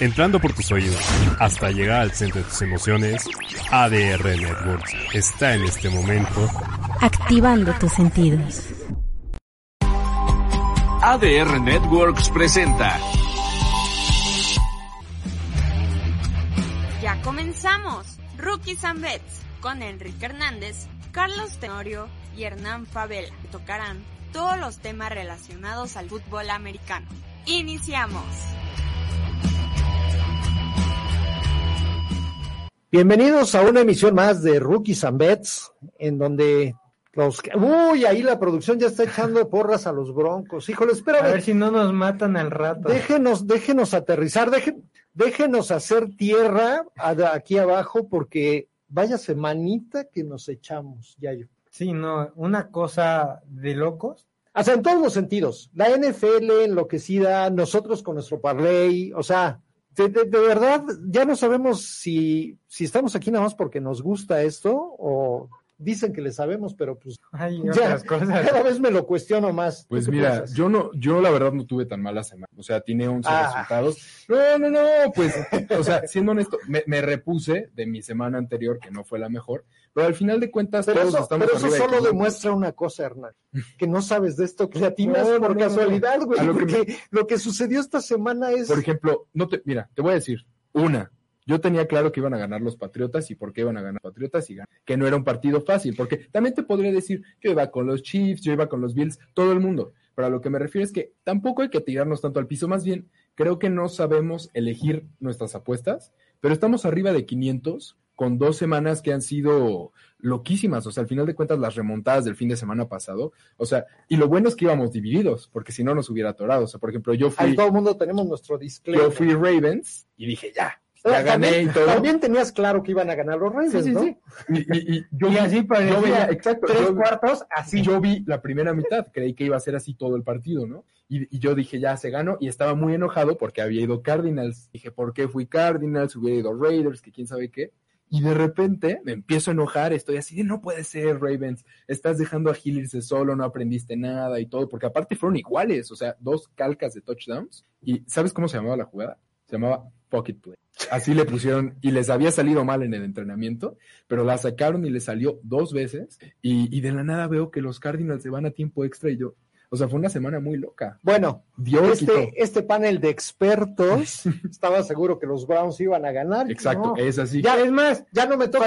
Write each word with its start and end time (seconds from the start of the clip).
entrando 0.00 0.40
por 0.40 0.52
tus 0.52 0.70
oídos 0.72 1.02
hasta 1.38 1.70
llegar 1.70 2.00
al 2.00 2.12
centro 2.12 2.42
de 2.42 2.48
tus 2.48 2.62
emociones, 2.62 3.24
ADR 3.70 4.24
Networks 4.24 4.94
está 5.12 5.54
en 5.54 5.64
este 5.64 5.88
momento 5.90 6.48
activando 7.00 7.72
tus 7.74 7.92
sentidos. 7.92 8.62
ADR 11.02 11.60
Networks 11.60 12.30
presenta. 12.30 12.98
Ya 17.02 17.20
comenzamos. 17.22 18.06
Rookies 18.38 18.84
and 18.84 19.00
Bets 19.00 19.42
con 19.60 19.82
Enrique 19.82 20.26
Hernández, 20.26 20.86
Carlos 21.12 21.58
Tenorio 21.58 22.08
y 22.36 22.44
Hernán 22.44 22.86
Favela. 22.86 23.34
Tocarán 23.52 24.02
todos 24.32 24.58
los 24.58 24.78
temas 24.78 25.10
relacionados 25.10 25.96
al 25.96 26.08
fútbol 26.08 26.50
americano. 26.50 27.06
Iniciamos. 27.46 28.24
Bienvenidos 32.94 33.56
a 33.56 33.62
una 33.62 33.80
emisión 33.80 34.14
más 34.14 34.40
de 34.44 34.60
Rookies 34.60 35.02
and 35.02 35.18
Bets, 35.18 35.72
en 35.98 36.16
donde 36.16 36.76
los... 37.14 37.42
Uy, 37.56 38.04
ahí 38.04 38.22
la 38.22 38.38
producción 38.38 38.78
ya 38.78 38.86
está 38.86 39.02
echando 39.02 39.50
porras 39.50 39.88
a 39.88 39.92
los 39.92 40.14
broncos. 40.14 40.68
Híjole, 40.68 40.92
espera. 40.92 41.18
A 41.18 41.22
ver 41.22 41.42
si 41.42 41.54
no 41.54 41.72
nos 41.72 41.92
matan 41.92 42.36
al 42.36 42.52
rato. 42.52 42.88
Déjenos, 42.88 43.48
déjenos 43.48 43.94
aterrizar, 43.94 44.48
dejen, 44.48 44.88
déjenos 45.12 45.72
hacer 45.72 46.14
tierra 46.14 46.86
aquí 47.32 47.58
abajo, 47.58 48.06
porque 48.08 48.68
vaya 48.86 49.18
semanita 49.18 50.04
que 50.04 50.22
nos 50.22 50.48
echamos, 50.48 51.16
ya 51.18 51.32
yo. 51.32 51.46
Sí, 51.70 51.92
no, 51.92 52.30
una 52.36 52.70
cosa 52.70 53.42
de 53.44 53.74
locos. 53.74 54.28
O 54.54 54.62
sea, 54.62 54.74
en 54.74 54.82
todos 54.82 55.02
los 55.02 55.12
sentidos. 55.12 55.68
La 55.74 55.88
NFL 55.88 56.48
enloquecida, 56.62 57.50
nosotros 57.50 58.04
con 58.04 58.14
nuestro 58.14 58.40
parlay, 58.40 59.12
o 59.16 59.24
sea, 59.24 59.63
de, 59.96 60.08
de, 60.08 60.24
de, 60.24 60.38
verdad, 60.38 60.84
ya 61.08 61.24
no 61.24 61.36
sabemos 61.36 61.82
si, 61.82 62.58
si 62.66 62.84
estamos 62.84 63.14
aquí 63.16 63.30
nada 63.30 63.44
más 63.44 63.54
porque 63.54 63.80
nos 63.80 64.02
gusta 64.02 64.42
esto 64.42 64.72
o 64.76 65.48
dicen 65.76 66.12
que 66.12 66.20
le 66.22 66.30
sabemos, 66.32 66.72
pero 66.74 66.98
pues 66.98 67.16
Hay 67.32 67.60
ya, 67.64 67.70
otras 67.70 68.04
cosas. 68.04 68.28
cada 68.28 68.62
vez 68.62 68.78
me 68.80 68.90
lo 68.90 69.06
cuestiono 69.06 69.52
más. 69.52 69.86
Pues 69.88 70.04
¿Tú 70.04 70.12
qué 70.12 70.16
mira, 70.18 70.30
piensas? 70.32 70.54
yo 70.56 70.68
no, 70.68 70.90
yo 70.94 71.20
la 71.20 71.30
verdad 71.30 71.52
no 71.52 71.66
tuve 71.66 71.84
tan 71.86 72.00
mala 72.00 72.22
semana. 72.22 72.46
O 72.56 72.62
sea, 72.62 72.80
tiene 72.80 73.08
11 73.08 73.28
Ah. 73.30 73.50
resultados. 73.52 73.98
No, 74.28 74.58
no, 74.58 74.70
no, 74.70 74.80
pues, 75.14 75.34
o 75.78 75.82
sea, 75.82 76.06
siendo 76.06 76.32
honesto, 76.32 76.58
me, 76.68 76.82
me 76.86 77.00
repuse 77.02 77.70
de 77.74 77.86
mi 77.86 78.02
semana 78.02 78.38
anterior, 78.38 78.78
que 78.78 78.90
no 78.90 79.04
fue 79.04 79.18
la 79.18 79.28
mejor, 79.28 79.64
pero 79.94 80.08
al 80.08 80.14
final 80.14 80.40
de 80.40 80.50
cuentas 80.50 80.84
Pero 80.86 81.00
todos 81.00 81.14
eso, 81.14 81.22
estamos 81.22 81.46
pero 81.46 81.56
eso 81.56 81.66
arriba 81.66 81.78
solo 81.78 81.90
500. 81.98 82.12
demuestra 82.12 82.52
una 82.52 82.72
cosa, 82.72 83.04
Hernán, 83.06 83.32
que 83.78 83.86
no 83.86 84.02
sabes 84.02 84.36
de 84.36 84.44
esto, 84.44 84.68
que 84.68 84.80
le 84.80 84.86
atinas 84.86 85.26
No, 85.28 85.38
por 85.40 85.54
no, 85.54 85.58
casualidad, 85.60 86.20
güey, 86.22 86.40
que 86.40 86.46
porque 86.52 86.96
lo 87.10 87.26
que 87.26 87.38
sucedió 87.38 87.80
esta 87.80 88.00
semana 88.00 88.50
es... 88.50 88.66
Por 88.68 88.78
ejemplo, 88.78 89.28
no 89.32 89.48
te, 89.48 89.62
mira, 89.64 89.88
te 89.94 90.02
voy 90.02 90.10
a 90.10 90.14
decir, 90.16 90.44
una, 90.72 91.10
yo 91.46 91.60
tenía 91.60 91.86
claro 91.86 92.10
que 92.10 92.20
iban 92.20 92.34
a 92.34 92.38
ganar 92.38 92.60
los 92.60 92.76
Patriotas 92.76 93.30
y 93.30 93.34
por 93.36 93.52
qué 93.52 93.60
iban 93.60 93.76
a 93.76 93.82
ganar 93.82 94.00
los 94.02 94.12
Patriotas 94.12 94.50
y 94.50 94.56
gan- 94.56 94.66
que 94.84 94.96
no 94.96 95.06
era 95.06 95.16
un 95.16 95.24
partido 95.24 95.60
fácil, 95.60 95.94
porque 95.96 96.16
también 96.32 96.54
te 96.54 96.62
podría 96.64 96.90
decir, 96.92 97.22
yo 97.40 97.50
iba 97.52 97.70
con 97.70 97.86
los 97.86 98.02
Chiefs, 98.02 98.42
yo 98.42 98.52
iba 98.52 98.68
con 98.68 98.80
los 98.80 98.94
Bills, 98.94 99.18
todo 99.34 99.52
el 99.52 99.60
mundo, 99.60 99.92
pero 100.16 100.26
a 100.26 100.30
lo 100.30 100.40
que 100.40 100.50
me 100.50 100.58
refiero 100.58 100.84
es 100.84 100.92
que 100.92 101.12
tampoco 101.22 101.62
hay 101.62 101.68
que 101.70 101.80
tirarnos 101.80 102.20
tanto 102.20 102.40
al 102.40 102.46
piso, 102.46 102.66
más 102.66 102.84
bien 102.84 103.08
creo 103.34 103.58
que 103.58 103.68
no 103.70 103.88
sabemos 103.88 104.50
elegir 104.54 105.06
nuestras 105.20 105.54
apuestas, 105.54 106.12
pero 106.40 106.54
estamos 106.54 106.84
arriba 106.84 107.12
de 107.12 107.26
500 107.26 107.98
con 108.14 108.38
dos 108.38 108.56
semanas 108.56 109.02
que 109.02 109.12
han 109.12 109.22
sido 109.22 109.92
loquísimas, 110.18 110.86
o 110.86 110.90
sea, 110.92 111.02
al 111.02 111.08
final 111.08 111.26
de 111.26 111.34
cuentas 111.34 111.58
las 111.58 111.74
remontadas 111.74 112.24
del 112.24 112.36
fin 112.36 112.48
de 112.48 112.56
semana 112.56 112.88
pasado, 112.88 113.32
o 113.56 113.66
sea, 113.66 113.84
y 114.08 114.16
lo 114.16 114.28
bueno 114.28 114.48
es 114.48 114.56
que 114.56 114.64
íbamos 114.64 114.92
divididos, 114.92 115.48
porque 115.52 115.72
si 115.72 115.84
no 115.84 115.94
nos 115.94 116.08
hubiera 116.10 116.30
atorado, 116.30 116.64
o 116.64 116.66
sea, 116.66 116.80
por 116.80 116.90
ejemplo, 116.90 117.12
yo 117.14 117.30
fui... 117.30 117.46
Ahí 117.48 117.54
todo 117.56 117.66
el 117.66 117.72
mundo 117.72 117.96
tenemos 117.96 118.26
nuestro 118.26 118.56
disclaimer. 118.56 119.06
Yo 119.06 119.10
fui 119.12 119.32
Ravens 119.34 120.06
y 120.16 120.26
dije, 120.26 120.52
ya, 120.54 120.80
Pero 121.02 121.16
ya 121.16 121.22
gané 121.22 121.46
también, 121.48 121.68
y 121.68 121.72
todo. 121.72 121.86
también 121.86 122.20
tenías 122.20 122.52
claro 122.52 122.82
que 122.82 122.92
iban 122.92 123.10
a 123.10 123.14
ganar 123.14 123.38
los 123.38 123.52
Ravens, 123.52 123.72
Sí, 123.72 123.82
sí, 123.82 123.90
¿no? 123.90 124.00
sí. 124.02 124.16
Y, 124.48 124.58
y- 124.60 124.96
y 124.98 125.04
yo 125.10 125.28
Y 125.28 125.30
vi- 125.32 125.36
así 125.38 125.62
parecía 125.62 125.94
yo 125.96 126.00
veía, 126.02 126.24
exacto, 126.30 126.66
tres 126.68 126.80
yo, 126.80 126.94
cuartos, 126.96 127.44
así. 127.50 127.82
yo 127.82 128.00
vi 128.00 128.22
la 128.26 128.40
primera 128.40 128.72
mitad, 128.72 129.06
creí 129.12 129.34
que 129.34 129.44
iba 129.44 129.56
a 129.56 129.60
ser 129.60 129.76
así 129.76 129.92
todo 129.94 130.16
el 130.16 130.22
partido, 130.22 130.66
¿no? 130.66 130.84
Y, 131.06 131.36
y 131.36 131.38
yo 131.38 131.54
dije, 131.54 131.78
ya 131.80 131.96
se 131.98 132.08
ganó, 132.08 132.38
y 132.40 132.48
estaba 132.48 132.74
muy 132.74 132.94
enojado 132.94 133.36
porque 133.36 133.60
había 133.60 133.82
ido 133.82 134.00
Cardinals. 134.02 134.70
Dije, 134.72 134.90
¿por 134.90 135.12
qué 135.12 135.28
fui 135.28 135.44
Cardinals? 135.46 136.16
Hubiera 136.16 136.38
ido 136.40 136.54
Raiders, 136.58 137.02
que 137.02 137.12
quién 137.12 137.26
sabe 137.26 137.50
qué. 137.50 137.72
Y 138.10 138.20
de 138.20 138.34
repente 138.34 139.00
me 139.04 139.12
empiezo 139.12 139.50
a 139.50 139.54
enojar, 139.54 139.92
estoy 139.92 140.18
así 140.18 140.36
de 140.36 140.44
no 140.44 140.60
puede 140.60 140.84
ser, 140.84 141.20
Ravens, 141.20 141.64
estás 141.88 142.18
dejando 142.18 142.50
a 142.50 142.56
Hill 142.62 142.78
irse 142.78 143.02
solo, 143.02 143.34
no 143.34 143.44
aprendiste 143.44 143.96
nada 143.96 144.38
y 144.40 144.46
todo, 144.46 144.68
porque 144.68 144.86
aparte 144.86 145.16
fueron 145.16 145.36
iguales, 145.36 145.90
o 145.90 145.96
sea, 145.96 146.16
dos 146.20 146.48
calcas 146.54 146.94
de 146.94 147.00
touchdowns. 147.00 147.64
¿Y 147.82 148.02
sabes 148.06 148.32
cómo 148.32 148.48
se 148.48 148.56
llamaba 148.56 148.76
la 148.76 148.84
jugada? 148.84 149.18
Se 149.46 149.56
llamaba 149.56 149.88
Pocket 150.08 150.34
Play. 150.34 150.56
Así 150.90 151.14
le 151.14 151.24
pusieron, 151.24 151.76
y 151.80 151.90
les 151.90 152.10
había 152.10 152.30
salido 152.30 152.64
mal 152.64 152.82
en 152.82 152.94
el 152.94 153.04
entrenamiento, 153.04 153.76
pero 154.06 154.24
la 154.24 154.38
sacaron 154.38 154.84
y 154.84 154.90
les 154.90 155.04
salió 155.04 155.40
dos 155.42 155.72
veces, 155.72 156.18
y, 156.42 156.76
y 156.76 156.80
de 156.80 156.92
la 156.92 157.04
nada 157.04 157.26
veo 157.26 157.50
que 157.50 157.62
los 157.62 157.80
Cardinals 157.80 158.22
se 158.22 158.30
van 158.30 158.46
a 158.46 158.50
tiempo 158.50 158.84
extra 158.84 159.10
y 159.10 159.16
yo, 159.16 159.34
o 159.70 159.76
sea, 159.76 159.88
fue 159.88 159.98
una 159.98 160.08
semana 160.08 160.40
muy 160.40 160.56
loca. 160.56 160.98
Bueno, 161.02 161.42
Dios 161.56 162.02
este, 162.02 162.32
este 162.36 162.62
panel 162.62 163.00
de 163.00 163.10
expertos 163.10 164.22
estaba 164.50 164.82
seguro 164.82 165.18
que 165.18 165.26
los 165.26 165.46
Browns 165.46 165.80
iban 165.80 166.04
a 166.04 166.12
ganar. 166.12 166.50
Exacto, 166.50 166.94
No, 166.94 166.96
es 166.96 167.18
así. 167.18 167.42
Ya, 167.42 167.56
Es 167.56 167.72
más, 167.72 168.04
ya 168.12 168.26
no 168.26 168.36
me 168.36 168.48
toca 168.48 168.66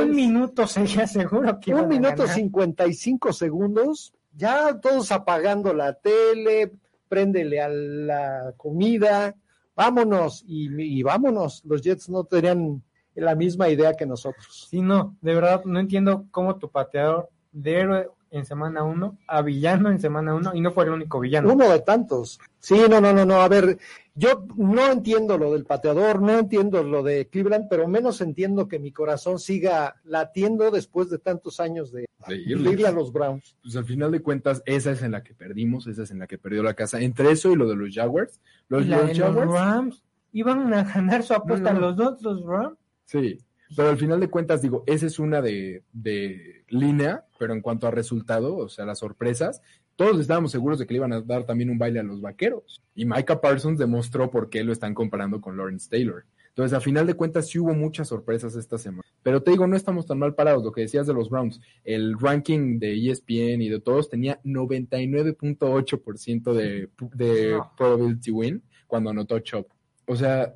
un 0.00 0.14
minuto, 0.14 0.66
sería 0.66 1.06
seguro 1.06 1.58
que 1.60 1.74
un 1.74 1.88
minuto 1.88 2.22
ganar. 2.22 2.34
55 2.34 3.32
segundos, 3.32 4.14
ya 4.34 4.78
todos 4.80 5.10
apagando 5.12 5.72
la 5.74 5.94
tele, 5.94 6.72
préndele 7.08 7.60
a 7.60 7.68
la 7.68 8.54
comida, 8.56 9.34
vámonos, 9.74 10.44
y, 10.46 10.98
y 10.98 11.02
vámonos. 11.02 11.62
Los 11.64 11.82
Jets 11.82 12.08
no 12.08 12.24
tenían 12.24 12.82
la 13.14 13.34
misma 13.34 13.68
idea 13.68 13.94
que 13.94 14.06
nosotros. 14.06 14.68
Sí, 14.70 14.80
no, 14.80 15.16
de 15.20 15.34
verdad, 15.34 15.64
no 15.64 15.80
entiendo 15.80 16.26
cómo 16.30 16.56
tu 16.56 16.70
pateador 16.70 17.30
de 17.52 17.80
héroe 17.80 18.10
en 18.30 18.44
semana 18.44 18.82
uno 18.82 19.18
a 19.28 19.42
villano 19.42 19.90
en 19.90 20.00
semana 20.00 20.34
uno 20.34 20.52
y 20.54 20.60
no 20.60 20.70
fue 20.72 20.84
el 20.84 20.90
único 20.90 21.20
villano. 21.20 21.52
Uno 21.52 21.68
de 21.70 21.80
tantos. 21.80 22.38
Sí, 22.58 22.76
no, 22.90 23.00
no, 23.00 23.12
no, 23.12 23.24
no. 23.24 23.40
A 23.40 23.48
ver, 23.48 23.78
yo 24.14 24.46
no 24.56 24.90
entiendo 24.90 25.38
lo 25.38 25.52
del 25.52 25.64
pateador, 25.64 26.20
no 26.20 26.38
entiendo 26.38 26.82
lo 26.82 27.02
de 27.02 27.28
Cleveland, 27.28 27.66
pero 27.70 27.86
menos 27.88 28.20
entiendo 28.20 28.66
que 28.68 28.78
mi 28.78 28.92
corazón 28.92 29.38
siga 29.38 29.96
latiendo 30.04 30.70
después 30.70 31.10
de 31.10 31.18
tantos 31.18 31.60
años 31.60 31.92
de 31.92 32.06
De 32.26 32.36
irle. 32.36 32.86
a 32.86 32.92
los 32.92 33.12
Browns. 33.12 33.56
Pues 33.62 33.76
al 33.76 33.84
final 33.84 34.10
de 34.10 34.20
cuentas, 34.22 34.62
esa 34.66 34.90
es 34.90 35.02
en 35.02 35.12
la 35.12 35.22
que 35.22 35.34
perdimos, 35.34 35.86
esa 35.86 36.02
es 36.02 36.10
en 36.10 36.18
la 36.18 36.26
que 36.26 36.38
perdió 36.38 36.62
la 36.62 36.74
casa. 36.74 37.00
Entre 37.00 37.30
eso 37.30 37.50
y 37.52 37.56
lo 37.56 37.68
de 37.68 37.76
los 37.76 37.94
Jaguars, 37.94 38.40
los, 38.68 38.86
la 38.86 38.98
los 38.98 39.06
de 39.08 39.14
los 39.14 39.18
Jaguars, 39.28 39.50
Rams 39.52 40.02
iban 40.32 40.74
a 40.74 40.82
ganar 40.84 41.22
su 41.22 41.32
apuesta 41.34 41.72
No, 41.72 41.80
no. 41.80 41.86
los 41.86 41.96
dos, 41.96 42.22
los 42.22 42.44
Rams. 42.44 42.76
sí, 43.04 43.38
pero 43.76 43.88
al 43.90 43.96
final 43.98 44.20
de 44.20 44.28
cuentas, 44.30 44.62
digo, 44.62 44.84
esa 44.86 45.06
es 45.06 45.18
una 45.18 45.40
de, 45.42 45.82
de 45.92 46.64
línea, 46.68 47.25
pero 47.38 47.52
en 47.52 47.60
cuanto 47.60 47.86
a 47.86 47.90
resultado, 47.90 48.56
o 48.56 48.68
sea, 48.68 48.84
las 48.84 48.98
sorpresas, 48.98 49.62
todos 49.96 50.18
estábamos 50.20 50.52
seguros 50.52 50.78
de 50.78 50.86
que 50.86 50.94
le 50.94 50.98
iban 50.98 51.12
a 51.12 51.20
dar 51.20 51.44
también 51.44 51.70
un 51.70 51.78
baile 51.78 52.00
a 52.00 52.02
los 52.02 52.20
vaqueros. 52.20 52.82
Y 52.94 53.04
Micah 53.04 53.40
Parsons 53.40 53.78
demostró 53.78 54.30
por 54.30 54.50
qué 54.50 54.64
lo 54.64 54.72
están 54.72 54.94
comparando 54.94 55.40
con 55.40 55.56
Lawrence 55.56 55.88
Taylor. 55.90 56.24
Entonces, 56.48 56.76
a 56.76 56.80
final 56.80 57.06
de 57.06 57.14
cuentas, 57.14 57.48
sí 57.48 57.58
hubo 57.58 57.74
muchas 57.74 58.08
sorpresas 58.08 58.56
esta 58.56 58.78
semana. 58.78 59.02
Pero 59.22 59.42
te 59.42 59.50
digo, 59.50 59.66
no 59.66 59.76
estamos 59.76 60.06
tan 60.06 60.18
mal 60.18 60.34
parados. 60.34 60.64
Lo 60.64 60.72
que 60.72 60.80
decías 60.82 61.06
de 61.06 61.12
los 61.12 61.28
Browns, 61.28 61.60
el 61.84 62.18
ranking 62.18 62.78
de 62.78 62.94
ESPN 63.10 63.60
y 63.60 63.68
de 63.68 63.80
todos 63.80 64.08
tenía 64.08 64.40
99.8% 64.42 66.52
de, 66.54 66.88
de 67.14 67.50
No. 67.52 67.72
probability 67.76 68.30
win 68.30 68.62
cuando 68.86 69.10
anotó 69.10 69.38
Chop. 69.40 69.68
O 70.06 70.16
sea, 70.16 70.54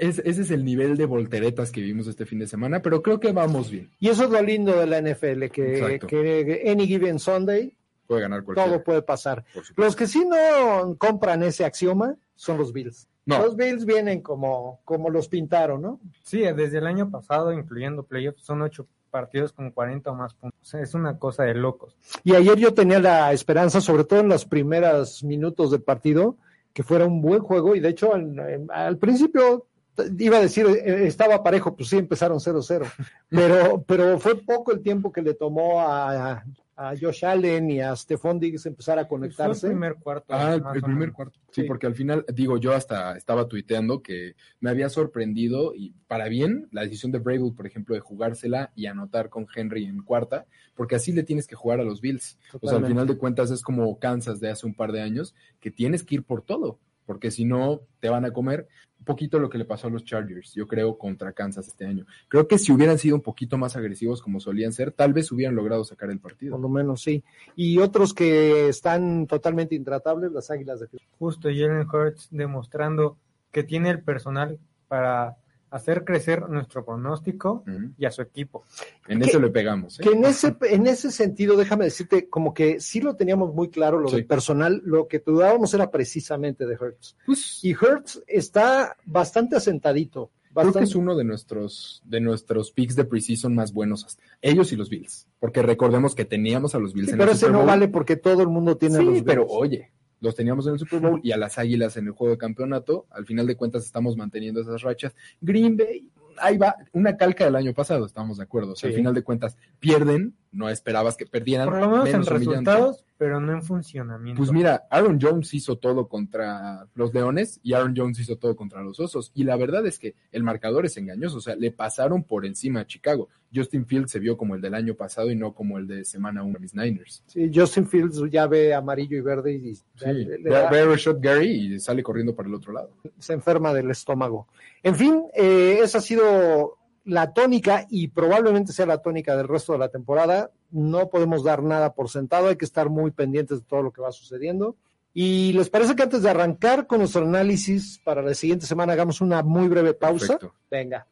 es- 0.00 0.18
ese 0.24 0.42
es 0.42 0.50
el 0.50 0.64
nivel 0.64 0.96
de 0.96 1.06
volteretas 1.06 1.70
que 1.70 1.80
vimos 1.80 2.06
este 2.06 2.26
fin 2.26 2.38
de 2.38 2.46
semana, 2.46 2.80
pero 2.82 3.02
creo 3.02 3.20
que 3.20 3.32
vamos 3.32 3.70
bien. 3.70 3.90
Y 3.98 4.08
eso 4.08 4.24
es 4.24 4.30
lo 4.30 4.42
lindo 4.42 4.78
de 4.78 4.86
la 4.86 4.98
NFL, 4.98 5.50
que, 5.50 6.00
que 6.06 6.64
any 6.70 6.86
given 6.86 7.18
Sunday 7.18 7.74
Puede 8.06 8.22
ganar 8.22 8.42
cualquiera. 8.42 8.70
todo 8.70 8.82
puede 8.84 9.02
pasar. 9.02 9.44
Los 9.76 9.94
que 9.94 10.06
sí 10.06 10.24
no 10.26 10.96
compran 10.96 11.42
ese 11.42 11.64
axioma 11.64 12.16
son 12.34 12.56
los 12.58 12.72
Bills. 12.72 13.06
No, 13.26 13.38
Los 13.42 13.56
Bills 13.56 13.84
vienen 13.84 14.22
como, 14.22 14.80
como 14.86 15.10
los 15.10 15.28
pintaron, 15.28 15.82
¿no? 15.82 16.00
Sí, 16.22 16.38
desde 16.56 16.78
el 16.78 16.86
año 16.86 17.10
pasado, 17.10 17.52
incluyendo 17.52 18.02
playoffs, 18.04 18.42
son 18.42 18.62
ocho 18.62 18.86
partidos 19.10 19.52
con 19.52 19.70
40 19.70 20.10
o 20.10 20.14
más 20.14 20.32
puntos. 20.34 20.72
Es 20.74 20.94
una 20.94 21.18
cosa 21.18 21.42
de 21.44 21.52
locos. 21.54 21.94
Y 22.24 22.34
ayer 22.34 22.56
yo 22.56 22.72
tenía 22.72 22.98
la 23.00 23.30
esperanza, 23.34 23.82
sobre 23.82 24.04
todo 24.04 24.20
en 24.20 24.28
los 24.28 24.46
primeros 24.46 25.22
minutos 25.24 25.70
del 25.70 25.82
partido, 25.82 26.36
que 26.78 26.84
fuera 26.84 27.06
un 27.06 27.20
buen 27.20 27.40
juego. 27.40 27.74
Y 27.74 27.80
de 27.80 27.88
hecho, 27.88 28.12
al 28.14 28.98
principio 28.98 29.66
t- 29.96 30.04
iba 30.20 30.36
a 30.36 30.42
decir, 30.42 30.64
eh, 30.68 31.08
estaba 31.08 31.42
parejo, 31.42 31.74
pues 31.74 31.88
sí, 31.88 31.98
empezaron 31.98 32.38
0-0. 32.38 32.86
Pero, 33.28 33.82
pero 33.84 34.16
fue 34.20 34.36
poco 34.36 34.70
el 34.70 34.80
tiempo 34.80 35.10
que 35.10 35.20
le 35.20 35.34
tomó 35.34 35.80
a, 35.80 36.44
a 36.80 36.94
Josh 36.96 37.24
Allen 37.24 37.70
y 37.72 37.80
a 37.80 37.94
Stephon 37.96 38.38
Diggs 38.38 38.64
empezar 38.66 38.98
a 39.00 39.04
Fue 39.06 39.16
el 39.16 39.20
conectarse. 39.22 39.66
primer 39.66 39.96
cuarto. 39.96 40.26
Ah, 40.28 40.54
el, 40.54 40.62
primer 40.80 41.10
cuarto. 41.12 41.40
Sí, 41.50 41.62
Sí. 41.62 41.66
porque 41.66 41.88
al 41.88 41.94
final, 41.96 42.24
digo, 42.32 42.56
yo 42.58 42.72
hasta 42.72 43.16
estaba 43.16 43.48
tuiteando 43.48 44.00
que 44.00 44.36
me 44.60 44.70
había 44.70 44.88
sorprendido 44.88 45.74
y 45.74 45.92
para 46.06 46.28
bien 46.28 46.68
la 46.70 46.82
decisión 46.82 47.10
de 47.10 47.18
Vrabel, 47.18 47.52
por 47.56 47.66
ejemplo, 47.66 47.96
de 47.96 48.00
jugársela 48.00 48.70
y 48.76 48.86
anotar 48.86 49.28
con 49.28 49.46
Henry 49.52 49.86
en 49.86 50.02
cuarta, 50.02 50.46
porque 50.76 50.94
así 50.94 51.10
le 51.12 51.24
tienes 51.24 51.48
que 51.48 51.56
jugar 51.56 51.80
a 51.80 51.84
los 51.84 52.00
Bills. 52.00 52.38
O 52.60 52.68
sea, 52.68 52.78
al 52.78 52.86
final 52.86 53.08
de 53.08 53.18
cuentas 53.18 53.50
es 53.50 53.62
como 53.62 53.98
Kansas 53.98 54.38
de 54.38 54.50
hace 54.50 54.64
un 54.66 54.74
par 54.74 54.92
de 54.92 55.02
años, 55.02 55.34
que 55.58 55.72
tienes 55.72 56.04
que 56.04 56.14
ir 56.16 56.22
por 56.22 56.42
todo. 56.42 56.78
porque 57.06 57.30
si 57.30 57.46
no, 57.46 57.80
te 58.00 58.10
van 58.10 58.26
a 58.26 58.32
comer 58.34 58.68
un 58.98 59.04
poquito 59.04 59.38
lo 59.38 59.48
que 59.48 59.58
le 59.58 59.64
pasó 59.64 59.86
a 59.86 59.90
los 59.90 60.04
Chargers, 60.04 60.54
yo 60.54 60.66
creo, 60.66 60.98
contra 60.98 61.32
Kansas 61.32 61.68
este 61.68 61.86
año. 61.86 62.04
Creo 62.28 62.46
que 62.48 62.58
si 62.58 62.72
hubieran 62.72 62.98
sido 62.98 63.16
un 63.16 63.22
poquito 63.22 63.56
más 63.56 63.76
agresivos 63.76 64.20
como 64.20 64.40
solían 64.40 64.72
ser, 64.72 64.92
tal 64.92 65.12
vez 65.12 65.30
hubieran 65.32 65.54
logrado 65.54 65.84
sacar 65.84 66.10
el 66.10 66.20
partido. 66.20 66.52
Por 66.52 66.60
lo 66.60 66.68
menos 66.68 67.02
sí. 67.02 67.22
Y 67.56 67.78
otros 67.78 68.12
que 68.12 68.68
están 68.68 69.26
totalmente 69.26 69.74
intratables, 69.74 70.32
las 70.32 70.50
Águilas 70.50 70.80
de. 70.80 70.88
Justo 71.18 71.48
Jalen 71.48 71.86
Hurts 71.88 72.28
demostrando 72.30 73.16
que 73.52 73.62
tiene 73.62 73.90
el 73.90 74.02
personal 74.02 74.58
para 74.88 75.36
hacer 75.70 76.04
crecer 76.04 76.48
nuestro 76.48 76.84
pronóstico 76.84 77.64
y 77.98 78.04
a 78.04 78.10
su 78.10 78.22
equipo. 78.22 78.64
En 79.06 79.20
Que- 79.20 79.26
eso 79.28 79.38
le 79.40 79.50
pegamos. 79.50 79.98
¿eh? 79.98 80.02
Que 80.02 80.10
en 80.10 80.24
ese, 80.24 80.56
en 80.62 80.86
ese 80.86 81.10
sentido, 81.10 81.56
déjame 81.56 81.84
decirte, 81.84 82.28
como 82.28 82.54
que 82.54 82.80
sí 82.80 83.00
lo 83.00 83.16
teníamos 83.16 83.54
muy 83.54 83.68
claro, 83.68 83.98
lo 84.00 84.08
Sí. 84.08 84.16
del 84.16 84.26
personal, 84.26 84.80
lo 84.84 85.08
que 85.08 85.18
dudábamos 85.18 85.72
era 85.74 85.90
precisamente 85.90 86.66
de 86.66 86.74
Hertz. 86.74 87.16
Pues, 87.26 87.62
Y 87.62 87.72
Hertz 87.72 88.22
está 88.26 88.96
bastante 89.04 89.56
asentadito. 89.56 90.30
Creo 90.54 90.72
que 90.72 90.78
Bastante, 90.78 90.88
es 90.88 90.94
uno 90.96 91.14
de 91.14 91.22
nuestros, 91.24 92.02
de 92.04 92.20
nuestros 92.20 92.72
picks 92.72 92.96
de 92.96 93.04
preseason 93.04 93.54
más 93.54 93.72
buenos. 93.72 94.04
hasta- 94.06 94.22
Ellos 94.42 94.72
y 94.72 94.76
los 94.76 94.88
Bills. 94.88 95.28
Porque 95.38 95.62
recordemos 95.62 96.14
que 96.16 96.24
teníamos 96.24 96.74
a 96.74 96.78
los 96.80 96.94
Bills 96.94 97.08
Sí, 97.08 97.12
en 97.12 97.18
pero 97.18 97.30
el 97.30 97.36
ese 97.36 97.40
Super 97.46 97.52
no 97.52 97.58
Bowl. 97.58 97.66
vale 97.68 97.88
porque 97.88 98.16
todo 98.16 98.42
el 98.42 98.48
mundo 98.48 98.76
tiene 98.76 98.96
a 98.96 99.00
Sí, 99.00 99.04
los 99.04 99.22
pero 99.22 99.42
Bills. 99.42 99.54
oye, 99.56 99.90
los 100.20 100.34
teníamos 100.34 100.66
en 100.66 100.74
el 100.74 100.78
Super 100.78 101.00
Bowl 101.00 101.20
y 101.22 101.32
a 101.32 101.36
las 101.36 101.58
Águilas 101.58 101.96
en 101.96 102.06
el 102.06 102.12
juego 102.12 102.32
de 102.32 102.38
campeonato. 102.38 103.06
Al 103.10 103.26
final 103.26 103.46
de 103.46 103.56
cuentas 103.56 103.84
estamos 103.84 104.16
manteniendo 104.16 104.60
esas 104.60 104.82
rachas. 104.82 105.14
Green 105.40 105.76
Bay, 105.76 106.08
ahí 106.40 106.58
va, 106.58 106.76
una 106.92 107.16
calca 107.16 107.44
del 107.44 107.56
año 107.56 107.72
pasado, 107.74 108.06
estamos 108.06 108.38
de 108.38 108.44
acuerdo. 108.44 108.72
O 108.72 108.76
sea, 108.76 108.88
Sí. 108.88 108.94
Al 108.94 108.98
final 108.98 109.14
de 109.14 109.22
cuentas 109.22 109.56
pierden, 109.78 110.34
no 110.52 110.68
esperabas 110.68 111.16
que 111.16 111.26
perdieran. 111.26 111.68
Por 111.68 111.80
lo 111.80 111.88
menos 111.90 112.08
en 112.08 112.16
humillante. 112.16 112.34
resultados, 112.34 113.04
pero 113.18 113.40
no 113.40 113.52
en 113.52 113.62
funcionamiento. 113.62 114.38
Pues 114.38 114.52
mira, 114.52 114.86
Aaron 114.90 115.18
Jones 115.20 115.52
hizo 115.52 115.76
todo 115.76 116.08
contra 116.08 116.86
los 116.94 117.12
Leones 117.12 117.58
y 117.64 117.72
Aaron 117.74 117.94
Jones 117.96 118.18
hizo 118.20 118.36
todo 118.36 118.54
contra 118.56 118.80
los 118.82 118.98
Osos. 119.00 119.32
Y 119.34 119.42
la 119.44 119.56
verdad 119.56 119.84
es 119.86 119.98
que 119.98 120.14
el 120.30 120.44
marcador 120.44 120.86
es 120.86 120.96
engañoso. 120.96 121.38
O 121.38 121.40
sea, 121.40 121.56
le 121.56 121.72
pasaron 121.72 122.22
por 122.22 122.46
encima 122.46 122.80
a 122.80 122.86
Chicago. 122.86 123.28
Justin 123.54 123.86
Fields 123.86 124.12
se 124.12 124.18
vio 124.20 124.36
como 124.36 124.54
el 124.54 124.60
del 124.60 124.74
año 124.74 124.94
pasado 124.94 125.30
y 125.30 125.34
no 125.36 125.52
como 125.52 125.78
el 125.78 125.86
de 125.88 126.04
semana 126.04 126.42
1 126.44 126.52
de 126.54 126.58
mis 126.60 126.74
Niners. 126.74 127.22
Sí, 127.26 127.50
Justin 127.52 127.86
Fields 127.88 128.22
ya 128.30 128.46
ve 128.46 128.72
amarillo 128.74 129.16
y 129.18 129.20
verde 129.20 129.52
y 129.54 129.74
Sí, 129.74 129.82
le- 130.04 130.38
le 130.38 130.38
ve 130.44 130.50
da- 130.50 130.70
ve 130.70 130.80
a 130.80 130.84
Rashad 130.86 131.16
Gary 131.20 131.74
y 131.74 131.80
sale 131.80 132.02
corriendo 132.02 132.34
para 132.36 132.48
el 132.48 132.54
otro 132.54 132.72
lado. 132.72 132.90
se 133.18 133.32
enferma 133.32 133.74
del 133.74 133.90
estómago. 133.90 134.46
En 134.82 134.94
fin, 134.94 135.24
eh, 135.34 135.80
esa 135.82 135.98
ha 135.98 136.00
sido 136.00 136.77
la 137.08 137.32
tónica 137.32 137.86
y 137.88 138.08
probablemente 138.08 138.74
sea 138.74 138.84
la 138.84 138.98
tónica 138.98 139.34
del 139.34 139.48
resto 139.48 139.72
de 139.72 139.78
la 139.78 139.88
temporada. 139.88 140.50
No 140.70 141.08
podemos 141.08 141.42
dar 141.42 141.62
nada 141.62 141.94
por 141.94 142.10
sentado, 142.10 142.48
hay 142.48 142.56
que 142.56 142.66
estar 142.66 142.90
muy 142.90 143.10
pendientes 143.10 143.60
de 143.60 143.64
todo 143.66 143.82
lo 143.82 143.92
que 143.92 144.02
va 144.02 144.12
sucediendo. 144.12 144.76
Y 145.14 145.54
les 145.54 145.70
parece 145.70 145.96
que 145.96 146.02
antes 146.02 146.22
de 146.22 146.28
arrancar 146.28 146.86
con 146.86 146.98
nuestro 146.98 147.22
análisis 147.22 147.98
para 148.04 148.20
la 148.20 148.34
siguiente 148.34 148.66
semana 148.66 148.92
hagamos 148.92 149.22
una 149.22 149.42
muy 149.42 149.68
breve 149.68 149.94
pausa. 149.94 150.38
Perfecto. 150.38 150.54
Venga. 150.70 151.06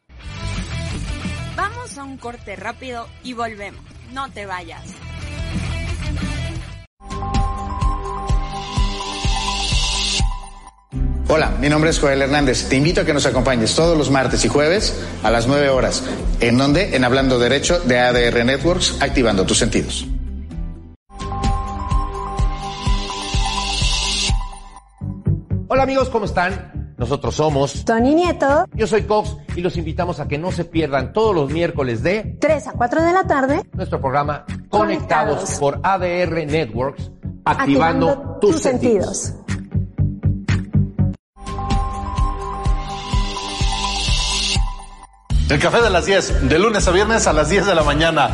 Vamos 1.56 1.96
a 1.96 2.04
un 2.04 2.18
corte 2.18 2.56
rápido 2.56 3.06
y 3.24 3.32
volvemos. 3.32 3.80
No 4.12 4.30
te 4.30 4.44
vayas. 4.44 4.84
Hola, 11.28 11.56
mi 11.60 11.68
nombre 11.68 11.90
es 11.90 11.98
Joel 11.98 12.22
Hernández. 12.22 12.68
Te 12.68 12.76
invito 12.76 13.00
a 13.00 13.04
que 13.04 13.12
nos 13.12 13.26
acompañes 13.26 13.74
todos 13.74 13.98
los 13.98 14.12
martes 14.12 14.44
y 14.44 14.48
jueves 14.48 14.96
a 15.24 15.30
las 15.30 15.48
9 15.48 15.70
horas. 15.70 16.04
¿En 16.38 16.56
donde 16.56 16.94
En 16.94 17.02
Hablando 17.02 17.40
Derecho 17.40 17.80
de 17.80 17.98
ADR 17.98 18.44
Networks, 18.44 18.98
activando 19.00 19.44
tus 19.44 19.58
sentidos. 19.58 20.06
Hola 25.66 25.82
amigos, 25.82 26.08
¿cómo 26.10 26.26
están? 26.26 26.94
Nosotros 26.96 27.34
somos 27.34 27.84
Tony 27.84 28.14
Nieto, 28.14 28.66
Yo 28.72 28.86
soy 28.86 29.02
Cox 29.02 29.36
y 29.56 29.62
los 29.62 29.76
invitamos 29.76 30.20
a 30.20 30.28
que 30.28 30.38
no 30.38 30.52
se 30.52 30.64
pierdan 30.64 31.12
todos 31.12 31.34
los 31.34 31.50
miércoles 31.50 32.04
de 32.04 32.36
3 32.40 32.68
a 32.68 32.72
4 32.72 33.02
de 33.02 33.12
la 33.12 33.26
tarde, 33.26 33.62
nuestro 33.72 34.00
programa 34.00 34.44
Conectados, 34.70 35.40
Conectados. 35.40 35.50
por 35.58 35.80
ADR 35.82 36.46
Networks, 36.46 37.10
activando, 37.44 38.38
tus, 38.40 38.60
sentidos. 38.60 39.34
El 45.48 45.60
café 45.60 45.80
de 45.80 45.90
las 45.90 46.06
10, 46.06 46.48
de 46.48 46.58
lunes 46.58 46.88
a 46.88 46.90
viernes 46.90 47.26
a 47.28 47.32
las 47.32 47.48
10 47.48 47.66
de 47.66 47.74
la 47.74 47.84
mañana. 47.84 48.30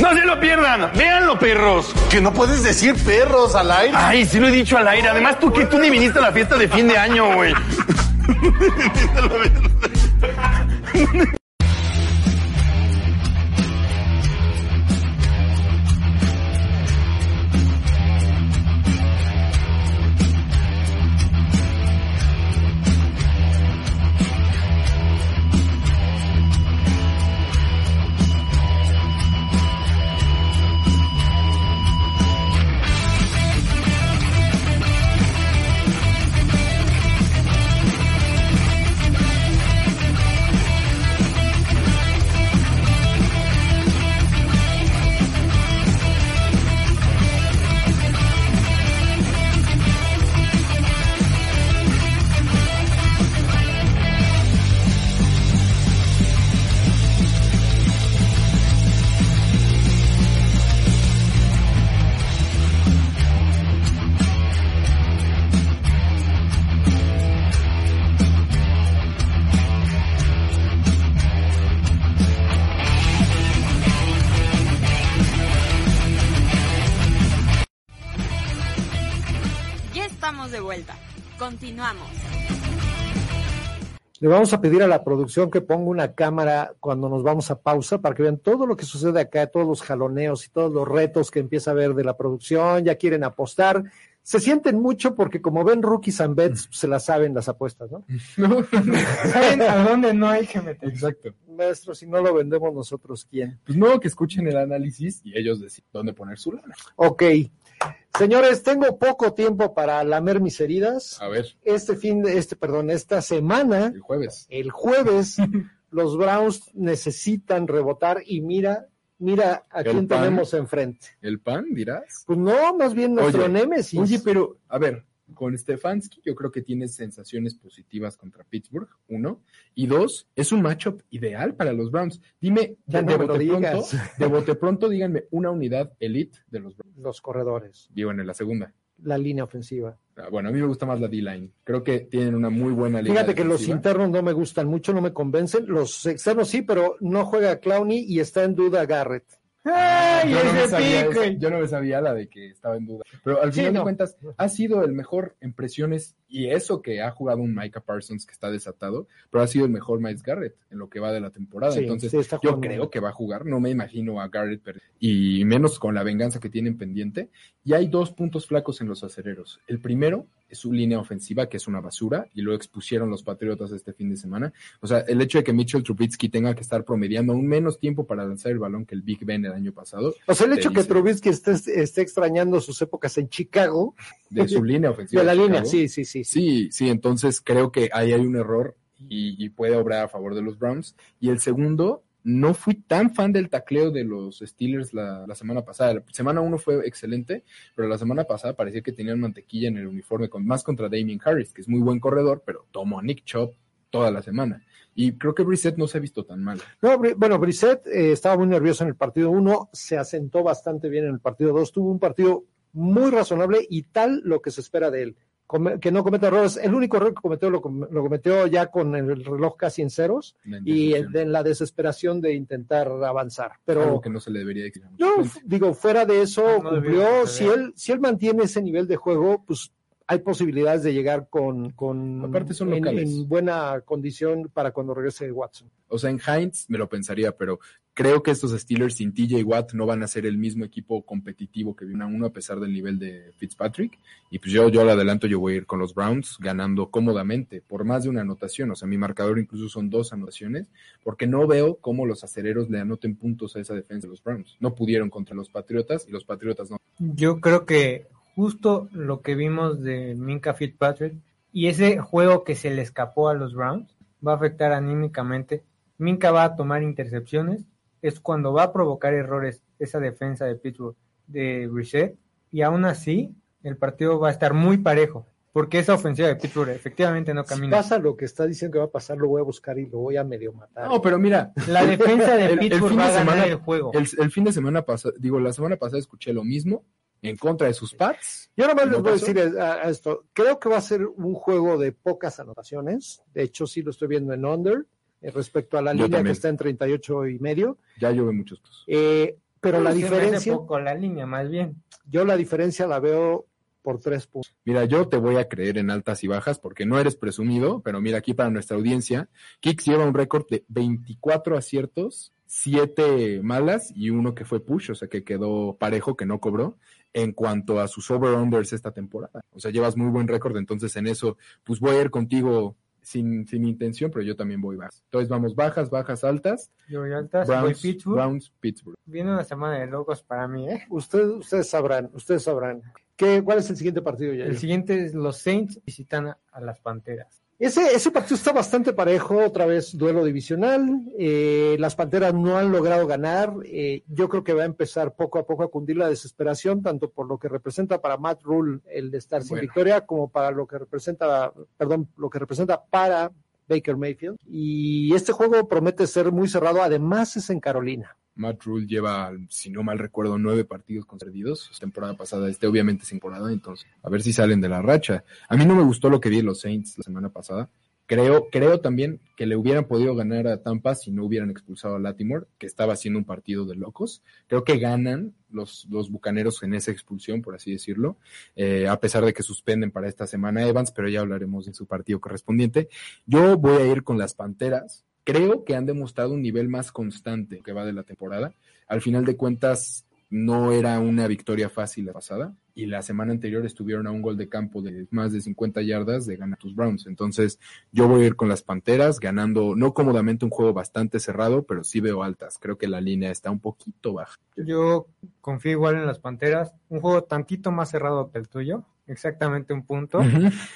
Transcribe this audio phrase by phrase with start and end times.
[0.00, 1.92] No se lo pierdan, véanlo, perros.
[2.08, 3.94] Que no puedes decir perros al aire.
[3.96, 5.08] Ay, sí lo he dicho al aire.
[5.08, 7.52] Además, tú que tú ni viniste a la fiesta de fin de año, güey.
[84.22, 87.60] Le vamos a pedir a la producción que ponga una cámara cuando nos vamos a
[87.60, 90.86] pausa para que vean todo lo que sucede acá, todos los jaloneos y todos los
[90.86, 93.82] retos que empieza a ver de la producción, ya quieren apostar.
[94.22, 97.90] Se sienten mucho porque como ven rookies and bets, se las saben las apuestas,
[98.36, 98.64] ¿no?
[99.32, 100.88] ¿Saben a dónde no hay que meter?
[100.88, 101.34] Exacto.
[101.48, 103.58] Maestro, si no lo vendemos nosotros, ¿quién?
[103.66, 106.76] Pues no, que escuchen el análisis y ellos deciden dónde poner su lana.
[106.94, 107.24] Ok.
[108.18, 111.20] Señores, tengo poco tiempo para lamer mis heridas.
[111.20, 114.46] A ver, Este fin de, este, perdón, esta semana, el jueves.
[114.50, 115.36] el jueves,
[115.90, 118.86] los Browns necesitan rebotar y mira,
[119.18, 120.20] mira a quién pan.
[120.24, 121.06] tenemos enfrente.
[121.22, 122.24] ¿El pan, dirás?
[122.26, 123.98] Pues no, más bien nuestro Oye, némesis.
[123.98, 129.42] Oye, pero, a ver, con Stefanski yo creo que tiene sensaciones positivas contra Pittsburgh, uno.
[129.74, 132.20] Y dos, es un matchup ideal para los Browns.
[132.40, 133.86] Dime, Ya de, no bote pronto,
[134.18, 136.96] de bote pronto, díganme una unidad elite de los Browns.
[136.98, 138.72] Los corredores, Digo, en la segunda.
[139.02, 139.98] la línea ofensiva.
[140.16, 141.50] Ah, Bueno, a mí me gusta más la D-line.
[141.64, 144.92] Creo que tienen una muy buena línea Fíjate que los internos no me gustan mucho,
[144.92, 145.66] no me convencen.
[145.66, 149.24] Los externos sí, pero no juega Clowney y está en duda Garrett.
[149.64, 151.22] ¡Ay, yo, no me sabía pico!
[151.22, 153.04] esa- yo no me sabía la de que estaba en duda.
[153.22, 157.00] Pero al Sí, final de cuentas, ha sido el mejor en presiones y eso que
[157.00, 160.56] ha jugado un Micah Parsons que está desatado, pero ha sido el mejor Miles Garrett
[160.70, 161.72] en lo que va de la temporada.
[161.74, 163.46] Sí, Entonces, sí, yo creo que va a jugar.
[163.46, 167.28] No me imagino a Garrett per- y menos con la venganza que tienen pendiente.
[167.64, 169.60] Y hay dos puntos flacos en los acereros.
[169.68, 173.92] El primero su línea ofensiva, que es una basura, y lo expusieron los Patriotas este
[173.92, 174.52] fin de semana.
[174.80, 178.06] O sea, el hecho de que Mitchell Trubisky tenga que estar promediando aún menos tiempo
[178.06, 180.70] para lanzar el balón que el Big Ben el año pasado, O sea, el hecho
[180.70, 183.94] que dice Trubisky esté, esté extrañando sus épocas en Chicago,
[184.30, 185.22] de su línea ofensiva.
[185.22, 186.24] de la línea, sí, sí, sí.
[186.24, 188.76] Sí, sí, entonces creo que ahí hay un error
[189.08, 190.94] y, y puede obrar a favor de los Browns.
[191.20, 195.94] Y el segundo, no fui tan fan del tacleo de los Steelers la, semana pasada.
[195.94, 199.86] La semana uno fue excelente, pero la semana pasada parecía que tenían mantequilla en el
[199.86, 203.24] uniforme, con, más contra Damien Harris, que es muy buen corredor, pero tomó a Nick
[203.24, 203.54] Chop
[203.90, 204.64] toda la semana.
[204.94, 206.60] Y creo que Brissett no se ha visto tan mal.
[206.82, 211.06] No, bueno, Brissett eh, estaba muy nervioso en el partido 1, se asentó bastante bien
[211.06, 214.90] en el partido 2, tuvo un partido muy razonable y tal lo que se espera
[214.90, 215.16] de él.
[215.80, 216.56] Que no cometa errores.
[216.56, 219.90] El único error que cometió lo, com- lo cometió ya con el reloj casi en
[219.90, 223.52] ceros y en, la desesperación de intentar avanzar.
[223.64, 224.88] Pero Algo que no se le debería exigir.
[224.98, 225.10] No,
[225.44, 227.26] digo, fuera de eso, No, no debió cumplió.
[227.26, 229.72] Si él, si él mantiene ese nivel de juego, pues
[230.06, 233.08] hay posibilidades de llegar con, con Aparte son en, locales.
[233.10, 235.70] en buena condición para cuando regrese Watson.
[235.88, 237.60] O sea, en Heinz me lo pensaría, pero
[237.94, 241.76] creo que estos Steelers sin TJ Watt no van a ser el mismo equipo competitivo
[241.76, 243.98] que viene a uno a pesar del nivel de Fitzpatrick.
[244.30, 247.60] Y pues yo, yo al adelanto, yo voy a ir con los Browns ganando cómodamente
[247.60, 248.70] por más de una anotación.
[248.70, 250.68] O sea, mi marcador incluso son dos anotaciones,
[251.02, 254.56] porque no veo cómo los acereros le anoten puntos a esa defensa de los Browns.
[254.60, 256.78] No pudieron contra los Patriotas y los Patriotas no.
[256.98, 261.14] Yo creo que justo lo que vimos de Minka Fitzpatrick
[261.52, 263.94] y ese juego que se le escapó a los Browns
[264.26, 265.62] va a afectar anímicamente.
[265.98, 267.66] Minka va a tomar intercepciones,
[268.02, 272.16] es cuando va a provocar errores esa defensa de Pittsburgh de Reset
[272.50, 276.70] y aún así el partido va a estar muy parejo porque esa ofensiva de Pittsburgh
[276.70, 277.76] efectivamente no Si camina.
[277.76, 279.98] pasa lo que está diciendo que va a pasar, lo voy a buscar y lo
[279.98, 280.88] voy a medio matar.
[280.88, 283.44] No, pero mira, La defensa de el, el Pittsburgh fin va de a ganar semana,
[283.52, 283.90] el juego.
[283.92, 286.84] el, el fin de semana pasado, digo, la semana pasada escuché lo mismo
[287.20, 288.50] en contra de sus Pats.
[288.56, 290.24] Yo nomás les ¿No voy a decir a, a esto.
[290.32, 293.22] Creo que va a ser un juego de pocas anotaciones.
[293.34, 294.84] De hecho, sí lo estoy viendo en under eh,
[295.30, 296.26] respecto a la Yo línea también.
[296.26, 297.78] que está en 38 y medio.
[298.00, 298.84] Ya llueve muchos casos.
[298.86, 301.76] Eh, pero la diferencia, poco la línea más bien.
[302.10, 303.46] yo la diferencia la veo
[303.82, 304.54] por tres puntos.
[304.64, 308.00] Mira, yo te voy a creer en altas y bajas porque no eres presumido, pero
[308.00, 309.28] mira aquí para nuestra audiencia,
[309.60, 314.94] Kicks lleva un récord de 24 aciertos, 7 malas y uno que fue push, o
[314.94, 316.76] sea que quedó parejo, que no cobró,
[317.12, 319.42] en cuanto a sus over-unders esta temporada.
[319.52, 323.46] O sea, llevas muy buen récord, entonces en eso, pues voy a ir contigo sin,
[323.46, 325.02] sin intención, pero yo también voy bajas.
[325.04, 328.14] Entonces vamos bajas, bajas, altas, Yo voy altas, voy Browns, Pittsburgh.
[328.14, 328.96] Browns, Pittsburgh.
[329.04, 330.84] Viene una semana de locos para mí, ¿eh?
[330.88, 332.82] Ustedes, ustedes sabrán, ustedes sabrán.
[333.16, 334.44] ¿Qué, ¿Cuál es el siguiente partido, ya?
[334.44, 337.41] El siguiente es los Saints visitan a las Panteras.
[337.58, 341.02] Ese, ese partido está bastante parejo, otra vez duelo divisional.
[341.16, 343.54] Eh, las Panteras no han logrado ganar.
[343.64, 347.10] Eh, yo creo que va a empezar poco a poco a cundir la desesperación, tanto
[347.10, 349.62] por lo que representa para Matt Rule el de estar sin Bueno.
[349.62, 353.30] victoria, como para lo que representa, perdón, lo que representa para
[353.68, 354.38] Baker Mayfield.
[354.44, 356.82] Y este juego promete ser muy cerrado.
[356.82, 358.16] Además es en Carolina.
[358.34, 361.70] Matt Rule lleva, si no mal recuerdo, nueve partidos concedidos.
[361.78, 365.24] Temporada pasada, este obviamente es temporada, entonces a ver si salen de la racha.
[365.48, 367.70] A mí no me gustó lo que vi de los Saints la semana pasada.
[368.06, 371.98] Creo, creo también que le hubieran podido ganar a Tampa si no hubieran expulsado a
[371.98, 374.22] Latimore, que estaba haciendo un partido de locos.
[374.48, 378.18] Creo que ganan los, los bucaneros en esa expulsión, por así decirlo,
[378.56, 381.86] eh, a pesar de que suspenden para esta semana Evans, pero ya hablaremos de su
[381.86, 382.88] partido correspondiente.
[383.24, 385.04] Yo voy a ir con las Panteras.
[385.24, 388.52] Creo que han demostrado un nivel más constante que va de la temporada.
[388.88, 392.54] Al final de cuentas, no era una victoria fácil la pasada.
[392.74, 396.24] Y la semana anterior estuvieron a un gol de campo de más de 50 yardas
[396.24, 397.06] de ganar tus Browns.
[397.06, 397.60] Entonces,
[397.92, 401.84] yo voy a ir con las Panteras, ganando no cómodamente un juego bastante cerrado, pero
[401.84, 402.56] sí veo altas.
[402.58, 404.38] Creo que la línea está un poquito baja.
[404.56, 405.06] Yo
[405.42, 406.72] confío igual en las Panteras.
[406.88, 410.20] Un juego tantito más cerrado que el tuyo, exactamente un punto,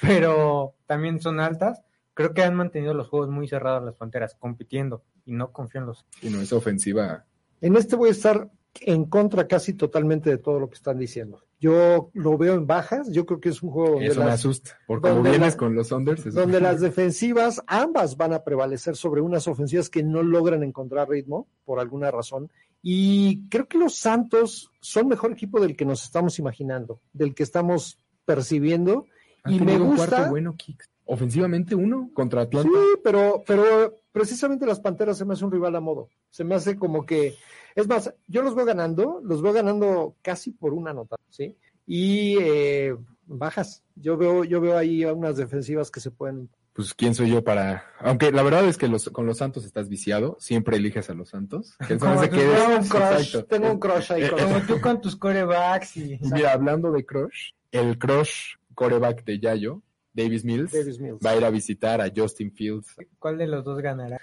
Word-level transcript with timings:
pero 0.01 0.75
también 0.85 1.19
son 1.19 1.39
altas. 1.39 1.81
Creo 2.17 2.33
que 2.33 2.41
han 2.41 2.55
mantenido 2.55 2.95
los 2.95 3.09
juegos 3.09 3.29
muy 3.29 3.47
cerrados 3.47 3.85
las 3.85 3.93
Panteras, 3.95 4.35
compitiendo, 4.39 5.03
y 5.23 5.33
no 5.33 5.51
confío 5.51 5.81
en 5.81 5.87
los... 5.87 6.03
Y 6.23 6.29
no, 6.29 6.41
esa 6.41 6.55
ofensiva. 6.55 7.25
En 7.61 7.75
este 7.75 7.95
voy 7.95 8.09
a 8.09 8.11
estar 8.11 8.49
en 8.81 9.05
contra 9.05 9.47
casi 9.47 9.73
totalmente 9.73 10.31
de 10.31 10.39
todo 10.39 10.59
lo 10.59 10.67
que 10.67 10.75
están 10.77 10.97
diciendo. 10.97 11.43
Yo 11.59 12.09
lo 12.15 12.35
veo 12.35 12.55
en 12.55 12.65
bajas. 12.65 13.11
Yo 13.11 13.27
creo 13.27 13.39
que 13.39 13.49
es 13.49 13.61
un 13.61 13.69
juego 13.69 13.91
donde 13.91 14.07
Eso 14.07 14.19
me 14.21 14.25
las- 14.25 14.35
asusta. 14.39 14.79
Porque 14.87 15.09
como 15.09 15.21
vienes 15.21 15.53
la- 15.53 15.57
con 15.57 15.75
los 15.75 15.91
Unders, 15.91 16.33
donde 16.33 16.59
las 16.59 16.81
defensivas 16.81 17.61
ambas 17.67 18.17
van 18.17 18.33
a 18.33 18.43
prevalecer 18.43 18.95
sobre 18.95 19.21
unas 19.21 19.47
ofensivas 19.47 19.87
que 19.89 20.01
no 20.01 20.23
logran 20.23 20.63
encontrar 20.63 21.09
ritmo 21.09 21.47
por 21.65 21.79
alguna 21.79 22.09
razón. 22.09 22.49
Y 22.81 23.47
creo 23.49 23.67
que 23.67 23.77
los 23.77 23.93
Santos 23.95 24.71
son 24.81 25.07
mejor 25.07 25.33
equipo 25.33 25.59
del 25.59 25.75
que 25.75 25.85
nos 25.85 26.03
estamos 26.03 26.39
imaginando, 26.39 26.99
del 27.13 27.35
que 27.35 27.43
estamos 27.43 27.99
percibiendo. 28.25 29.05
Han 29.43 29.53
y 29.53 29.59
me 29.59 29.77
gusta. 29.79 30.07
cuarto 30.07 30.29
bueno, 30.31 30.55
Kicks. 30.57 30.89
Ofensivamente 31.07 31.75
uno 31.75 32.09
contra 32.13 32.41
Atlanta. 32.41 32.69
Sí, 32.69 32.99
pero, 33.03 33.43
pero, 33.45 34.01
precisamente 34.11 34.65
las 34.65 34.79
Panteras 34.79 35.17
se 35.17 35.25
me 35.25 35.33
hace 35.33 35.45
un 35.45 35.51
rival 35.51 35.75
a 35.75 35.79
modo. 35.79 36.09
Se 36.29 36.43
me 36.43 36.55
hace 36.55 36.77
como 36.77 37.05
que, 37.05 37.35
es 37.75 37.87
más, 37.87 38.13
yo 38.27 38.41
los 38.41 38.55
veo 38.55 38.65
ganando, 38.65 39.21
los 39.23 39.41
veo 39.41 39.53
ganando 39.53 40.15
casi 40.21 40.51
por 40.51 40.73
una 40.73 40.93
nota, 40.93 41.15
¿sí? 41.29 41.55
Y 41.85 42.37
eh, 42.39 42.95
bajas. 43.25 43.83
Yo 43.95 44.17
veo, 44.17 44.43
yo 44.43 44.59
veo 44.61 44.77
ahí 44.77 45.05
unas 45.05 45.37
defensivas 45.37 45.89
que 45.91 45.99
se 45.99 46.11
pueden 46.11 46.49
pues 46.77 46.93
quién 46.93 47.15
soy 47.15 47.31
yo 47.31 47.43
para. 47.43 47.85
Aunque 47.99 48.31
la 48.31 48.43
verdad 48.43 48.63
es 48.65 48.77
que 48.77 48.87
los, 48.87 49.09
con 49.09 49.25
los 49.25 49.39
Santos 49.39 49.65
estás 49.65 49.89
viciado, 49.89 50.37
siempre 50.39 50.77
eliges 50.77 51.09
a 51.09 51.15
los 51.15 51.29
Santos. 51.29 51.75
Que 51.87 51.97
Como 51.97 52.21
que 52.21 52.27
tú, 52.27 52.35
eres- 52.35 52.53
tengo 52.59 52.77
un 52.77 52.87
crush, 52.87 53.43
tengo 53.49 53.71
un 53.71 53.79
crush 53.79 54.11
ahí 54.11 54.29
con 54.29 54.39
Como 54.39 54.59
tú 54.61 54.79
con 54.79 55.01
tus 55.01 55.15
corebacks 55.15 55.97
y... 55.97 56.13
Y 56.13 56.19
Mira, 56.21 56.53
hablando 56.53 56.91
de 56.91 57.03
crush, 57.03 57.53
el 57.71 57.97
crush 57.97 58.57
coreback 58.75 59.25
de 59.25 59.39
Yayo, 59.39 59.81
Davis 60.17 60.43
Mills, 60.43 60.71
Davis 60.71 60.99
Mills. 60.99 61.19
va 61.23 61.29
a 61.29 61.37
ir 61.37 61.45
a 61.45 61.51
visitar 61.51 62.01
a 62.01 62.11
Justin 62.13 62.51
Fields. 62.51 62.95
¿Cuál 63.19 63.37
de 63.37 63.45
los 63.45 63.63
dos 63.63 63.79
ganará? 63.79 64.19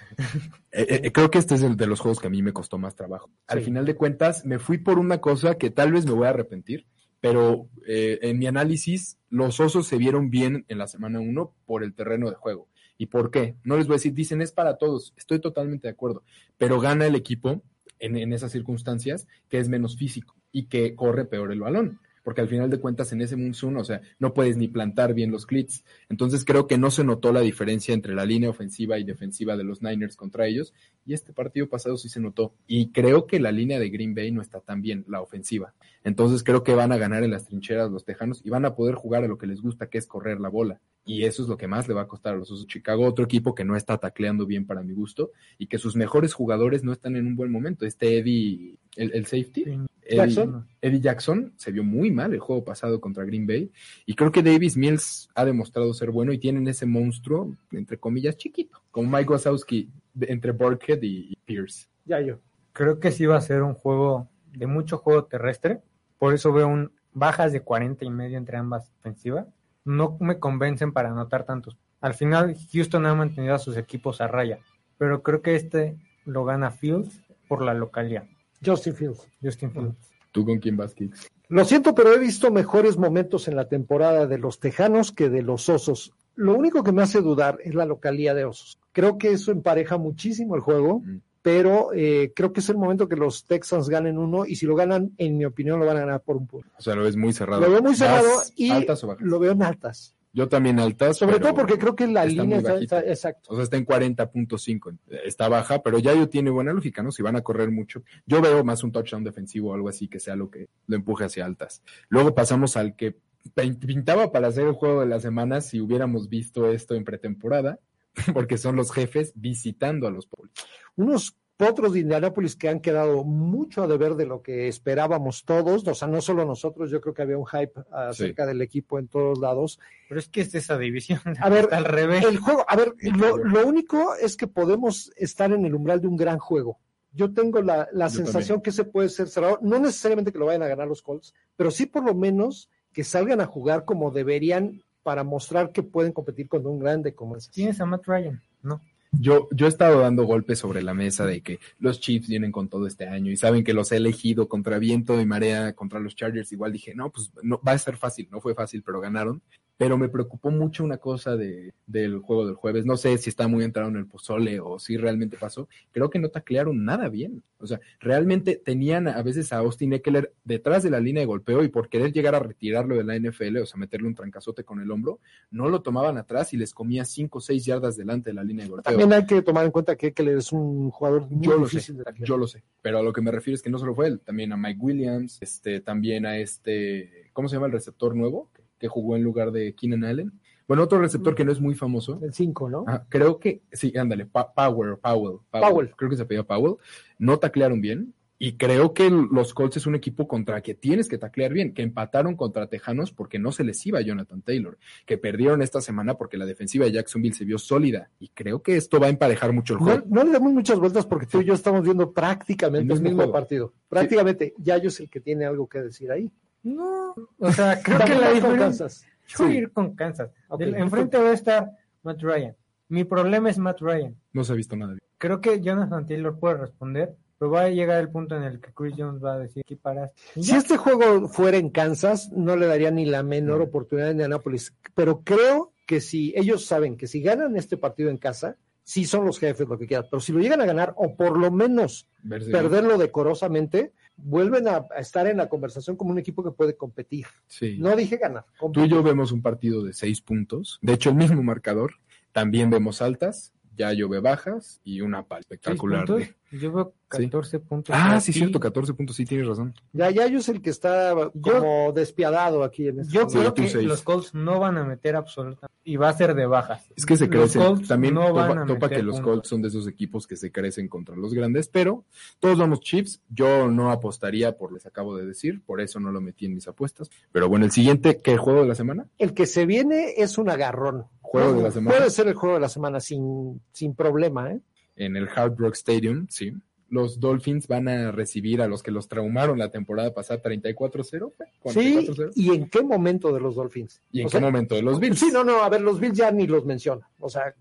Eh, 0.76 1.02
eh, 1.04 1.12
creo 1.12 1.30
que 1.30 1.38
este 1.38 1.54
es 1.54 1.62
el 1.62 1.76
de 1.76 1.86
los 1.86 2.00
juegos 2.00 2.18
que 2.18 2.26
a 2.26 2.30
mí 2.30 2.42
me 2.42 2.52
costó 2.52 2.78
más 2.78 2.96
trabajo. 2.96 3.30
Al 3.46 3.60
final 3.60 3.86
de 3.86 3.94
cuentas, 3.94 4.44
me 4.44 4.58
fui 4.58 4.78
por 4.78 4.98
una 4.98 5.20
cosa 5.20 5.56
que 5.56 5.70
tal 5.70 5.92
vez 5.92 6.04
me 6.04 6.10
voy 6.10 6.26
a 6.26 6.30
arrepentir, 6.30 6.88
pero 7.20 7.68
eh, 7.86 8.18
en 8.22 8.40
mi 8.40 8.48
análisis, 8.48 9.16
los 9.30 9.60
osos 9.60 9.86
se 9.86 9.98
vieron 9.98 10.30
bien 10.30 10.64
en 10.66 10.78
la 10.78 10.88
semana 10.88 11.20
1 11.20 11.54
por 11.64 11.84
el 11.84 11.94
terreno 11.94 12.28
de 12.28 12.34
juego. 12.34 12.68
¿Y 12.98 13.06
por 13.06 13.30
qué? 13.30 13.54
No 13.62 13.76
les 13.76 13.86
voy 13.86 13.94
a 13.94 13.98
decir, 13.98 14.14
dicen 14.14 14.42
es 14.42 14.50
para 14.50 14.76
todos, 14.76 15.14
estoy 15.16 15.40
totalmente 15.40 15.86
de 15.86 15.92
acuerdo, 15.92 16.24
pero 16.58 16.80
gana 16.80 17.06
el 17.06 17.14
equipo 17.14 17.62
en, 18.00 18.16
en 18.16 18.32
esas 18.32 18.50
circunstancias 18.50 19.28
que 19.48 19.60
es 19.60 19.68
menos 19.68 19.96
físico 19.96 20.34
y 20.50 20.66
que 20.66 20.96
corre 20.96 21.24
peor 21.24 21.52
el 21.52 21.60
balón. 21.60 22.00
Porque 22.24 22.40
al 22.40 22.48
final 22.48 22.70
de 22.70 22.80
cuentas 22.80 23.12
en 23.12 23.20
ese 23.22 23.36
monsoon, 23.36 23.76
o 23.76 23.84
sea, 23.84 24.00
no 24.18 24.34
puedes 24.34 24.56
ni 24.56 24.66
plantar 24.66 25.14
bien 25.14 25.30
los 25.30 25.46
clits. 25.46 25.84
Entonces 26.08 26.44
creo 26.44 26.66
que 26.66 26.78
no 26.78 26.90
se 26.90 27.04
notó 27.04 27.32
la 27.32 27.40
diferencia 27.40 27.94
entre 27.94 28.14
la 28.14 28.24
línea 28.24 28.50
ofensiva 28.50 28.98
y 28.98 29.04
defensiva 29.04 29.56
de 29.56 29.64
los 29.64 29.82
Niners 29.82 30.16
contra 30.16 30.46
ellos. 30.46 30.72
Y 31.06 31.14
este 31.14 31.32
partido 31.32 31.68
pasado 31.68 31.96
sí 31.96 32.08
se 32.08 32.20
notó. 32.20 32.54
Y 32.66 32.90
creo 32.90 33.26
que 33.26 33.38
la 33.38 33.52
línea 33.52 33.78
de 33.78 33.90
Green 33.90 34.14
Bay 34.14 34.32
no 34.32 34.40
está 34.40 34.60
tan 34.60 34.82
bien, 34.82 35.04
la 35.06 35.20
ofensiva. 35.20 35.74
Entonces 36.02 36.42
creo 36.42 36.64
que 36.64 36.74
van 36.74 36.92
a 36.92 36.96
ganar 36.96 37.22
en 37.22 37.30
las 37.30 37.46
trincheras 37.46 37.90
los 37.90 38.04
Tejanos 38.04 38.40
y 38.44 38.50
van 38.50 38.64
a 38.64 38.74
poder 38.74 38.94
jugar 38.94 39.22
a 39.22 39.28
lo 39.28 39.38
que 39.38 39.46
les 39.46 39.60
gusta, 39.60 39.88
que 39.88 39.98
es 39.98 40.06
correr 40.06 40.40
la 40.40 40.48
bola. 40.48 40.80
Y 41.04 41.24
eso 41.24 41.42
es 41.42 41.48
lo 41.48 41.58
que 41.58 41.68
más 41.68 41.86
le 41.86 41.94
va 41.94 42.02
a 42.02 42.08
costar 42.08 42.34
a 42.34 42.36
los 42.38 42.50
Osos 42.50 42.66
Chicago, 42.66 43.06
otro 43.06 43.24
equipo 43.26 43.54
que 43.54 43.64
no 43.64 43.76
está 43.76 43.98
tacleando 43.98 44.46
bien 44.46 44.66
para 44.66 44.82
mi 44.82 44.94
gusto 44.94 45.32
y 45.58 45.66
que 45.66 45.78
sus 45.78 45.96
mejores 45.96 46.32
jugadores 46.32 46.82
no 46.82 46.92
están 46.92 47.16
en 47.16 47.26
un 47.26 47.36
buen 47.36 47.52
momento. 47.52 47.84
Este 47.84 48.18
Eddie, 48.18 48.76
el, 48.96 49.26
safety, 49.26 49.64
Jackson. 50.10 50.66
Eddie 50.80 51.00
Jackson 51.00 51.52
se 51.56 51.72
vio 51.72 51.82
muy 51.84 52.10
mal 52.10 52.32
el 52.34 52.40
juego 52.40 52.64
pasado 52.64 53.00
contra 53.00 53.24
Green 53.24 53.46
Bay 53.46 53.70
y 54.06 54.14
creo 54.14 54.30
que 54.32 54.42
Davis 54.42 54.76
Mills 54.76 55.28
ha 55.34 55.44
demostrado 55.44 55.92
ser 55.94 56.10
bueno 56.10 56.32
y 56.32 56.38
tienen 56.38 56.66
ese 56.68 56.86
monstruo, 56.86 57.54
entre 57.72 57.98
comillas, 57.98 58.36
chiquito, 58.36 58.82
como 58.90 59.16
Mike 59.16 59.32
Wazowski 59.32 59.90
de- 60.12 60.26
entre 60.32 60.52
Burkhead 60.52 61.00
y, 61.02 61.32
y 61.32 61.36
Pierce. 61.44 61.88
Ya 62.04 62.20
yo. 62.20 62.38
Creo 62.72 63.00
que 63.00 63.10
sí 63.12 63.24
va 63.26 63.36
a 63.36 63.40
ser 63.40 63.62
un 63.62 63.74
juego 63.74 64.28
de 64.52 64.66
mucho 64.66 64.98
juego 64.98 65.24
terrestre. 65.24 65.80
Por 66.18 66.34
eso 66.34 66.52
veo 66.52 66.68
un 66.68 66.92
bajas 67.12 67.52
de 67.52 67.60
40 67.62 68.04
y 68.04 68.10
medio 68.10 68.36
entre 68.38 68.56
ambas 68.56 68.90
ofensivas. 68.98 69.46
No 69.84 70.16
me 70.20 70.38
convencen 70.38 70.92
para 70.92 71.10
anotar 71.10 71.44
tantos. 71.44 71.76
Al 72.00 72.14
final, 72.14 72.56
Houston 72.72 73.06
ha 73.06 73.14
mantenido 73.14 73.54
a 73.54 73.58
sus 73.58 73.76
equipos 73.76 74.20
a 74.20 74.26
raya. 74.28 74.58
Pero 74.98 75.22
creo 75.22 75.40
que 75.42 75.54
este 75.56 75.96
lo 76.24 76.44
gana 76.44 76.70
Fields 76.70 77.20
por 77.48 77.62
la 77.62 77.74
localidad. 77.74 78.24
Justin 78.64 78.94
Fields. 78.94 79.28
Justin 79.42 79.70
Fields. 79.70 79.94
¿Tú 80.32 80.44
con 80.44 80.58
quién 80.58 80.76
vas, 80.76 80.94
Kicks? 80.94 81.28
Lo 81.48 81.64
siento, 81.64 81.94
pero 81.94 82.12
he 82.12 82.18
visto 82.18 82.50
mejores 82.50 82.96
momentos 82.96 83.46
en 83.48 83.54
la 83.56 83.68
temporada 83.68 84.26
de 84.26 84.38
los 84.38 84.58
Tejanos 84.58 85.12
que 85.12 85.28
de 85.28 85.42
los 85.42 85.68
Osos. 85.68 86.12
Lo 86.34 86.54
único 86.56 86.82
que 86.82 86.90
me 86.92 87.02
hace 87.02 87.20
dudar 87.20 87.58
es 87.62 87.74
la 87.74 87.84
localidad 87.86 88.34
de 88.34 88.44
Osos. 88.44 88.78
Creo 88.92 89.18
que 89.18 89.30
eso 89.32 89.52
empareja 89.52 89.96
muchísimo 89.98 90.56
el 90.56 90.60
juego, 90.62 91.00
Mm. 91.00 91.18
pero 91.42 91.90
eh, 91.94 92.32
creo 92.34 92.52
que 92.52 92.60
es 92.60 92.68
el 92.70 92.78
momento 92.78 93.08
que 93.08 93.16
los 93.16 93.44
Texans 93.44 93.88
ganen 93.88 94.18
uno 94.18 94.44
y 94.46 94.56
si 94.56 94.66
lo 94.66 94.74
ganan, 94.74 95.12
en 95.18 95.36
mi 95.36 95.44
opinión, 95.44 95.78
lo 95.78 95.86
van 95.86 95.98
a 95.98 96.00
ganar 96.00 96.22
por 96.22 96.36
un 96.36 96.46
punto. 96.48 96.66
O 96.78 96.82
sea, 96.82 96.94
lo 96.96 97.04
ves 97.04 97.16
muy 97.16 97.32
cerrado. 97.32 97.60
Lo 97.60 97.70
veo 97.70 97.82
muy 97.82 97.94
cerrado 97.94 98.26
¿Vas 98.36 98.52
y 98.56 98.70
altas 98.70 99.04
o 99.04 99.08
bajas? 99.08 99.22
lo 99.24 99.38
veo 99.38 99.52
en 99.52 99.62
altas. 99.62 100.13
Yo 100.34 100.48
también 100.48 100.78
altas. 100.80 101.16
Sobre 101.16 101.38
todo 101.38 101.54
porque 101.54 101.78
creo 101.78 101.94
que 101.94 102.06
la 102.08 102.24
está 102.26 102.42
línea 102.42 102.58
está, 102.58 102.78
está- 102.80 103.00
exacto. 103.00 103.52
O 103.52 103.54
sea, 103.54 103.62
está 103.64 103.76
en 103.76 103.86
40.5. 103.86 104.98
Está 105.24 105.48
baja, 105.48 105.82
pero 105.82 105.98
Yayo 106.00 106.28
tiene 106.28 106.50
buena 106.50 106.72
lógica, 106.72 107.02
¿no? 107.02 107.12
Si 107.12 107.22
van 107.22 107.36
a 107.36 107.42
correr 107.42 107.70
mucho. 107.70 108.02
Yo 108.26 108.42
veo 108.42 108.64
más 108.64 108.82
un 108.82 108.90
touchdown 108.92 109.22
defensivo 109.24 109.70
o 109.70 109.74
algo 109.74 109.88
así 109.88 110.08
que 110.08 110.18
sea 110.20 110.34
lo 110.36 110.50
que 110.50 110.68
lo 110.88 110.96
empuje 110.96 111.24
hacia 111.24 111.46
altas. 111.46 111.82
Luego 112.08 112.34
pasamos 112.34 112.76
al 112.76 112.96
que 112.96 113.16
pin- 113.54 113.78
pintaba 113.78 114.32
para 114.32 114.48
hacer 114.48 114.66
el 114.66 114.72
juego 114.74 115.00
de 115.02 115.06
la 115.06 115.20
semana 115.20 115.60
si 115.60 115.80
hubiéramos 115.80 116.28
visto 116.28 116.68
esto 116.70 116.94
en 116.96 117.04
pretemporada, 117.04 117.78
porque 118.34 118.58
son 118.58 118.74
los 118.76 118.90
jefes 118.92 119.32
visitando 119.36 120.06
a 120.08 120.10
los 120.10 120.26
Paul. 120.26 120.50
Unos 120.96 121.36
potros 121.56 121.92
de 121.92 122.00
Indianápolis 122.00 122.56
que 122.56 122.68
han 122.68 122.80
quedado 122.80 123.24
mucho 123.24 123.82
a 123.82 123.86
deber 123.86 124.14
de 124.14 124.26
lo 124.26 124.42
que 124.42 124.68
esperábamos 124.68 125.44
todos, 125.44 125.86
o 125.86 125.94
sea, 125.94 126.08
no 126.08 126.20
solo 126.20 126.44
nosotros, 126.44 126.90
yo 126.90 127.00
creo 127.00 127.14
que 127.14 127.22
había 127.22 127.38
un 127.38 127.46
hype 127.46 127.80
acerca 127.90 128.46
del 128.46 128.60
equipo 128.62 128.98
en 128.98 129.08
todos 129.08 129.38
lados. 129.38 129.78
Pero 130.08 130.20
es 130.20 130.28
que 130.28 130.40
es 130.40 130.52
de 130.52 130.58
esa 130.58 130.76
división. 130.78 131.20
A 131.40 131.48
ver, 131.48 131.68
al 131.72 131.84
revés. 131.84 132.24
El 132.24 132.38
juego, 132.38 132.64
a 132.68 132.76
ver, 132.76 132.94
lo, 133.16 133.36
lo 133.36 133.66
único 133.66 134.14
es 134.16 134.36
que 134.36 134.46
podemos 134.46 135.12
estar 135.16 135.52
en 135.52 135.64
el 135.64 135.74
umbral 135.74 136.00
de 136.00 136.08
un 136.08 136.16
gran 136.16 136.38
juego. 136.38 136.78
Yo 137.12 137.32
tengo 137.32 137.62
la, 137.62 137.88
la 137.92 138.08
Yo 138.08 138.16
sensación 138.16 138.60
que 138.60 138.70
ese 138.70 138.84
puede 138.84 139.08
ser 139.08 139.28
cerrado, 139.28 139.58
no 139.62 139.78
necesariamente 139.78 140.32
que 140.32 140.38
lo 140.38 140.46
vayan 140.46 140.62
a 140.62 140.68
ganar 140.68 140.88
los 140.88 141.02
Colts, 141.02 141.32
pero 141.56 141.70
sí 141.70 141.86
por 141.86 142.04
lo 142.04 142.14
menos 142.14 142.68
que 142.92 143.04
salgan 143.04 143.40
a 143.40 143.46
jugar 143.46 143.84
como 143.84 144.10
deberían 144.10 144.82
para 145.04 145.22
mostrar 145.22 145.70
que 145.70 145.82
pueden 145.82 146.12
competir 146.12 146.48
con 146.48 146.66
un 146.66 146.80
grande 146.80 147.14
como 147.14 147.36
ese. 147.36 147.50
Tienes 147.52 147.80
a 147.80 147.86
Matt 147.86 148.06
Ryan, 148.06 148.42
¿no? 148.62 148.80
Yo, 149.20 149.48
yo 149.52 149.66
he 149.66 149.68
estado 149.68 150.00
dando 150.00 150.24
golpes 150.24 150.58
sobre 150.58 150.82
la 150.82 150.94
mesa 150.94 151.26
de 151.26 151.40
que 151.40 151.58
los 151.78 152.00
Chiefs 152.00 152.28
vienen 152.28 152.52
con 152.52 152.68
todo 152.68 152.86
este 152.86 153.08
año 153.08 153.30
y 153.30 153.36
saben 153.36 153.64
que 153.64 153.74
los 153.74 153.92
he 153.92 153.96
elegido 153.96 154.48
contra 154.48 154.78
viento 154.78 155.20
y 155.20 155.26
marea 155.26 155.74
contra 155.74 156.00
los 156.00 156.16
Chargers. 156.16 156.52
Igual 156.52 156.72
dije, 156.72 156.94
no, 156.94 157.10
pues 157.10 157.32
no, 157.42 157.60
va 157.66 157.72
a 157.72 157.78
ser 157.78 157.96
fácil. 157.96 158.28
No 158.30 158.40
fue 158.40 158.54
fácil, 158.54 158.82
pero 158.82 159.00
ganaron. 159.00 159.42
Pero 159.76 159.98
me 159.98 160.08
preocupó 160.08 160.50
mucho 160.50 160.84
una 160.84 160.98
cosa 160.98 161.36
de, 161.36 161.74
del 161.86 162.18
juego 162.18 162.46
del 162.46 162.54
jueves. 162.54 162.86
No 162.86 162.96
sé 162.96 163.18
si 163.18 163.30
está 163.30 163.48
muy 163.48 163.64
entrado 163.64 163.88
en 163.88 163.96
el 163.96 164.06
pozole 164.06 164.60
o 164.60 164.78
si 164.78 164.96
realmente 164.96 165.36
pasó. 165.36 165.68
Creo 165.90 166.10
que 166.10 166.20
no 166.20 166.28
taclearon 166.28 166.84
nada 166.84 167.08
bien. 167.08 167.42
O 167.58 167.66
sea, 167.66 167.80
realmente 167.98 168.60
tenían 168.62 169.08
a 169.08 169.22
veces 169.22 169.52
a 169.52 169.58
Austin 169.58 169.94
Eckler 169.94 170.32
detrás 170.44 170.82
de 170.82 170.90
la 170.90 171.00
línea 171.00 171.22
de 171.22 171.26
golpeo 171.26 171.64
y 171.64 171.68
por 171.68 171.88
querer 171.88 172.12
llegar 172.12 172.34
a 172.34 172.38
retirarlo 172.40 172.94
de 172.94 173.04
la 173.04 173.18
NFL, 173.18 173.56
o 173.58 173.66
sea, 173.66 173.80
meterle 173.80 174.06
un 174.06 174.14
trancazote 174.14 174.64
con 174.64 174.80
el 174.80 174.90
hombro, 174.90 175.18
no 175.50 175.68
lo 175.68 175.80
tomaban 175.80 176.18
atrás 176.18 176.52
y 176.52 176.58
les 176.58 176.74
comía 176.74 177.04
5 177.04 177.38
o 177.38 177.40
6 177.40 177.64
yardas 177.64 177.96
delante 177.96 178.30
de 178.30 178.34
la 178.34 178.44
línea 178.44 178.64
de 178.64 178.70
golpeo. 178.70 178.92
También 178.92 179.12
hay 179.12 179.26
que 179.26 179.40
tomar 179.42 179.64
en 179.64 179.70
cuenta 179.70 179.96
que 179.96 180.08
Eckler 180.08 180.38
es 180.38 180.52
un 180.52 180.90
jugador 180.90 181.28
muy 181.30 181.46
Yo 181.46 181.56
lo 181.56 181.66
sé, 181.66 181.76
difícil 181.76 181.96
de 181.96 182.04
taclear. 182.04 182.28
yo 182.28 182.36
lo 182.36 182.46
sé, 182.46 182.62
pero 182.82 182.98
a 182.98 183.02
lo 183.02 183.12
que 183.12 183.22
me 183.22 183.30
refiero 183.30 183.54
es 183.54 183.62
que 183.62 183.70
no 183.70 183.78
solo 183.78 183.94
fue 183.94 184.08
él, 184.08 184.20
también 184.20 184.52
a 184.52 184.56
Mike 184.56 184.80
Williams, 184.80 185.38
este, 185.40 185.80
también 185.80 186.26
a 186.26 186.36
este, 186.36 187.30
¿cómo 187.32 187.48
se 187.48 187.56
llama 187.56 187.66
el 187.66 187.72
receptor 187.72 188.14
nuevo? 188.14 188.50
Que, 188.84 188.88
jugó 188.88 189.16
en 189.16 189.22
lugar 189.22 189.50
de 189.50 189.74
Keenan 189.74 190.04
Allen. 190.04 190.32
Bueno, 190.66 190.82
otro 190.82 190.98
receptor 190.98 191.34
que 191.34 191.44
no 191.44 191.52
es 191.52 191.60
muy 191.60 191.74
famoso. 191.74 192.18
El 192.22 192.32
5, 192.32 192.70
¿no? 192.70 192.84
Ah, 192.88 193.04
creo 193.08 193.38
que, 193.38 193.62
sí, 193.72 193.92
ándale, 193.96 194.24
Pa- 194.26 194.52
Power, 194.54 194.96
Powell, 194.98 195.38
Powell. 195.50 195.90
creo 195.96 196.10
que 196.10 196.16
se 196.16 196.24
pedía 196.24 196.42
Powell, 196.42 196.76
no 197.18 197.38
taclearon 197.38 197.80
bien. 197.80 198.14
Y 198.36 198.56
creo 198.56 198.92
que 198.92 199.08
los 199.10 199.54
Colts 199.54 199.76
es 199.76 199.86
un 199.86 199.94
equipo 199.94 200.26
contra 200.26 200.60
que 200.60 200.74
tienes 200.74 201.08
que 201.08 201.18
taclear 201.18 201.52
bien, 201.52 201.72
que 201.72 201.82
empataron 201.82 202.34
contra 202.34 202.66
Tejanos 202.66 203.12
porque 203.12 203.38
no 203.38 203.52
se 203.52 203.62
les 203.62 203.86
iba 203.86 204.00
Jonathan 204.00 204.42
Taylor, 204.42 204.76
que 205.06 205.16
perdieron 205.16 205.62
esta 205.62 205.80
semana 205.80 206.14
porque 206.14 206.36
la 206.36 206.44
defensiva 206.44 206.84
de 206.84 206.92
Jacksonville 206.92 207.34
se 207.34 207.44
vio 207.44 207.58
sólida. 207.58 208.10
Y 208.18 208.28
creo 208.30 208.60
que 208.60 208.76
esto 208.76 208.98
va 208.98 209.06
a 209.06 209.10
emparejar 209.10 209.52
mucho 209.52 209.74
el 209.74 209.78
juego. 209.80 210.02
no 210.10 210.24
le 210.24 210.32
damos 210.32 210.52
muchas 210.52 210.78
vueltas 210.78 211.06
porque 211.06 211.26
tú 211.26 211.40
y 211.40 211.44
yo 211.44 211.54
estamos 211.54 211.82
viendo 211.84 212.12
prácticamente 212.12 212.92
El 212.92 212.98
el 212.98 213.04
mismo 213.04 213.30
partido. 213.30 213.72
Prácticamente, 213.88 214.52
Yayo 214.58 214.88
es 214.88 214.98
el 215.00 215.08
que 215.08 215.20
tiene 215.20 215.44
algo 215.46 215.68
que 215.68 215.80
decir 215.82 216.10
ahí. 216.10 216.30
No, 216.64 217.14
o 217.38 217.52
sea, 217.52 217.80
creo 217.84 217.98
que 218.00 218.14
la 218.14 218.26
con 218.26 218.34
diferencia. 218.34 218.58
Kansas. 218.58 219.06
Yo 219.28 219.44
voy 219.44 219.54
a 219.56 219.58
ir 219.58 219.72
con 219.72 219.94
Kansas. 219.94 220.30
Del- 220.58 220.74
enfrente 220.74 221.16
va 221.18 221.30
a 221.30 221.32
estar 221.34 221.70
Matt 222.02 222.20
Ryan. 222.22 222.54
Mi 222.88 223.04
problema 223.04 223.48
es 223.50 223.58
Matt 223.58 223.80
Ryan. 223.80 224.14
No 224.32 224.44
se 224.44 224.52
ha 224.52 224.56
visto 224.56 224.76
nada 224.76 224.92
bien. 224.92 225.00
Creo 225.18 225.40
que 225.40 225.60
Jonathan 225.60 226.06
Taylor 226.06 226.38
puede 226.38 226.56
responder, 226.58 227.14
pero 227.38 227.50
va 227.50 227.62
a 227.62 227.68
llegar 227.70 228.00
el 228.00 228.10
punto 228.10 228.36
en 228.36 228.42
el 228.42 228.60
que 228.60 228.72
Chris 228.74 228.94
Jones 228.98 229.24
va 229.24 229.34
a 229.34 229.38
decir 229.38 229.62
aquí 229.64 229.76
paraste. 229.76 230.20
Y 230.36 230.42
Si 230.42 230.54
este 230.56 230.76
juego 230.76 231.28
fuera 231.28 231.56
en 231.56 231.70
Kansas, 231.70 232.30
no 232.32 232.56
le 232.56 232.66
daría 232.66 232.90
ni 232.90 233.06
la 233.06 233.22
menor 233.22 233.58
No. 233.58 233.64
oportunidad 233.64 234.08
a 234.08 234.12
Indianapolis. 234.12 234.74
Pero 234.94 235.22
creo 235.24 235.72
que 235.86 236.00
si 236.00 236.32
ellos 236.36 236.66
saben 236.66 236.96
que 236.96 237.06
si 237.06 237.20
ganan 237.22 237.56
este 237.56 237.76
partido 237.78 238.10
en 238.10 238.18
casa, 238.18 238.56
sí 238.82 239.06
son 239.06 239.24
los 239.24 239.38
jefes 239.38 239.66
lo 239.66 239.78
que 239.78 239.86
quieran. 239.86 240.06
Pero 240.10 240.20
si 240.20 240.32
lo 240.32 240.40
llegan 240.40 240.60
a 240.60 240.66
ganar, 240.66 240.92
o 240.96 241.16
por 241.16 241.38
lo 241.38 241.50
menos 241.50 242.06
Verse- 242.22 242.50
perderlo 242.50 242.98
decorosamente, 242.98 243.92
vuelven 244.16 244.68
a, 244.68 244.86
a 244.94 245.00
estar 245.00 245.26
en 245.26 245.36
la 245.38 245.48
conversación 245.48 245.96
como 245.96 246.10
un 246.12 246.18
equipo 246.18 246.42
que 246.44 246.50
puede 246.50 246.76
competir. 246.76 247.26
Sí. 247.46 247.76
No 247.78 247.94
dije 247.96 248.16
ganar. 248.16 248.44
Tú 248.72 248.84
y 248.84 248.88
yo 248.88 249.02
vemos 249.02 249.32
un 249.32 249.42
partido 249.42 249.82
de 249.82 249.92
seis 249.92 250.20
puntos. 250.20 250.78
De 250.82 250.92
hecho, 250.94 251.10
el 251.10 251.16
mismo 251.16 251.42
marcador. 251.42 251.94
También 252.32 252.70
vemos 252.70 253.00
altas. 253.02 253.52
ya 253.76 253.92
ve 254.08 254.20
bajas 254.20 254.80
y 254.84 255.00
una 255.00 255.26
pal 255.26 255.40
espectacular. 255.40 256.06
de- 256.06 256.34
Yo 256.60 256.72
veo 256.72 256.94
Sí. 257.10 257.24
14 257.28 257.60
puntos. 257.60 257.94
Ah, 257.96 258.20
sí, 258.20 258.32
cierto, 258.32 258.58
14 258.58 258.92
puntos, 258.94 259.14
sí, 259.14 259.24
tienes 259.24 259.46
razón. 259.46 259.72
Ya, 259.92 260.10
ya 260.10 260.26
yo 260.26 260.38
es 260.38 260.48
el 260.48 260.60
que 260.60 260.70
está 260.70 261.14
como 261.40 261.92
despiadado 261.92 262.64
aquí 262.64 262.88
en 262.88 263.00
este 263.00 263.12
Yo 263.12 263.20
momento. 263.26 263.40
creo 263.40 263.54
que 263.54 263.68
seis. 263.68 263.86
los 263.86 264.02
Colts 264.02 264.34
no 264.34 264.58
van 264.58 264.78
a 264.78 264.84
meter 264.84 265.14
absolutamente. 265.14 265.72
Y 265.84 265.96
va 265.96 266.08
a 266.08 266.12
ser 266.14 266.34
de 266.34 266.46
bajas. 266.46 266.82
Es 266.96 267.06
que 267.06 267.16
se 267.16 267.26
Los 267.28 267.52
crecen. 267.52 267.62
Colts 267.62 267.86
También 267.88 268.14
no 268.14 268.32
van 268.32 268.48
topa, 268.48 268.62
a 268.62 268.66
topa 268.66 268.86
meter 268.86 268.98
que 268.98 269.02
los 269.04 269.16
puntos. 269.16 269.30
Colts 269.32 269.48
son 269.48 269.62
de 269.62 269.68
esos 269.68 269.86
equipos 269.86 270.26
que 270.26 270.34
se 270.34 270.50
crecen 270.50 270.88
contra 270.88 271.14
los 271.14 271.32
grandes, 271.34 271.68
pero 271.68 272.04
todos 272.40 272.58
vamos 272.58 272.80
Chiefs. 272.80 273.20
Yo 273.28 273.68
no 273.70 273.92
apostaría 273.92 274.56
por 274.56 274.72
les 274.72 274.84
acabo 274.86 275.16
de 275.16 275.24
decir, 275.24 275.62
por 275.64 275.80
eso 275.80 276.00
no 276.00 276.10
lo 276.10 276.20
metí 276.20 276.46
en 276.46 276.54
mis 276.54 276.66
apuestas. 276.66 277.10
Pero 277.30 277.48
bueno, 277.48 277.64
el 277.64 277.70
siguiente, 277.70 278.20
¿qué 278.22 278.36
juego 278.38 278.62
de 278.62 278.68
la 278.68 278.74
semana? 278.74 279.06
El 279.18 279.34
que 279.34 279.46
se 279.46 279.66
viene 279.66 280.14
es 280.16 280.36
un 280.36 280.48
agarrón. 280.50 281.04
Juego 281.20 281.52
de 281.54 281.62
la 281.62 281.70
semana. 281.70 281.96
Puede 281.96 282.10
ser 282.10 282.26
el 282.26 282.34
juego 282.34 282.56
de 282.56 282.60
la 282.62 282.68
semana 282.68 282.98
sin, 282.98 283.60
sin 283.72 283.94
problema, 283.94 284.50
¿eh? 284.50 284.60
En 284.96 285.16
el 285.16 285.28
Hard 285.28 285.56
Rock 285.56 285.74
Stadium, 285.74 286.26
sí. 286.28 286.52
Los 286.90 287.18
Dolphins 287.18 287.66
van 287.66 287.88
a 287.88 288.12
recibir 288.12 288.62
a 288.62 288.68
los 288.68 288.82
que 288.82 288.92
los 288.92 289.08
traumaron 289.08 289.58
la 289.58 289.70
temporada 289.70 290.14
pasada 290.14 290.40
34-0. 290.42 291.32
¿fue? 291.32 291.72
Sí, 291.72 292.06
44-0. 292.06 292.30
¿y 292.36 292.50
en 292.50 292.68
qué 292.68 292.82
momento 292.82 293.32
de 293.32 293.40
los 293.40 293.56
Dolphins? 293.56 294.00
¿Y 294.12 294.20
en 294.20 294.26
O 294.26 294.28
qué 294.28 294.38
sea, 294.38 294.40
momento 294.40 294.76
de 294.76 294.82
los 294.82 295.00
Bills? 295.00 295.18
Sí, 295.18 295.30
no, 295.32 295.42
no, 295.42 295.62
a 295.62 295.68
ver, 295.68 295.80
los 295.80 295.98
Bills 295.98 296.16
ya 296.16 296.30
ni 296.30 296.46
los 296.46 296.64
menciona. 296.64 297.08
O 297.18 297.28
sea, 297.28 297.54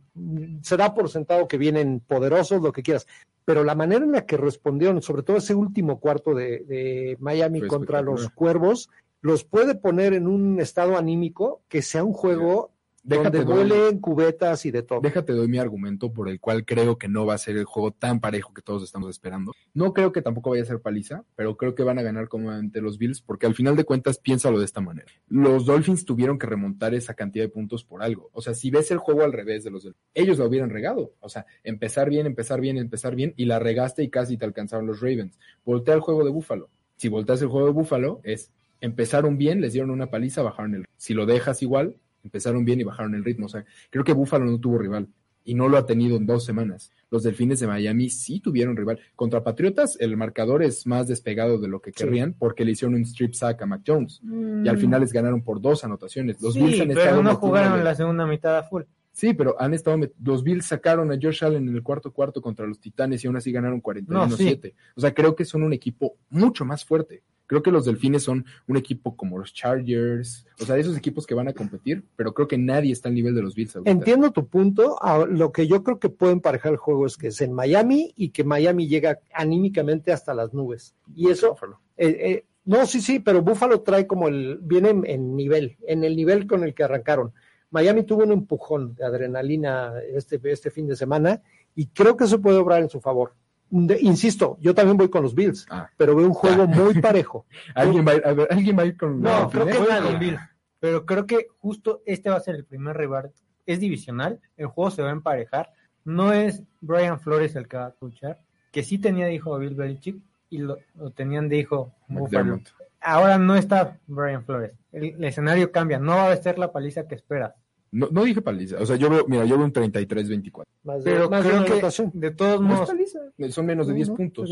se 0.61 0.77
da 0.77 0.93
por 0.93 1.09
sentado 1.09 1.47
que 1.47 1.57
vienen 1.57 1.99
poderosos, 2.01 2.61
lo 2.61 2.71
que 2.71 2.83
quieras. 2.83 3.07
Pero 3.45 3.63
la 3.63 3.75
manera 3.75 4.05
en 4.05 4.11
la 4.11 4.25
que 4.25 4.37
respondieron, 4.37 5.01
sobre 5.01 5.23
todo 5.23 5.37
ese 5.37 5.55
último 5.55 5.99
cuarto 5.99 6.35
de, 6.35 6.59
de 6.59 7.17
Miami 7.19 7.61
contra 7.61 8.01
los. 8.01 8.29
Cuervos, 8.29 8.89
los 9.21 9.45
puede 9.45 9.75
poner 9.75 10.13
en 10.13 10.27
un 10.27 10.59
estado 10.59 10.97
anímico 10.97 11.61
que 11.69 11.81
sea 11.81 12.03
un 12.03 12.13
juego 12.13 12.72
Déjate 13.03 13.39
donde 13.39 13.53
vuelen 13.53 13.99
cubetas 13.99 14.65
y 14.65 14.71
de 14.71 14.81
todo. 14.81 15.01
Déjate 15.01 15.33
doy 15.33 15.49
mi 15.49 15.57
argumento 15.57 16.13
por 16.13 16.29
el 16.29 16.39
cual 16.39 16.63
creo 16.63 16.97
que 16.97 17.09
no 17.09 17.25
va 17.25 17.33
a 17.33 17.37
ser 17.37 17.57
el 17.57 17.65
juego 17.65 17.91
tan 17.91 18.21
parejo 18.21 18.53
que 18.53 18.61
todos 18.61 18.81
estamos 18.81 19.09
esperando. 19.09 19.51
No 19.73 19.93
creo 19.93 20.13
que 20.13 20.21
tampoco 20.21 20.51
vaya 20.51 20.63
a 20.63 20.65
ser 20.65 20.79
paliza, 20.79 21.25
pero 21.35 21.57
creo 21.57 21.75
que 21.75 21.83
van 21.83 21.99
a 21.99 22.01
ganar 22.01 22.29
cómodamente 22.29 22.79
los 22.79 22.97
Bills, 22.97 23.21
porque 23.21 23.45
al 23.45 23.55
final 23.55 23.75
de 23.75 23.83
cuentas 23.83 24.19
piénsalo 24.19 24.57
de 24.57 24.65
esta 24.65 24.79
manera. 24.79 25.11
Los 25.27 25.65
Dolphins 25.65 26.05
tuvieron 26.05 26.39
que 26.39 26.47
remontar 26.47 26.93
esa 26.93 27.13
cantidad 27.13 27.43
de 27.43 27.49
puntos 27.49 27.83
por 27.83 28.01
algo. 28.01 28.29
O 28.31 28.41
sea, 28.41 28.53
si 28.53 28.71
ves 28.71 28.89
el 28.91 28.99
juego 28.99 29.23
al 29.23 29.33
revés 29.33 29.65
de 29.65 29.71
los 29.71 29.83
Dolphins, 29.83 30.05
ellos 30.13 30.37
lo 30.37 30.45
hubieran 30.45 30.69
regado. 30.69 31.13
O 31.19 31.27
sea, 31.27 31.45
empezar 31.63 32.09
bien, 32.09 32.25
empezar 32.25 32.61
bien, 32.61 32.77
empezar 32.77 33.15
bien, 33.15 33.33
y 33.35 33.45
la 33.45 33.59
regaste 33.59 34.03
y 34.03 34.09
casi 34.09 34.37
te 34.37 34.45
alcanzaron 34.45 34.87
los 34.87 35.01
Ravens. 35.01 35.37
Voltea 35.65 35.95
el 35.95 36.01
juego 36.01 36.23
de 36.23 36.31
Búfalo. 36.31 36.69
Si 36.95 37.09
volteas 37.09 37.41
el 37.41 37.49
juego 37.49 37.67
de 37.67 37.73
Búfalo, 37.73 38.21
es 38.23 38.51
empezaron 38.79 39.37
bien, 39.37 39.61
les 39.61 39.73
dieron 39.73 39.91
una 39.91 40.09
paliza, 40.09 40.41
bajaron 40.41 40.75
el. 40.75 40.85
Si 40.97 41.13
lo 41.13 41.25
dejas 41.25 41.61
igual, 41.63 41.95
empezaron 42.23 42.65
bien 42.65 42.79
y 42.79 42.83
bajaron 42.83 43.15
el 43.15 43.23
ritmo. 43.23 43.45
O 43.47 43.49
sea, 43.49 43.65
creo 43.89 44.03
que 44.03 44.13
Búfalo 44.13 44.45
no 44.45 44.59
tuvo 44.59 44.77
rival 44.77 45.07
y 45.45 45.55
no 45.55 45.67
lo 45.67 45.77
ha 45.77 45.85
tenido 45.85 46.17
en 46.17 46.25
dos 46.25 46.45
semanas. 46.45 46.91
Los 47.09 47.23
Delfines 47.23 47.59
de 47.59 47.67
Miami 47.67 48.09
sí 48.09 48.39
tuvieron 48.39 48.75
rival. 48.75 48.99
Contra 49.15 49.43
Patriotas, 49.43 49.97
el 49.99 50.17
marcador 50.17 50.63
es 50.63 50.87
más 50.87 51.07
despegado 51.07 51.59
de 51.59 51.67
lo 51.67 51.81
que 51.81 51.91
querrían 51.91 52.33
porque 52.33 52.65
le 52.65 52.71
hicieron 52.71 52.95
un 52.95 53.01
strip 53.01 53.33
sack 53.33 53.61
a 53.61 53.65
Mac 53.65 53.81
Jones 53.85 54.21
y 54.23 54.67
al 54.67 54.77
final 54.77 55.01
les 55.01 55.11
ganaron 55.11 55.43
por 55.43 55.61
dos 55.61 55.83
anotaciones. 55.83 56.41
Los 56.41 56.53
Sí, 56.53 56.83
pero 56.93 57.21
no 57.21 57.35
jugaron 57.35 57.83
la 57.83 57.95
segunda 57.95 58.25
mitad 58.25 58.57
a 58.57 58.63
full. 58.63 58.83
Sí, 59.13 59.33
pero 59.33 59.55
han 59.61 59.73
estado. 59.73 59.95
met- 59.97 60.13
Los 60.23 60.43
Bills 60.43 60.65
sacaron 60.65 61.11
a 61.11 61.15
Josh 61.21 61.43
Allen 61.45 61.67
en 61.69 61.75
el 61.75 61.83
cuarto 61.83 62.11
cuarto 62.11 62.41
contra 62.41 62.65
los 62.67 62.79
Titanes 62.79 63.23
y 63.23 63.27
aún 63.27 63.37
así 63.37 63.51
ganaron 63.51 63.79
41-7. 63.81 64.73
O 64.95 65.01
sea, 65.01 65.13
creo 65.13 65.35
que 65.35 65.45
son 65.45 65.63
un 65.63 65.71
equipo 65.71 66.15
mucho 66.29 66.65
más 66.65 66.83
fuerte. 66.83 67.21
Creo 67.45 67.61
que 67.61 67.71
los 67.71 67.85
Delfines 67.85 68.23
son 68.23 68.45
un 68.67 68.77
equipo 68.77 69.15
como 69.15 69.37
los 69.37 69.53
Chargers, 69.53 70.47
o 70.59 70.65
sea, 70.65 70.75
de 70.75 70.81
esos 70.81 70.97
equipos 70.97 71.27
que 71.27 71.35
van 71.35 71.47
a 71.49 71.53
competir, 71.53 72.03
pero 72.15 72.33
creo 72.33 72.47
que 72.47 72.57
nadie 72.57 72.91
está 72.93 73.09
al 73.09 73.15
nivel 73.15 73.35
de 73.35 73.41
los 73.43 73.53
Bills. 73.53 73.75
ahorita. 73.75 73.91
Entiendo 73.91 74.31
tu 74.31 74.47
punto. 74.47 74.97
a- 75.03 75.25
Lo 75.27 75.51
que 75.51 75.67
yo 75.67 75.83
creo 75.83 75.99
que 75.99 76.09
puede 76.09 76.33
emparejar 76.33 76.71
el 76.71 76.77
juego 76.77 77.05
es 77.05 77.15
que 77.17 77.27
es 77.27 77.39
en 77.41 77.53
Miami 77.53 78.13
y 78.15 78.29
que 78.29 78.43
Miami 78.43 78.87
llega 78.87 79.19
anímicamente 79.33 80.11
hasta 80.11 80.33
las 80.33 80.53
nubes. 80.53 80.95
Y 81.15 81.29
eso, 81.29 81.55
eh, 81.97 82.17
eh, 82.19 82.45
no, 82.65 82.85
sí, 82.87 83.01
sí, 83.01 83.19
pero 83.19 83.41
Buffalo 83.43 83.81
trae 83.81 84.07
como 84.07 84.27
el, 84.29 84.57
viene 84.61 84.89
en, 84.89 85.05
en 85.05 85.35
nivel, 85.35 85.77
en 85.85 86.03
el 86.05 86.15
nivel 86.15 86.47
con 86.47 86.63
el 86.63 86.73
que 86.73 86.83
arrancaron. 86.83 87.33
Miami 87.73 88.03
tuvo 88.03 88.23
un 88.23 88.31
empujón 88.31 88.93
de 88.95 89.03
adrenalina 89.03 89.93
este, 90.13 90.39
este 90.45 90.69
fin 90.71 90.87
de 90.87 90.95
semana 90.95 91.41
y 91.75 91.87
creo 91.87 92.15
que 92.15 92.23
eso 92.25 92.39
puede 92.39 92.57
obrar 92.59 92.81
en 92.81 92.89
su 92.89 93.01
favor. 93.01 93.33
De- 93.69 93.99
insisto, 93.99 94.57
yo 94.61 94.75
también 94.75 94.95
voy 94.97 95.09
con 95.09 95.23
los 95.23 95.33
Bills, 95.33 95.65
Ah. 95.69 95.89
pero 95.97 96.15
veo 96.15 96.27
un 96.27 96.33
juego 96.33 96.67
muy 96.67 97.01
parejo. 97.01 97.45
¿Alguien 97.73 98.05
va, 98.07 98.11
a 98.11 98.15
ir, 98.15 98.27
a 98.27 98.33
ver, 98.33 98.47
¿Alguien 98.51 98.77
va 98.77 98.83
a 98.83 98.85
ir 98.85 98.95
con 98.95 99.19
No, 99.19 99.41
los 99.43 99.51
creo 99.51 99.65
que 99.65 99.89
nadie. 99.89 100.17
Bill. 100.19 100.37
Pero 100.79 101.05
creo 101.05 101.25
que 101.25 101.47
justo 101.57 102.01
este 102.05 102.29
va 102.29 102.35
a 102.37 102.41
ser 102.41 102.55
el 102.55 102.65
primer 102.65 102.95
rival. 102.95 103.31
Es 103.65 103.79
divisional, 103.79 104.39
el 104.57 104.67
juego 104.67 104.91
se 104.91 105.01
va 105.01 105.09
a 105.09 105.13
emparejar. 105.13 105.71
No 106.05 106.31
es 106.33 106.61
Brian 106.81 107.19
Flores 107.19 107.55
el 107.55 107.67
que 107.67 107.77
va 107.77 107.85
a 107.87 107.95
luchar, 108.01 108.37
que 108.71 108.83
sí 108.83 108.99
tenía 108.99 109.25
de 109.25 109.33
hijo 109.33 109.55
a 109.55 109.57
Bill 109.57 109.73
Belichick 109.73 110.17
y 110.49 110.57
lo, 110.59 110.77
lo 110.95 111.09
tenían 111.11 111.49
de 111.49 111.57
hijo 111.57 111.93
Buffalo. 112.07 112.59
Ahora 113.01 113.37
no 113.37 113.55
está 113.55 113.97
Brian 114.05 114.43
Flores. 114.45 114.73
El, 114.91 115.15
el 115.15 115.23
escenario 115.23 115.71
cambia, 115.71 115.97
no 115.97 116.11
va 116.11 116.31
a 116.31 116.37
ser 116.37 116.59
la 116.59 116.71
paliza 116.71 117.07
que 117.07 117.15
esperas. 117.15 117.53
No, 117.93 118.07
no 118.11 118.23
dije 118.23 118.41
paliza, 118.41 118.77
o 118.79 118.85
sea, 118.85 118.95
yo 118.95 119.09
veo, 119.09 119.25
mira, 119.27 119.45
yo 119.45 119.55
veo 119.55 119.65
un 119.65 119.71
33-24. 119.73 120.63
Más 120.83 121.03
de, 121.03 121.11
Pero 121.11 121.29
más 121.29 121.43
de 121.43 121.49
creo 121.49 121.61
una 121.61 121.69
que 121.91 122.09
de 122.19 122.31
todos 122.31 122.59
modos, 122.61 122.89
paliza, 122.89 123.19
son 123.49 123.65
menos 123.65 123.87
de 123.87 123.93
No, 123.93 123.97
10 123.97 124.09
no, 124.09 124.15
puntos. 124.15 124.49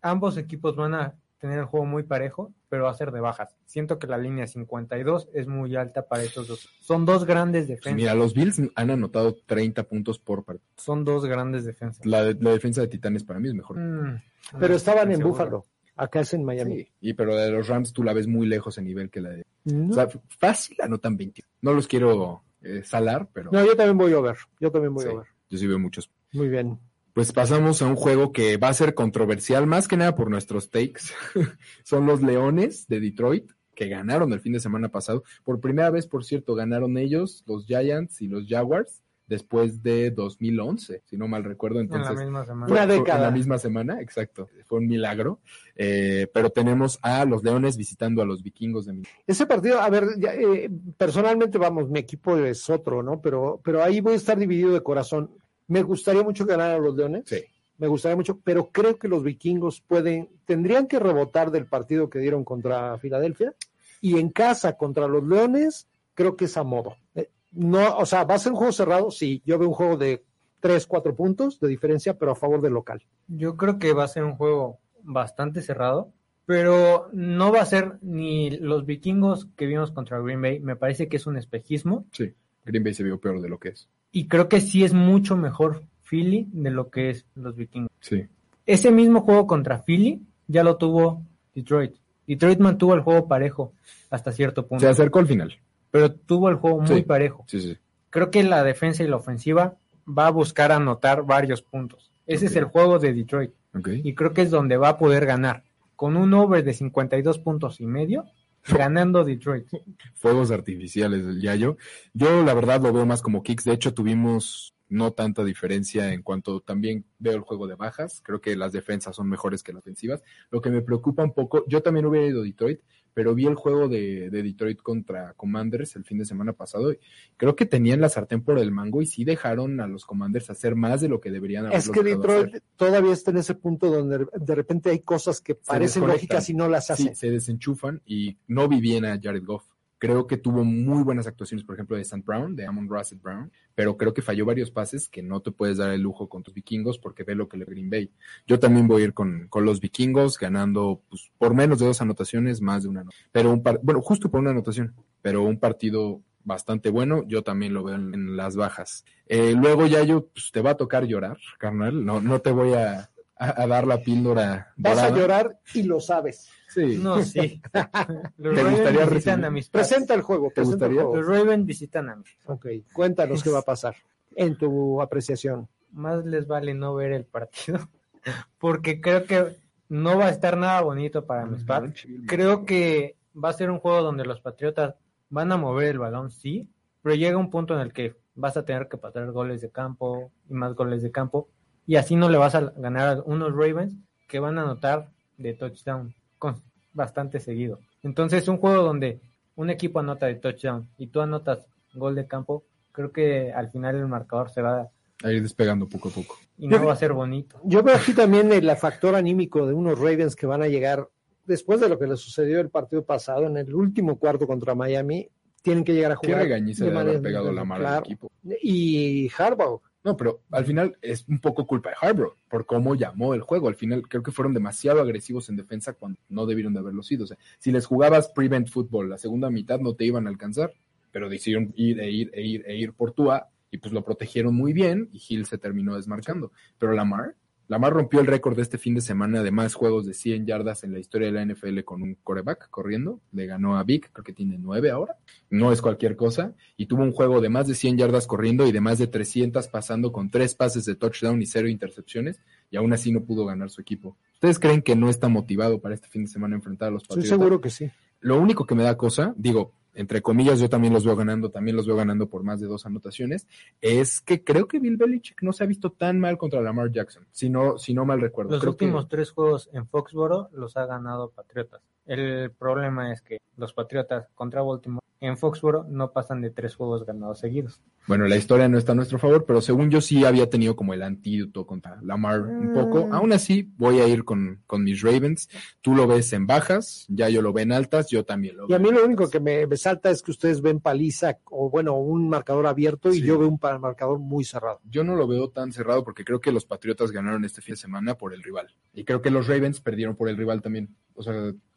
ambos 0.00 0.36
equipos 0.36 0.76
van 0.76 0.94
a 0.94 1.14
tener 1.38 1.58
el 1.58 1.64
juego 1.66 1.84
muy 1.84 2.04
parejo, 2.04 2.52
pero 2.70 2.84
va 2.84 2.90
a 2.90 2.94
ser 2.94 3.10
de 3.10 3.20
bajas. 3.20 3.54
Siento 3.66 3.98
que 3.98 4.06
la 4.06 4.16
línea 4.16 4.46
52 4.46 5.28
es 5.34 5.46
muy 5.46 5.76
alta 5.76 6.06
para 6.08 6.22
estos 6.22 6.48
dos. 6.48 6.68
Son 6.80 7.04
dos 7.04 7.26
grandes 7.26 7.66
Pues 7.66 7.78
defensas. 7.80 7.96
mira, 7.96 8.14
los 8.14 8.32
Bills 8.32 8.62
han 8.76 8.90
anotado 8.90 9.34
30 9.44 9.82
puntos 9.84 10.18
por 10.18 10.42
partido. 10.44 10.64
Son 10.78 11.04
dos 11.04 11.26
grandes 11.26 11.64
defensas. 11.66 12.06
La, 12.06 12.22
de- 12.24 12.38
la 12.40 12.50
defensa 12.52 12.80
de 12.80 12.88
Titanes 12.88 13.24
para 13.24 13.40
mí 13.40 13.48
es 13.48 13.54
mejor. 13.54 13.78
Mm, 13.78 14.22
Pero 14.58 14.68
no 14.68 14.74
estaban 14.76 15.12
en. 15.12 15.20
Búfalo, 15.20 15.66
acá 15.96 16.20
es 16.20 16.32
en 16.32 16.44
Miami. 16.44 16.76
Sí, 16.78 16.88
y 17.02 17.12
pero 17.12 17.34
la 17.34 17.42
de 17.42 17.50
los 17.50 17.68
Rams 17.68 17.92
tú 17.92 18.02
la 18.02 18.14
ves 18.14 18.26
muy 18.26 18.46
lejos 18.46 18.78
en 18.78 18.84
nivel 18.84 19.10
que 19.10 19.20
la 19.20 19.30
de... 19.30 19.44
No. 19.64 19.90
O 19.90 19.94
sea, 19.94 20.08
fácil 20.38 20.76
anotan 20.82 21.16
20. 21.16 21.42
No 21.60 21.74
los 21.74 21.86
quiero 21.86 22.42
eh, 22.64 22.82
salar, 22.84 23.28
pero 23.32 23.50
No, 23.52 23.64
yo 23.64 23.76
también 23.76 23.98
voy 23.98 24.12
a 24.12 24.20
ver. 24.20 24.36
Yo 24.60 24.70
también 24.70 24.94
voy 24.94 25.04
sí, 25.04 25.10
a 25.10 25.14
ver. 25.14 25.26
yo 25.50 25.58
sí 25.58 25.66
veo 25.66 25.78
muchos. 25.78 26.10
Muy 26.32 26.48
bien. 26.48 26.78
Pues 27.12 27.32
pasamos 27.32 27.80
a 27.80 27.86
un 27.86 27.94
juego 27.94 28.32
que 28.32 28.56
va 28.56 28.68
a 28.68 28.74
ser 28.74 28.94
controversial, 28.94 29.68
más 29.68 29.86
que 29.86 29.96
nada 29.96 30.16
por 30.16 30.30
nuestros 30.30 30.70
takes. 30.70 31.02
Son 31.84 32.06
los 32.06 32.22
Leones 32.22 32.88
de 32.88 32.98
Detroit, 32.98 33.52
que 33.76 33.88
ganaron 33.88 34.32
el 34.32 34.40
fin 34.40 34.52
de 34.52 34.58
semana 34.60 34.88
pasado. 34.88 35.22
Por 35.44 35.60
primera 35.60 35.90
vez, 35.90 36.08
por 36.08 36.24
cierto, 36.24 36.56
ganaron 36.56 36.98
ellos, 36.98 37.44
los 37.46 37.66
Giants 37.66 38.20
y 38.20 38.26
los 38.26 38.48
Jaguars, 38.48 39.03
después 39.26 39.82
de 39.82 40.10
2011, 40.10 41.02
si 41.04 41.16
no 41.16 41.28
mal 41.28 41.44
recuerdo. 41.44 41.80
En 41.80 41.88
la 41.88 41.96
Entonces, 41.96 42.24
misma 42.24 42.44
semana. 42.44 42.72
Una 42.72 42.86
década. 42.86 43.18
En 43.18 43.22
la 43.24 43.30
misma 43.30 43.58
semana, 43.58 44.00
exacto. 44.00 44.48
Fue 44.66 44.78
un 44.78 44.86
milagro. 44.86 45.40
Eh, 45.76 46.28
pero 46.32 46.50
tenemos 46.50 46.98
a 47.02 47.24
los 47.24 47.42
Leones 47.42 47.76
visitando 47.76 48.22
a 48.22 48.24
los 48.24 48.42
vikingos 48.42 48.86
de 48.86 48.92
Minnesota. 48.92 49.18
Ese 49.26 49.46
partido, 49.46 49.80
a 49.80 49.90
ver, 49.90 50.04
ya, 50.18 50.34
eh, 50.34 50.70
personalmente, 50.96 51.58
vamos, 51.58 51.88
mi 51.88 51.98
equipo 51.98 52.36
es 52.36 52.68
otro, 52.70 53.02
¿no? 53.02 53.20
Pero, 53.20 53.60
pero 53.64 53.82
ahí 53.82 54.00
voy 54.00 54.14
a 54.14 54.16
estar 54.16 54.38
dividido 54.38 54.72
de 54.72 54.82
corazón. 54.82 55.30
Me 55.66 55.82
gustaría 55.82 56.22
mucho 56.22 56.44
ganar 56.44 56.70
a 56.70 56.78
los 56.78 56.94
Leones. 56.94 57.24
Sí. 57.26 57.42
Me 57.78 57.88
gustaría 57.88 58.16
mucho, 58.16 58.38
pero 58.44 58.68
creo 58.70 58.98
que 58.98 59.08
los 59.08 59.24
vikingos 59.24 59.80
pueden, 59.80 60.28
tendrían 60.44 60.86
que 60.86 61.00
rebotar 61.00 61.50
del 61.50 61.66
partido 61.66 62.08
que 62.08 62.20
dieron 62.20 62.44
contra 62.44 62.96
Filadelfia 62.98 63.52
y 64.00 64.18
en 64.18 64.28
casa 64.28 64.76
contra 64.76 65.08
los 65.08 65.26
Leones, 65.26 65.88
creo 66.14 66.36
que 66.36 66.44
es 66.44 66.56
a 66.56 66.62
modo. 66.62 66.96
Eh, 67.14 67.30
no, 67.54 67.96
o 67.98 68.06
sea, 68.06 68.24
va 68.24 68.34
a 68.34 68.38
ser 68.38 68.52
un 68.52 68.58
juego 68.58 68.72
cerrado, 68.72 69.10
sí, 69.10 69.42
yo 69.44 69.58
veo 69.58 69.68
un 69.68 69.74
juego 69.74 69.96
de 69.96 70.22
tres, 70.60 70.86
cuatro 70.86 71.14
puntos 71.14 71.60
de 71.60 71.68
diferencia, 71.68 72.18
pero 72.18 72.32
a 72.32 72.36
favor 72.36 72.60
del 72.60 72.72
local. 72.72 73.02
Yo 73.28 73.56
creo 73.56 73.78
que 73.78 73.92
va 73.92 74.04
a 74.04 74.08
ser 74.08 74.24
un 74.24 74.34
juego 74.36 74.78
bastante 75.02 75.60
cerrado, 75.62 76.12
pero 76.46 77.08
no 77.12 77.52
va 77.52 77.60
a 77.60 77.66
ser 77.66 77.98
ni 78.02 78.50
los 78.50 78.86
vikingos 78.86 79.46
que 79.56 79.66
vimos 79.66 79.90
contra 79.92 80.18
Green 80.20 80.40
Bay. 80.42 80.60
Me 80.60 80.76
parece 80.76 81.08
que 81.08 81.16
es 81.16 81.26
un 81.26 81.36
espejismo 81.36 82.06
Sí. 82.12 82.32
Green 82.64 82.82
Bay 82.84 82.94
se 82.94 83.02
vio 83.04 83.18
peor 83.20 83.40
de 83.40 83.48
lo 83.48 83.58
que 83.58 83.70
es. 83.70 83.88
y 84.12 84.26
creo 84.28 84.48
que 84.48 84.60
sí 84.60 84.84
es 84.84 84.94
mucho 84.94 85.36
mejor 85.36 85.82
Philly 86.08 86.48
de 86.52 86.70
lo 86.70 86.88
que 86.90 87.10
es 87.10 87.26
los 87.34 87.56
vikingos. 87.56 87.90
Sí. 88.00 88.26
Ese 88.66 88.90
mismo 88.90 89.20
juego 89.22 89.46
contra 89.46 89.82
Philly 89.82 90.22
ya 90.46 90.62
lo 90.64 90.76
tuvo 90.76 91.22
Detroit. 91.54 91.94
Detroit 92.26 92.58
mantuvo 92.58 92.94
el 92.94 93.00
juego 93.00 93.28
parejo 93.28 93.72
hasta 94.10 94.32
cierto 94.32 94.66
punto, 94.66 94.80
Se 94.84 94.88
acercó 94.88 95.18
al 95.18 95.26
final. 95.26 95.58
Pero 95.94 96.12
tuvo 96.12 96.48
el 96.48 96.56
juego 96.56 96.80
muy 96.80 96.96
Sí. 96.96 97.02
parejo. 97.02 97.44
Sí, 97.46 97.60
sí. 97.60 97.78
Creo 98.10 98.28
que 98.32 98.42
la 98.42 98.64
defensa 98.64 99.04
y 99.04 99.06
la 99.06 99.14
ofensiva 99.14 99.76
va 100.06 100.26
a 100.26 100.30
buscar 100.30 100.72
anotar 100.72 101.24
varios 101.24 101.62
puntos. 101.62 102.10
Ese 102.26 102.46
es 102.46 102.56
el 102.56 102.64
juego 102.64 102.98
de 102.98 103.12
Detroit 103.14 103.52
Ok. 103.76 103.90
y 104.02 104.12
creo 104.16 104.32
que 104.32 104.42
es 104.42 104.50
donde 104.50 104.76
va 104.76 104.88
a 104.88 104.98
poder 104.98 105.24
ganar. 105.24 105.62
Con 105.94 106.16
un 106.16 106.34
over 106.34 106.64
de 106.64 106.72
52 106.74 107.38
puntos 107.38 107.80
y 107.80 107.86
medio, 107.86 108.24
ganando 108.66 109.22
Detroit. 109.24 109.68
fuegos 110.14 110.50
artificiales 110.50 111.24
del 111.24 111.40
Yayo. 111.40 111.76
Yo 112.12 112.42
la 112.42 112.54
verdad 112.54 112.82
lo 112.82 112.92
veo 112.92 113.06
más 113.06 113.22
como 113.22 113.44
kicks. 113.44 113.62
De 113.62 113.72
hecho, 113.74 113.94
tuvimos 113.94 114.74
no 114.88 115.12
tanta 115.12 115.44
diferencia 115.44 116.12
en 116.12 116.22
cuanto 116.22 116.60
también 116.60 117.04
veo 117.20 117.34
el 117.34 117.40
juego 117.42 117.68
de 117.68 117.76
bajas. 117.76 118.20
Creo 118.24 118.40
que 118.40 118.56
las 118.56 118.72
defensas 118.72 119.14
son 119.14 119.28
mejores 119.28 119.62
que 119.62 119.72
las 119.72 119.78
ofensivas. 119.82 120.22
Lo 120.50 120.60
que 120.60 120.70
me 120.70 120.82
preocupa 120.82 121.22
un 121.22 121.32
poco, 121.34 121.64
yo 121.68 121.82
también 121.82 122.06
hubiera 122.06 122.26
ido 122.26 122.40
a 122.40 122.44
Detroit, 122.44 122.80
pero 123.14 123.34
vi 123.34 123.46
el 123.46 123.54
juego 123.54 123.88
de, 123.88 124.28
de, 124.28 124.42
Detroit 124.42 124.82
contra 124.82 125.32
Commanders 125.34 125.94
el 125.96 126.04
fin 126.04 126.18
de 126.18 126.24
semana 126.24 126.52
pasado. 126.52 126.92
Y 126.92 126.98
creo 127.36 127.54
que 127.54 127.64
tenían 127.64 128.00
la 128.00 128.08
sartén 128.08 128.42
por 128.42 128.58
el 128.58 128.72
mango 128.72 129.00
y 129.00 129.06
sí 129.06 129.24
dejaron 129.24 129.80
a 129.80 129.86
los 129.86 130.04
Commanders 130.04 130.50
hacer 130.50 130.74
más 130.74 131.00
de 131.00 131.08
lo 131.08 131.20
que 131.20 131.30
deberían 131.30 131.66
haber 131.66 131.78
Es 131.78 131.88
que 131.88 132.02
Detroit 132.02 132.48
hacer. 132.48 132.62
todavía 132.76 133.12
está 133.12 133.30
en 133.30 133.38
ese 133.38 133.54
punto 133.54 133.90
donde 133.90 134.26
de 134.34 134.54
repente 134.54 134.90
hay 134.90 134.98
cosas 134.98 135.40
que 135.40 135.54
parecen 135.54 136.06
lógicas 136.06 136.50
y 136.50 136.54
no 136.54 136.68
las 136.68 136.90
hacen. 136.90 137.08
Sí, 137.08 137.14
se 137.14 137.30
desenchufan 137.30 138.02
y 138.04 138.36
no 138.48 138.68
vi 138.68 138.80
bien 138.80 139.04
a 139.04 139.18
Jared 139.20 139.44
Goff. 139.44 139.64
Creo 139.98 140.26
que 140.26 140.36
tuvo 140.36 140.64
muy 140.64 141.02
buenas 141.02 141.26
actuaciones, 141.26 141.64
por 141.64 141.74
ejemplo, 141.74 141.96
de 141.96 142.02
St. 142.02 142.22
Brown, 142.26 142.54
de 142.56 142.66
Amon 142.66 142.88
Russell 142.88 143.18
Brown, 143.18 143.50
pero 143.74 143.96
creo 143.96 144.12
que 144.12 144.22
falló 144.22 144.44
varios 144.44 144.70
pases 144.70 145.08
que 145.08 145.22
no 145.22 145.40
te 145.40 145.50
puedes 145.50 145.78
dar 145.78 145.90
el 145.90 146.00
lujo 146.00 146.28
con 146.28 146.42
tus 146.42 146.52
vikingos 146.52 146.98
porque 146.98 147.24
ve 147.24 147.34
lo 147.34 147.48
que 147.48 147.56
le 147.56 147.64
Green 147.64 147.90
Bay. 147.90 148.10
Yo 148.46 148.58
también 148.58 148.86
voy 148.86 149.02
a 149.02 149.04
ir 149.06 149.14
con, 149.14 149.48
con 149.48 149.64
los 149.64 149.80
vikingos 149.80 150.38
ganando 150.38 151.02
pues, 151.08 151.30
por 151.38 151.54
menos 151.54 151.78
de 151.78 151.86
dos 151.86 152.00
anotaciones, 152.00 152.60
más 152.60 152.82
de 152.82 152.88
una. 152.90 153.04
Pero 153.32 153.52
un 153.52 153.62
par, 153.62 153.80
bueno, 153.82 154.00
justo 154.02 154.30
por 154.30 154.40
una 154.40 154.50
anotación, 154.50 154.94
pero 155.22 155.42
un 155.42 155.58
partido 155.58 156.20
bastante 156.44 156.90
bueno, 156.90 157.24
yo 157.26 157.42
también 157.42 157.74
lo 157.74 157.82
veo 157.82 157.96
en, 157.96 158.36
las 158.36 158.56
bajas. 158.56 159.04
Eh, 159.26 159.54
luego 159.56 159.86
ya 159.86 160.02
yo, 160.02 160.26
pues, 160.26 160.50
te 160.52 160.60
va 160.60 160.70
a 160.70 160.76
tocar 160.76 161.06
llorar, 161.06 161.38
carnal, 161.58 162.04
no, 162.04 162.20
no 162.20 162.40
te 162.40 162.50
voy 162.50 162.74
a, 162.74 163.10
a, 163.36 163.62
a 163.62 163.66
dar 163.66 163.86
la 163.86 163.98
píldora. 163.98 164.72
Vas 164.76 164.96
dorada. 164.96 165.14
a 165.14 165.18
llorar 165.18 165.58
y 165.74 165.82
lo 165.82 166.00
sabes. 166.00 166.48
Sí. 166.68 166.98
No, 167.00 167.22
sí. 167.22 167.60
Los 168.38 168.54
¿Te 168.54 168.62
Ravens 168.62 168.70
gustaría 168.70 169.04
visitan 169.06 169.44
a 169.44 169.50
mis. 169.50 169.68
Presenta 169.68 170.14
el 170.14 170.22
juego. 170.22 170.48
¿Te 170.48 170.54
presenta 170.56 170.86
el 170.86 170.92
gustaría? 170.92 171.10
juego. 171.10 171.16
Los 171.16 171.26
Ravens 171.38 171.66
visitan 171.66 172.08
a 172.08 172.16
Pats. 172.16 172.36
Ok, 172.46 172.66
cuéntanos 172.92 173.42
qué 173.42 173.50
va 173.50 173.60
a 173.60 173.62
pasar 173.62 173.94
en 174.36 174.56
tu 174.58 175.00
apreciación. 175.00 175.68
Más 175.92 176.24
les 176.24 176.46
vale 176.46 176.74
no 176.74 176.94
ver 176.94 177.12
el 177.12 177.24
partido 177.24 177.88
porque 178.58 179.00
creo 179.00 179.24
que 179.24 179.56
no 179.88 180.18
va 180.18 180.26
a 180.26 180.30
estar 180.30 180.56
nada 180.56 180.80
bonito 180.80 181.24
para 181.24 181.46
mis 181.46 181.62
Pats. 181.64 182.06
Creo 182.26 182.64
que 182.64 183.16
va 183.42 183.50
a 183.50 183.52
ser 183.52 183.70
un 183.70 183.78
juego 183.78 184.02
donde 184.02 184.24
los 184.24 184.40
Patriotas 184.40 184.94
van 185.28 185.52
a 185.52 185.56
mover 185.56 185.88
el 185.90 185.98
balón, 185.98 186.30
sí, 186.30 186.68
pero 187.02 187.14
llega 187.14 187.36
un 187.36 187.50
punto 187.50 187.74
en 187.74 187.80
el 187.80 187.92
que 187.92 188.16
vas 188.34 188.56
a 188.56 188.64
tener 188.64 188.88
que 188.88 188.96
pasar 188.96 189.30
goles 189.30 189.60
de 189.60 189.70
campo 189.70 190.32
y 190.48 190.54
más 190.54 190.74
goles 190.74 191.02
de 191.02 191.12
campo 191.12 191.48
y 191.86 191.96
así 191.96 192.16
no 192.16 192.28
le 192.28 192.38
vas 192.38 192.54
a 192.54 192.72
ganar 192.76 193.18
a 193.18 193.22
unos 193.22 193.52
Ravens 193.52 193.94
que 194.28 194.38
van 194.38 194.58
a 194.58 194.62
anotar 194.62 195.08
de 195.38 195.54
touchdown 195.54 196.14
con 196.38 196.56
bastante 196.92 197.40
seguido. 197.40 197.78
Entonces, 198.02 198.46
un 198.48 198.58
juego 198.58 198.82
donde 198.82 199.20
un 199.56 199.70
equipo 199.70 200.00
anota 200.00 200.26
de 200.26 200.34
touchdown 200.36 200.88
y 200.98 201.08
tú 201.08 201.20
anotas 201.20 201.66
gol 201.94 202.14
de 202.14 202.26
campo, 202.26 202.64
creo 202.92 203.12
que 203.12 203.52
al 203.52 203.68
final 203.70 203.96
el 203.96 204.06
marcador 204.08 204.50
se 204.50 204.62
va 204.62 204.88
A 205.22 205.32
ir 205.32 205.42
despegando 205.42 205.88
poco 205.88 206.08
a 206.08 206.12
poco. 206.12 206.36
y 206.58 206.66
no 206.68 206.84
va 206.84 206.92
a 206.92 206.96
ser 206.96 207.12
bonito. 207.12 207.60
Yo 207.64 207.82
veo 207.82 207.96
aquí 207.96 208.12
también 208.14 208.52
el 208.52 208.70
factor 208.76 209.14
anímico 209.14 209.66
de 209.66 209.74
unos 209.74 209.98
Ravens 209.98 210.34
que 210.36 210.46
van 210.46 210.62
a 210.62 210.68
llegar 210.68 211.08
después 211.46 211.80
de 211.80 211.88
lo 211.88 211.98
que 211.98 212.06
les 212.06 212.20
sucedió 212.20 212.60
el 212.60 212.70
partido 212.70 213.04
pasado 213.04 213.46
en 213.46 213.56
el 213.56 213.74
último 213.74 214.18
cuarto 214.18 214.46
contra 214.46 214.74
Miami. 214.74 215.28
Tienen 215.62 215.82
que 215.84 215.94
llegar 215.94 216.12
a 216.12 216.16
Qué 216.20 216.28
jugar. 216.28 216.42
regañiza 216.42 216.84
de 216.84 216.90
de 216.90 216.96
haber 216.96 217.06
manera- 217.06 217.22
pegado 217.22 217.52
la 217.52 217.64
mano 217.64 217.74
al 217.84 217.90
claro. 217.90 218.04
equipo. 218.04 218.30
Y 218.62 219.30
Harbaugh. 219.36 219.80
No, 220.04 220.18
pero 220.18 220.42
al 220.50 220.66
final 220.66 220.98
es 221.00 221.26
un 221.28 221.38
poco 221.38 221.66
culpa 221.66 221.88
de 221.88 221.96
Harbaugh 221.98 222.36
por 222.50 222.66
cómo 222.66 222.94
llamó 222.94 223.32
el 223.32 223.40
juego. 223.40 223.68
Al 223.68 223.74
final 223.74 224.02
creo 224.06 224.22
que 224.22 224.32
fueron 224.32 224.52
demasiado 224.52 225.00
agresivos 225.00 225.48
en 225.48 225.56
defensa 225.56 225.94
cuando 225.94 226.20
no 226.28 226.44
debieron 226.44 226.74
de 226.74 226.80
haberlo 226.80 227.02
sido. 227.02 227.24
O 227.24 227.26
sea, 227.26 227.38
si 227.58 227.72
les 227.72 227.86
jugabas 227.86 228.28
prevent 228.28 228.68
football 228.68 229.08
la 229.08 229.16
segunda 229.16 229.48
mitad 229.48 229.80
no 229.80 229.94
te 229.94 230.04
iban 230.04 230.26
a 230.26 230.30
alcanzar, 230.30 230.74
pero 231.10 231.30
decidieron 231.30 231.72
ir 231.74 232.00
e 232.00 232.10
ir 232.10 232.30
e 232.34 232.42
ir 232.42 232.64
e 232.66 232.76
ir 232.76 232.92
por 232.92 233.12
Tua 233.12 233.48
y 233.70 233.78
pues 233.78 233.94
lo 233.94 234.04
protegieron 234.04 234.54
muy 234.54 234.74
bien 234.74 235.08
y 235.10 235.22
Hill 235.26 235.46
se 235.46 235.56
terminó 235.56 235.96
desmarcando. 235.96 236.52
Pero 236.78 236.92
Lamar, 236.92 237.34
Lamar 237.66 237.94
rompió 237.94 238.20
el 238.20 238.26
récord 238.26 238.56
de 238.56 238.62
este 238.62 238.76
fin 238.76 238.94
de 238.94 239.00
semana 239.00 239.42
de 239.42 239.50
más 239.50 239.74
juegos 239.74 240.04
de 240.04 240.12
100 240.12 240.46
yardas 240.46 240.84
en 240.84 240.92
la 240.92 240.98
historia 240.98 241.30
de 241.30 241.32
la 241.32 241.44
NFL 241.44 241.80
con 241.80 242.02
un 242.02 242.16
coreback 242.22 242.68
corriendo. 242.68 243.20
Le 243.32 243.46
ganó 243.46 243.78
a 243.78 243.84
Vic, 243.84 244.10
creo 244.12 244.24
que 244.24 244.34
tiene 244.34 244.58
nueve 244.58 244.90
ahora. 244.90 245.16
No 245.48 245.72
es 245.72 245.80
cualquier 245.80 246.14
cosa. 246.14 246.54
Y 246.76 246.86
tuvo 246.86 247.02
un 247.02 247.12
juego 247.12 247.40
de 247.40 247.48
más 247.48 247.66
de 247.66 247.74
100 247.74 247.96
yardas 247.96 248.26
corriendo 248.26 248.66
y 248.66 248.72
de 248.72 248.80
más 248.80 248.98
de 248.98 249.06
300 249.06 249.68
pasando 249.68 250.12
con 250.12 250.30
tres 250.30 250.54
pases 250.54 250.84
de 250.84 250.94
touchdown 250.94 251.40
y 251.40 251.46
cero 251.46 251.68
intercepciones. 251.68 252.38
Y 252.70 252.76
aún 252.76 252.92
así 252.92 253.12
no 253.12 253.24
pudo 253.24 253.46
ganar 253.46 253.70
su 253.70 253.80
equipo. 253.80 254.16
¿Ustedes 254.34 254.58
creen 254.58 254.82
que 254.82 254.94
no 254.94 255.08
está 255.08 255.28
motivado 255.28 255.80
para 255.80 255.94
este 255.94 256.08
fin 256.08 256.24
de 256.24 256.30
semana 256.30 256.56
enfrentar 256.56 256.88
a 256.88 256.90
los 256.90 257.02
Estoy 257.04 257.16
Patriotas? 257.16 257.38
seguro 257.38 257.60
que 257.62 257.70
sí. 257.70 257.90
Lo 258.20 258.38
único 258.38 258.66
que 258.66 258.74
me 258.74 258.82
da 258.82 258.96
cosa, 258.96 259.34
digo, 259.36 259.72
entre 259.94 260.22
comillas, 260.22 260.58
yo 260.60 260.68
también 260.68 260.92
los 260.92 261.04
veo 261.04 261.16
ganando, 261.16 261.50
también 261.50 261.76
los 261.76 261.86
veo 261.86 261.96
ganando 261.96 262.28
por 262.28 262.42
más 262.42 262.60
de 262.60 262.66
dos 262.66 262.84
anotaciones, 262.86 263.46
es 263.80 264.20
que 264.20 264.42
creo 264.44 264.66
que 264.68 264.78
Bill 264.78 264.96
Belichick 264.96 265.42
no 265.42 265.52
se 265.52 265.64
ha 265.64 265.66
visto 265.66 265.90
tan 265.90 266.18
mal 266.20 266.36
contra 266.38 266.60
Lamar 266.60 266.90
Jackson, 266.90 267.26
si 267.30 267.48
no, 267.48 267.78
si 267.78 267.94
no 267.94 268.04
mal 268.04 268.20
recuerdo. 268.20 268.52
Los 268.52 268.60
Creo 268.60 268.76
que- 268.76 268.84
últimos 268.84 269.08
tres 269.08 269.30
juegos 269.30 269.70
en 269.72 269.86
Foxboro 269.86 270.48
los 270.52 270.76
ha 270.76 270.86
ganado 270.86 271.30
Patriotas. 271.30 271.80
El 272.06 272.50
problema 272.50 273.12
es 273.12 273.22
que 273.22 273.38
los 273.56 273.72
Patriotas 273.72 274.26
contra 274.34 274.62
Baltimore 274.62 275.00
en 275.20 275.38
Foxboro 275.38 275.86
no 275.88 276.12
pasan 276.12 276.42
de 276.42 276.50
tres 276.50 276.76
juegos 276.76 277.06
ganados 277.06 277.38
seguidos. 277.38 277.80
Bueno, 278.06 278.26
la 278.26 278.36
historia 278.36 278.68
no 278.68 278.76
está 278.76 278.92
a 278.92 278.94
nuestro 278.94 279.18
favor, 279.18 279.46
pero 279.46 279.62
según 279.62 279.88
yo 279.90 280.02
sí 280.02 280.22
había 280.26 280.50
tenido 280.50 280.76
como 280.76 280.92
el 280.92 281.02
antídoto 281.02 281.64
contra 281.66 281.98
Lamar 282.02 282.42
un 282.42 282.74
poco. 282.74 283.06
Mm. 283.06 283.12
Aún 283.14 283.32
así, 283.32 283.70
voy 283.78 284.00
a 284.00 284.06
ir 284.08 284.24
con, 284.24 284.60
con 284.66 284.84
mis 284.84 285.00
Ravens. 285.00 285.48
Tú 285.80 285.94
lo 285.94 286.06
ves 286.06 286.30
en 286.34 286.46
bajas, 286.46 287.06
ya 287.08 287.30
yo 287.30 287.40
lo 287.40 287.54
veo 287.54 287.62
en 287.62 287.72
altas, 287.72 288.10
yo 288.10 288.26
también 288.26 288.58
lo 288.58 288.64
Y 288.64 288.68
veo. 288.68 288.76
a 288.76 288.80
mí 288.80 288.90
lo 288.90 289.02
único 289.02 289.30
que 289.30 289.40
me, 289.40 289.66
me 289.66 289.78
salta 289.78 290.10
es 290.10 290.20
que 290.20 290.32
ustedes 290.32 290.60
ven 290.60 290.80
paliza 290.80 291.38
o 291.46 291.70
bueno, 291.70 291.94
un 291.96 292.28
marcador 292.28 292.66
abierto 292.66 293.08
y 293.08 293.20
Sí. 293.20 293.22
yo 293.22 293.38
veo 293.38 293.48
un 293.48 293.58
marcador 293.80 294.18
muy 294.18 294.44
cerrado. 294.44 294.80
Yo 294.84 295.04
no 295.04 295.16
lo 295.16 295.26
veo 295.26 295.48
tan 295.48 295.72
cerrado 295.72 296.04
porque 296.04 296.24
creo 296.26 296.40
que 296.42 296.52
los 296.52 296.66
Patriotas 296.66 297.12
ganaron 297.12 297.46
este 297.46 297.62
fin 297.62 297.74
de 297.76 297.80
semana 297.80 298.18
por 298.18 298.34
el 298.34 298.42
rival. 298.42 298.74
Y 298.92 299.04
creo 299.04 299.22
que 299.22 299.30
los 299.30 299.46
Ravens 299.48 299.80
perdieron 299.80 300.16
por 300.16 300.28
el 300.28 300.36
rival 300.36 300.60
también. 300.60 300.94
O 301.14 301.22
sea, 301.22 301.32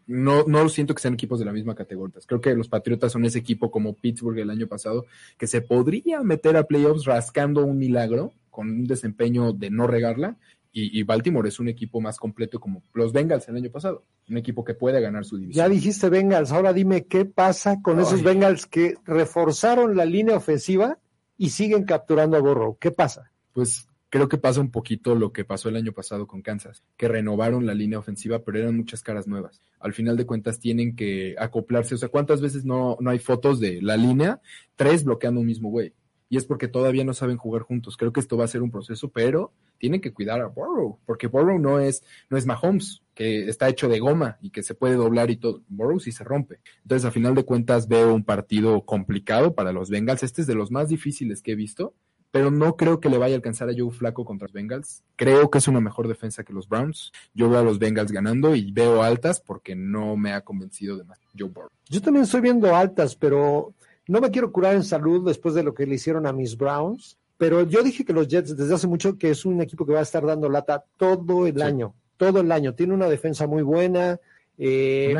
no, 0.08 0.46
no 0.48 0.70
siento 0.70 0.96
que 0.96 1.02
sean 1.02 1.14
equipos 1.14 1.38
de 1.40 1.46
la 1.46 1.52
misma 1.52 1.76
categoría. 1.76 2.20
Creo 2.26 2.42
que 2.42 2.56
los 2.56 2.70
Patriotas 2.70 3.12
son 3.12 3.26
ese 3.26 3.40
equipo 3.40 3.70
como 3.70 3.94
Pittsburgh 3.94 4.40
el 4.40 4.50
año 4.50 4.68
pasado, 4.68 5.06
que 5.38 5.48
se 5.48 5.62
podría 5.62 6.24
meter 6.24 6.56
a 6.58 6.64
playoffs 6.64 7.06
rascando 7.06 7.66
un 7.66 7.78
milagro 7.78 8.34
con 8.50 8.70
un 8.70 8.86
desempeño 8.86 9.52
de 9.52 9.70
no 9.70 9.86
regarla. 9.86 10.38
Y, 10.72 11.00
y 11.00 11.04
Baltimore 11.04 11.50
es 11.50 11.60
un 11.60 11.68
equipo 11.68 12.00
más 12.02 12.18
completo 12.18 12.60
como 12.60 12.84
los 12.94 13.12
Bengals 13.12 13.48
el 13.50 13.58
año 13.58 13.70
pasado. 13.70 14.06
Un 14.30 14.38
equipo 14.38 14.64
que 14.64 14.76
puede 14.76 15.02
ganar 15.02 15.26
su 15.26 15.38
división. 15.38 15.66
Ya 15.66 15.70
dijiste 15.70 16.10
Bengals, 16.10 16.52
ahora 16.52 16.72
dime 16.72 17.06
qué 17.06 17.26
pasa 17.26 17.82
con 17.82 18.00
esos. 18.00 18.24
Bengals 18.24 18.66
que 18.66 18.96
reforzaron 19.06 19.98
la 19.98 20.06
línea 20.06 20.38
ofensiva 20.38 21.00
y 21.38 21.50
siguen 21.50 21.84
capturando 21.84 22.38
a 22.38 22.42
Burrow. 22.42 22.78
¿Qué 22.80 22.92
pasa? 22.92 23.32
Pues 23.54 23.88
creo 24.10 24.30
que 24.30 24.38
pasa 24.38 24.62
un 24.62 24.72
poquito 24.72 25.16
lo 25.16 25.32
que 25.34 25.46
pasó 25.46 25.70
el 25.70 25.76
año 25.76 25.92
pasado 25.92 26.28
con 26.28 26.42
Kansas, 26.42 26.84
que 26.96 27.08
renovaron 27.08 27.66
la 27.66 27.74
línea 27.74 28.00
ofensiva, 28.00 28.40
pero 28.40 28.60
eran 28.60 28.78
muchas 28.78 29.04
caras 29.04 29.28
nuevas. 29.28 29.62
Al 29.80 29.94
final 29.94 30.18
de 30.18 30.26
cuentas 30.26 30.60
tienen 30.60 30.96
que 30.96 31.36
acoplarse. 31.38 31.96
O 31.96 31.98
sea, 31.98 32.10
¿cuántas 32.10 32.42
veces 32.42 32.66
no, 32.66 32.98
no 33.00 33.10
hay 33.10 33.20
fotos 33.20 33.60
de 33.60 33.82
la 33.82 33.98
línea? 33.98 34.42
Tres 34.76 35.04
bloqueando 35.04 35.42
un 35.42 35.48
mismo 35.48 35.70
güey. 35.70 35.94
Y 36.30 36.38
es 36.38 36.46
porque 36.46 36.68
todavía 36.68 37.06
no 37.06 37.14
saben 37.14 37.38
jugar 37.38 37.62
juntos. 37.62 37.96
Creo 37.96 38.12
que 38.12 38.20
esto 38.20 38.38
va 38.38 38.46
a 38.46 38.50
ser 38.50 38.62
un 38.62 38.72
proceso, 38.72 39.10
pero 39.10 39.54
tienen 39.78 40.02
que 40.02 40.12
cuidar 40.12 40.42
a 40.42 40.48
Burrow, 40.48 41.00
porque 41.06 41.28
Burrow 41.28 41.60
no 41.60 41.80
es, 41.80 42.04
no 42.30 42.38
es 42.38 42.46
Mahomes, 42.46 43.04
que 43.14 43.48
está 43.48 43.70
hecho 43.70 43.88
de 43.88 44.00
goma 44.00 44.38
y 44.42 44.50
que 44.50 44.64
se 44.64 44.74
puede 44.74 44.96
doblar 44.96 45.30
y 45.30 45.38
todo. 45.38 45.62
Burrow 45.70 46.00
sí 46.00 46.12
se 46.12 46.24
rompe. 46.24 46.60
Entonces, 46.82 47.06
a 47.06 47.12
final 47.12 47.36
de 47.36 47.46
cuentas, 47.46 47.88
veo 47.88 48.14
un 48.14 48.24
partido 48.24 48.84
complicado 48.86 49.56
para 49.56 49.72
los 49.72 49.90
Bengals. 49.90 50.24
Este 50.24 50.42
es 50.42 50.48
de 50.48 50.56
los 50.56 50.72
más 50.72 50.90
difíciles 50.90 51.42
que 51.42 51.52
he 51.52 51.56
visto 51.56 51.94
pero 52.38 52.52
no 52.52 52.76
creo 52.76 53.00
que 53.00 53.10
le 53.10 53.18
vaya 53.18 53.34
a 53.34 53.38
alcanzar 53.38 53.68
a 53.68 53.74
Joe 53.76 53.90
Flaco 53.90 54.24
contra 54.24 54.46
los 54.46 54.54
Bengals. 54.54 55.04
Creo 55.16 55.50
que 55.50 55.58
es 55.58 55.68
una 55.68 55.82
mejor 55.82 56.08
defensa 56.08 56.44
que 56.44 56.54
los 56.54 56.70
Browns. 56.70 57.12
Yo 57.34 57.50
veo 57.50 57.60
a 57.60 57.64
los 57.64 57.80
Bengals 57.80 58.12
ganando 58.12 58.54
y 58.56 58.72
veo 58.72 59.02
altas 59.02 59.40
porque 59.40 59.76
no 59.76 60.16
me 60.18 60.34
ha 60.34 60.42
convencido 60.42 60.98
de 60.98 61.04
más 61.04 61.20
Joe 61.36 61.50
Burrow. 61.50 61.70
Yo 61.90 62.00
también 62.00 62.26
estoy 62.26 62.42
viendo 62.42 62.76
altas, 62.76 63.16
pero 63.16 63.74
no 64.08 64.22
me 64.22 64.30
quiero 64.30 64.52
curar 64.52 64.76
en 64.76 64.84
salud 64.84 65.26
después 65.26 65.56
de 65.56 65.64
lo 65.64 65.74
que 65.74 65.88
le 65.88 65.96
hicieron 65.96 66.28
a 66.28 66.32
mis 66.32 66.56
Browns. 66.56 67.18
Pero 67.40 67.64
yo 67.64 67.82
dije 67.82 68.06
que 68.06 68.14
los 68.14 68.28
Jets 68.28 68.56
desde 68.56 68.76
hace 68.76 68.86
mucho 68.86 69.18
que 69.18 69.32
es 69.32 69.44
un 69.44 69.60
equipo 69.60 69.84
que 69.84 69.94
va 69.94 70.00
a 70.00 70.04
estar 70.04 70.24
dando 70.24 70.48
lata 70.48 70.84
todo 70.98 71.48
el 71.48 71.56
Sí. 71.56 71.62
año, 71.64 71.96
todo 72.18 72.42
el 72.42 72.52
año. 72.52 72.76
Tiene 72.76 72.94
una 72.94 73.10
defensa 73.10 73.48
muy 73.48 73.64
buena, 73.64 74.20
eh, 74.60 75.16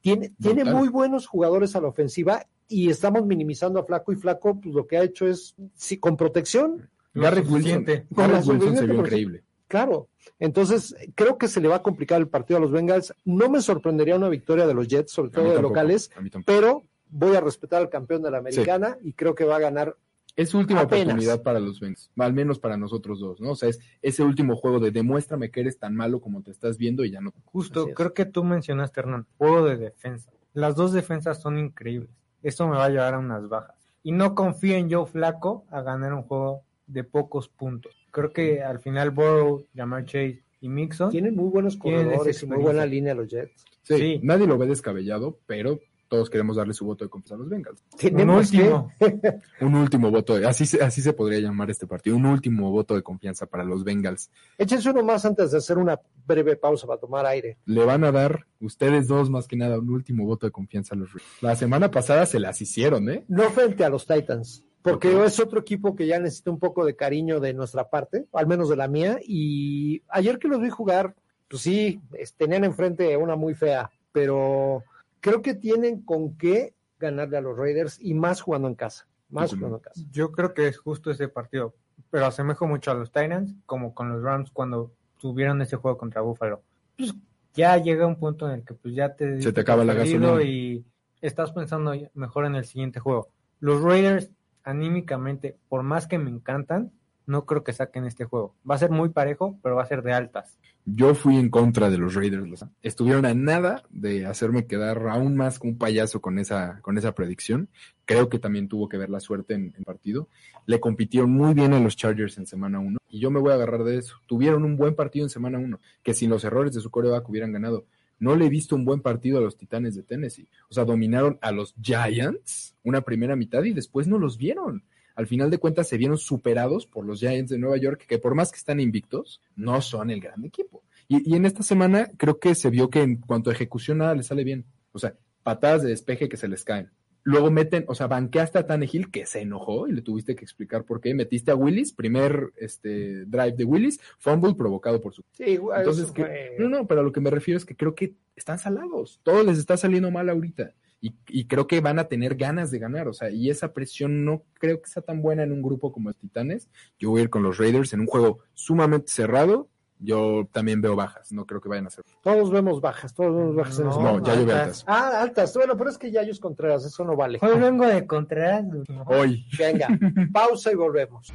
tiene, 0.00 0.32
tiene 0.40 0.64
muy 0.64 0.88
buenos 0.88 1.26
jugadores 1.26 1.76
a 1.76 1.82
la 1.82 1.88
ofensiva 1.88 2.46
y 2.68 2.90
estamos 2.90 3.26
minimizando 3.26 3.78
a 3.78 3.84
Flaco 3.84 4.12
y 4.12 4.16
Flaco 4.16 4.60
pues 4.60 4.74
lo 4.74 4.86
que 4.86 4.96
ha 4.96 5.02
hecho 5.02 5.26
es 5.26 5.54
sí, 5.74 5.98
con 5.98 6.16
protección, 6.16 6.88
Garrett 7.14 7.44
Wilson, 7.44 7.60
suficiente. 7.60 8.06
Con 8.14 8.24
la 8.24 8.32
Garrett 8.32 8.48
Wilson 8.48 8.76
se 8.76 8.86
vio 8.86 9.00
increíble. 9.00 9.42
claro. 9.68 10.08
Entonces 10.38 10.94
creo 11.14 11.38
que 11.38 11.48
se 11.48 11.60
le 11.60 11.68
va 11.68 11.76
a 11.76 11.82
complicar 11.82 12.20
el 12.20 12.28
partido 12.28 12.58
a 12.58 12.60
los 12.60 12.72
Bengals. 12.72 13.14
No 13.24 13.48
me 13.48 13.60
sorprendería 13.60 14.16
una 14.16 14.28
victoria 14.28 14.66
de 14.66 14.74
los 14.74 14.88
Jets, 14.88 15.12
sobre 15.12 15.30
todo 15.30 15.44
de 15.44 15.50
tampoco, 15.50 15.68
locales, 15.68 16.10
pero 16.46 16.84
voy 17.08 17.36
a 17.36 17.40
respetar 17.40 17.80
al 17.80 17.90
campeón 17.90 18.22
de 18.22 18.30
la 18.30 18.38
americana 18.38 18.98
y 19.02 19.12
creo 19.12 19.34
que 19.34 19.44
va 19.44 19.56
a 19.56 19.60
ganar. 19.60 19.96
Es 20.34 20.48
su 20.48 20.58
última 20.58 20.80
apenas. 20.80 21.08
oportunidad 21.08 21.42
para 21.42 21.60
los 21.60 21.78
Bengals, 21.78 22.10
al 22.16 22.32
menos 22.32 22.58
para 22.58 22.76
nosotros 22.78 23.20
dos, 23.20 23.40
¿no? 23.40 23.50
O 23.50 23.54
sea, 23.54 23.68
es 23.68 23.80
ese 24.00 24.22
último 24.22 24.56
juego 24.56 24.80
de 24.80 24.90
demuéstrame 24.90 25.50
que 25.50 25.60
eres 25.60 25.78
tan 25.78 25.94
malo 25.94 26.20
como 26.20 26.42
te 26.42 26.50
estás 26.50 26.78
viendo 26.78 27.04
y 27.04 27.10
ya 27.10 27.20
no. 27.20 27.34
Justo, 27.44 27.88
creo 27.94 28.14
que 28.14 28.24
tú 28.24 28.42
mencionaste, 28.42 29.00
Hernán, 29.00 29.26
juego 29.36 29.66
de 29.66 29.76
defensa. 29.76 30.32
Las 30.54 30.74
dos 30.74 30.92
defensas 30.92 31.40
son 31.40 31.58
increíbles. 31.58 32.10
Esto 32.42 32.66
me 32.66 32.76
va 32.76 32.86
a 32.86 32.90
llevar 32.90 33.14
a 33.14 33.18
unas 33.18 33.48
bajas. 33.48 33.76
Y 34.02 34.12
no 34.12 34.34
confío 34.34 34.76
en 34.76 34.90
Joe 34.90 35.06
Flaco 35.06 35.64
a 35.70 35.80
ganar 35.82 36.12
un 36.12 36.22
juego 36.22 36.62
de 36.86 37.04
pocos 37.04 37.48
puntos. 37.48 37.94
Creo 38.10 38.30
que 38.32 38.62
al 38.62 38.80
final 38.80 39.10
Burrow, 39.10 39.64
Jamar 39.74 40.04
Chase 40.04 40.42
y 40.60 40.68
Mixon 40.68 41.10
tienen 41.10 41.34
muy 41.36 41.48
buenos 41.50 41.76
corredores 41.76 42.42
y 42.42 42.46
muy 42.46 42.58
buena 42.58 42.84
línea 42.84 43.14
los 43.14 43.28
Jets. 43.28 43.64
Sí, 43.82 43.96
Sí. 43.96 44.20
nadie 44.22 44.46
lo 44.46 44.58
ve 44.58 44.66
descabellado, 44.66 45.38
pero 45.46 45.80
todos 46.12 46.28
queremos 46.28 46.56
darle 46.56 46.74
su 46.74 46.84
voto 46.84 47.06
de 47.06 47.08
confianza 47.08 47.36
a 47.36 47.38
los 47.38 47.48
Bengals. 47.48 47.82
un 47.90 47.98
Tenemos 47.98 48.50
que- 48.50 48.58
último. 48.58 48.92
Un 49.62 49.74
último 49.76 50.10
voto, 50.10 50.38
de- 50.38 50.46
así, 50.46 50.66
se- 50.66 50.82
así 50.82 51.00
se 51.00 51.14
podría 51.14 51.40
llamar 51.40 51.70
este 51.70 51.86
partido, 51.86 52.16
un 52.16 52.26
último 52.26 52.70
voto 52.70 52.94
de 52.94 53.02
confianza 53.02 53.46
para 53.46 53.64
los 53.64 53.82
Bengals. 53.82 54.30
Échense 54.58 54.90
uno 54.90 55.02
más 55.02 55.24
antes 55.24 55.52
de 55.52 55.56
hacer 55.58 55.78
una 55.78 55.98
breve 56.26 56.56
pausa 56.56 56.86
para 56.86 57.00
tomar 57.00 57.24
aire. 57.24 57.56
Le 57.64 57.82
van 57.86 58.04
a 58.04 58.12
dar, 58.12 58.46
ustedes 58.60 59.08
dos 59.08 59.30
más 59.30 59.48
que 59.48 59.56
nada, 59.56 59.78
un 59.78 59.88
último 59.88 60.26
voto 60.26 60.44
de 60.46 60.52
confianza 60.52 60.94
a 60.94 60.98
los. 60.98 61.08
La 61.40 61.56
semana 61.56 61.90
pasada 61.90 62.26
se 62.26 62.38
las 62.38 62.60
hicieron, 62.60 63.08
¿eh? 63.08 63.24
No 63.28 63.44
frente 63.44 63.82
a 63.82 63.88
los 63.88 64.06
Titans, 64.06 64.62
porque 64.82 65.24
es 65.24 65.40
otro 65.40 65.60
equipo 65.60 65.96
que 65.96 66.06
ya 66.06 66.18
necesita 66.18 66.50
un 66.50 66.58
poco 66.58 66.84
de 66.84 66.94
cariño 66.94 67.40
de 67.40 67.54
nuestra 67.54 67.88
parte, 67.88 68.26
al 68.34 68.46
menos 68.46 68.68
de 68.68 68.76
la 68.76 68.86
mía. 68.88 69.18
Y 69.26 70.02
ayer 70.08 70.38
que 70.38 70.48
los 70.48 70.60
vi 70.60 70.68
jugar, 70.68 71.14
pues 71.48 71.62
sí, 71.62 72.00
es- 72.12 72.34
tenían 72.34 72.64
enfrente 72.64 73.16
una 73.16 73.34
muy 73.36 73.54
fea, 73.54 73.90
pero 74.12 74.82
creo 75.22 75.40
que 75.40 75.54
tienen 75.54 76.02
con 76.02 76.36
qué 76.36 76.74
ganarle 76.98 77.38
a 77.38 77.40
los 77.40 77.56
Raiders 77.56 77.98
y 77.98 78.12
más 78.12 78.42
jugando 78.42 78.68
en 78.68 78.74
casa. 78.74 79.08
Más 79.30 79.48
Sí, 79.50 79.56
jugando 79.56 79.78
en 79.78 79.82
casa. 79.82 80.00
Yo 80.10 80.30
creo 80.32 80.52
que 80.52 80.68
es 80.68 80.76
justo 80.76 81.10
ese 81.10 81.28
partido, 81.28 81.74
pero 82.10 82.26
asemejo 82.26 82.66
mucho 82.66 82.90
a 82.90 82.94
los 82.94 83.10
Titans 83.10 83.54
como 83.64 83.94
con 83.94 84.10
los 84.12 84.22
Rams 84.22 84.50
cuando 84.50 84.92
tuvieron 85.18 85.62
ese 85.62 85.76
juego 85.76 85.96
contra 85.96 86.20
Buffalo. 86.20 86.62
Pues 86.98 87.14
ya 87.54 87.78
llega 87.78 88.06
un 88.06 88.16
punto 88.16 88.46
en 88.48 88.56
el 88.56 88.64
que 88.64 88.74
pues 88.74 88.94
ya 88.94 89.14
te 89.14 89.40
Se 89.40 89.52
te 89.52 89.60
acaba 89.62 89.84
la 89.84 89.94
gasolina. 89.94 90.42
y 90.42 90.84
estás 91.22 91.52
pensando 91.52 91.94
mejor 92.14 92.44
en 92.44 92.56
el 92.56 92.64
siguiente 92.66 93.00
juego. 93.00 93.28
Los 93.60 93.80
Raiders 93.80 94.30
anímicamente, 94.64 95.56
por 95.68 95.82
más 95.82 96.06
que 96.06 96.18
me 96.18 96.30
encantan, 96.30 96.92
no 97.26 97.44
creo 97.46 97.64
que 97.64 97.72
saquen 97.72 98.04
este 98.04 98.24
juego. 98.24 98.54
Va 98.68 98.74
a 98.74 98.78
ser 98.78 98.90
muy 98.90 99.10
parejo, 99.10 99.58
pero 99.62 99.76
va 99.76 99.82
a 99.82 99.86
ser 99.86 100.02
de 100.02 100.12
altas. 100.12 100.58
Yo 100.84 101.14
fui 101.14 101.36
en 101.36 101.48
contra 101.48 101.90
de 101.90 101.98
los 101.98 102.14
Raiders. 102.14 102.64
Estuvieron 102.82 103.24
a 103.24 103.34
nada 103.34 103.84
de 103.90 104.26
hacerme 104.26 104.66
quedar 104.66 105.06
aún 105.08 105.36
más 105.36 105.58
como 105.58 105.72
un 105.72 105.78
payaso 105.78 106.20
con 106.20 106.38
esa, 106.38 106.80
con 106.82 106.98
esa 106.98 107.14
predicción. 107.14 107.68
Creo 108.04 108.28
que 108.28 108.40
también 108.40 108.68
tuvo 108.68 108.88
que 108.88 108.98
ver 108.98 109.08
la 109.08 109.20
suerte 109.20 109.54
en 109.54 109.72
el 109.76 109.84
partido. 109.84 110.28
Le 110.66 110.80
compitieron 110.80 111.30
muy 111.30 111.54
bien 111.54 111.72
a 111.72 111.80
los 111.80 111.96
Chargers 111.96 112.36
en 112.38 112.46
semana 112.46 112.80
1 112.80 112.98
y 113.08 113.20
yo 113.20 113.30
me 113.30 113.38
voy 113.38 113.52
a 113.52 113.54
agarrar 113.54 113.84
de 113.84 113.98
eso. 113.98 114.16
Tuvieron 114.26 114.64
un 114.64 114.76
buen 114.76 114.96
partido 114.96 115.24
en 115.24 115.30
semana 115.30 115.58
1, 115.58 115.78
que 116.02 116.14
sin 116.14 116.30
los 116.30 116.42
errores 116.44 116.72
de 116.74 116.80
su 116.80 116.90
coreback 116.90 117.28
hubieran 117.28 117.52
ganado. 117.52 117.84
No 118.18 118.34
le 118.36 118.46
he 118.46 118.48
visto 118.48 118.74
un 118.74 118.84
buen 118.84 119.00
partido 119.00 119.38
a 119.38 119.40
los 119.40 119.56
Titanes 119.56 119.94
de 119.94 120.02
Tennessee. 120.02 120.48
O 120.70 120.74
sea, 120.74 120.84
dominaron 120.84 121.38
a 121.42 121.52
los 121.52 121.74
Giants 121.80 122.74
una 122.82 123.02
primera 123.02 123.36
mitad 123.36 123.62
y 123.64 123.72
después 123.72 124.08
no 124.08 124.18
los 124.18 124.38
vieron. 124.38 124.84
Al 125.14 125.26
final 125.26 125.50
de 125.50 125.58
cuentas 125.58 125.88
se 125.88 125.96
vieron 125.96 126.18
superados 126.18 126.86
por 126.86 127.04
los 127.04 127.20
Giants 127.20 127.50
de 127.50 127.58
Nueva 127.58 127.76
York, 127.76 128.04
que 128.06 128.18
por 128.18 128.34
más 128.34 128.50
que 128.50 128.58
están 128.58 128.80
invictos, 128.80 129.40
no 129.56 129.80
son 129.80 130.10
el 130.10 130.20
gran 130.20 130.44
equipo. 130.44 130.82
Y, 131.08 131.30
y 131.30 131.36
en 131.36 131.46
esta 131.46 131.62
semana 131.62 132.10
creo 132.16 132.38
que 132.38 132.54
se 132.54 132.70
vio 132.70 132.90
que 132.90 133.02
en 133.02 133.16
cuanto 133.16 133.50
a 133.50 133.52
ejecución 133.52 133.98
nada 133.98 134.14
les 134.14 134.26
sale 134.26 134.44
bien. 134.44 134.64
O 134.92 134.98
sea, 134.98 135.14
patadas 135.42 135.82
de 135.82 135.90
despeje 135.90 136.28
que 136.28 136.36
se 136.36 136.48
les 136.48 136.64
caen. 136.64 136.90
Luego 137.24 137.52
meten, 137.52 137.84
o 137.86 137.94
sea, 137.94 138.08
banqueaste 138.08 138.58
a 138.58 138.66
Tannehill 138.66 139.10
que 139.10 139.26
se 139.26 139.42
enojó 139.42 139.86
y 139.86 139.92
le 139.92 140.02
tuviste 140.02 140.34
que 140.34 140.44
explicar 140.44 140.84
por 140.84 141.00
qué. 141.00 141.14
Metiste 141.14 141.52
a 141.52 141.54
Willis, 141.54 141.92
primer 141.92 142.52
este, 142.56 143.24
drive 143.26 143.52
de 143.52 143.64
Willis, 143.64 144.00
fumble 144.18 144.54
provocado 144.54 145.00
por 145.00 145.14
su 145.14 145.22
Sí, 145.32 145.44
igual, 145.44 145.80
entonces, 145.80 146.10
que, 146.10 146.56
no, 146.58 146.68
no, 146.68 146.86
pero 146.88 147.00
a 147.00 147.04
lo 147.04 147.12
que 147.12 147.20
me 147.20 147.30
refiero 147.30 147.58
es 147.58 147.64
que 147.64 147.76
creo 147.76 147.94
que 147.94 148.14
están 148.34 148.58
salados. 148.58 149.20
Todo 149.22 149.44
les 149.44 149.58
está 149.58 149.76
saliendo 149.76 150.10
mal 150.10 150.28
ahorita. 150.28 150.74
Y, 151.02 151.16
y 151.28 151.46
creo 151.46 151.66
que 151.66 151.80
van 151.80 151.98
a 151.98 152.04
tener 152.04 152.36
ganas 152.36 152.70
de 152.70 152.78
ganar. 152.78 153.08
O 153.08 153.12
sea, 153.12 153.28
y 153.28 153.50
esa 153.50 153.74
presión 153.74 154.24
no 154.24 154.44
creo 154.54 154.80
que 154.80 154.88
sea 154.88 155.02
tan 155.02 155.20
buena 155.20 155.42
en 155.42 155.52
un 155.52 155.60
grupo 155.60 155.92
como 155.92 156.08
los 156.08 156.16
Titanes. 156.16 156.70
Yo 156.98 157.10
voy 157.10 157.20
a 157.20 157.24
ir 157.24 157.30
con 157.30 157.42
los 157.42 157.58
Raiders 157.58 157.92
en 157.92 158.00
un 158.00 158.06
juego 158.06 158.38
sumamente 158.54 159.10
cerrado. 159.10 159.68
Yo 159.98 160.48
también 160.52 160.80
veo 160.80 160.96
bajas. 160.96 161.32
No 161.32 161.44
creo 161.44 161.60
que 161.60 161.68
vayan 161.68 161.86
a 161.86 161.90
ser. 161.90 162.04
Todos 162.22 162.50
vemos 162.50 162.80
bajas, 162.80 163.14
todos 163.14 163.36
vemos 163.36 163.54
bajas 163.56 163.78
en 163.78 163.84
No, 163.86 163.90
ese 163.90 164.00
No, 164.00 164.24
ya 164.24 164.34
yo 164.34 164.46
veo 164.46 164.56
altas. 164.56 164.84
Ah, 164.86 165.20
altas. 165.20 165.54
Bueno, 165.54 165.76
pero 165.76 165.90
es 165.90 165.98
que 165.98 166.10
ya 166.10 166.22
ellos 166.22 166.40
Contreras, 166.40 166.84
eso 166.84 167.04
no 167.04 167.16
vale. 167.16 167.38
Hoy 167.42 167.58
vengo 167.58 167.86
de 167.86 168.06
Contreras. 168.06 168.64
Hoy. 169.06 169.44
Venga, 169.58 169.88
pausa 170.32 170.72
y 170.72 170.74
volvemos. 170.76 171.32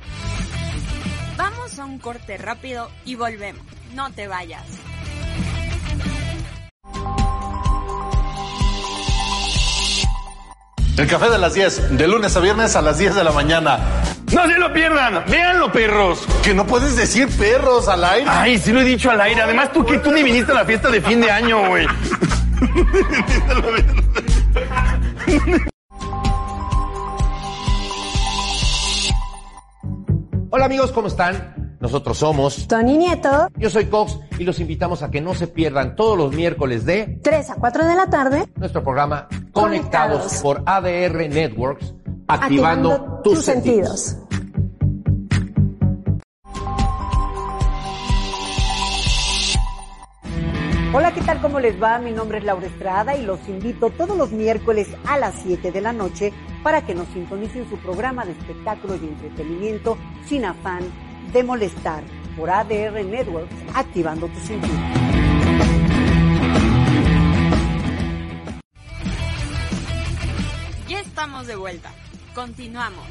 Vamos 1.37 1.77
a 1.77 1.85
un 1.85 1.99
corte 1.99 2.37
rápido 2.37 2.89
y 3.05 3.15
volvemos. 3.15 3.63
No 3.93 4.11
te 4.11 4.27
vayas. 4.27 4.65
El 10.97 11.05
café 11.05 11.29
de 11.29 11.37
las 11.37 11.53
10, 11.53 11.95
de 11.95 12.07
lunes 12.07 12.35
a 12.35 12.39
viernes 12.39 12.75
a 12.75 12.81
las 12.81 12.97
10 12.97 13.13
de 13.13 13.23
la 13.23 13.31
mañana. 13.31 13.77
No 14.33 14.47
se 14.47 14.57
lo 14.57 14.73
pierdan, 14.73 15.23
véanlo, 15.29 15.71
perros. 15.71 16.25
Que 16.41 16.55
no 16.55 16.65
puedes 16.65 16.95
decir 16.95 17.27
perros 17.37 17.87
al 17.87 18.03
aire. 18.03 18.25
Ay, 18.27 18.57
sí 18.57 18.71
lo 18.71 18.81
he 18.81 18.83
dicho 18.83 19.11
al 19.11 19.21
aire. 19.21 19.43
Además, 19.43 19.71
tú 19.71 19.85
que 19.85 19.99
tú 19.99 20.11
ni 20.11 20.23
viniste 20.23 20.53
a 20.53 20.55
la 20.55 20.65
fiesta 20.65 20.89
de 20.89 20.99
fin 20.99 21.21
de 21.21 21.29
año, 21.29 21.67
güey. 21.67 21.85
Hola 30.49 30.65
amigos, 30.65 30.91
¿cómo 30.91 31.07
están? 31.07 31.66
Nosotros 31.79 32.17
somos 32.17 32.67
Tony 32.67 32.97
Nieto, 32.97 33.49
Yo 33.55 33.69
soy 33.69 33.85
Cox 33.85 34.19
y 34.39 34.43
los 34.43 34.59
invitamos 34.59 35.03
a 35.03 35.11
que 35.11 35.21
no 35.21 35.35
se 35.35 35.47
pierdan 35.47 35.95
todos 35.95 36.17
los 36.17 36.33
miércoles 36.33 36.85
de 36.85 37.19
3 37.21 37.51
a 37.51 37.55
4 37.55 37.85
de 37.85 37.95
la 37.95 38.09
tarde, 38.09 38.47
nuestro 38.55 38.83
programa 38.83 39.27
Conectados, 39.51 40.23
Conectados. 40.23 40.41
por 40.41 40.63
ADR 40.65 41.29
Networks, 41.29 41.93
activando, 42.27 43.21
tus, 43.23 43.45
sentidos. 43.45 44.17
Hola, 50.93 51.13
¿qué 51.13 51.21
tal? 51.21 51.39
¿Cómo 51.41 51.59
les 51.59 51.79
va? 51.81 51.99
Mi 51.99 52.11
nombre 52.11 52.39
es 52.39 52.43
Laura 52.43 52.65
Estrada 52.65 53.15
y 53.15 53.23
los 53.23 53.47
invito 53.47 53.91
todos 53.91 54.17
los 54.17 54.31
miércoles 54.31 54.87
a 55.05 55.19
las 55.19 55.35
7 55.43 55.71
de 55.71 55.81
la 55.81 55.93
noche 55.93 56.33
para 56.63 56.83
que 56.87 56.95
nos 56.95 57.07
sintonicen 57.09 57.69
su 57.69 57.77
programa 57.77 58.25
de 58.25 58.31
espectáculos 58.31 58.99
y 59.03 59.07
entretenimiento 59.07 59.95
sin 60.25 60.45
afán 60.45 60.81
de 61.33 61.43
molestar 61.43 62.03
por 62.35 62.49
ADR 62.49 63.03
Networks, 63.03 63.53
activando 63.73 64.27
tus 64.27 64.43
sentidos. 64.43 64.77
Ya 70.87 70.99
estamos 71.01 71.47
de 71.47 71.55
vuelta. 71.55 71.91
Continuamos. 72.33 73.05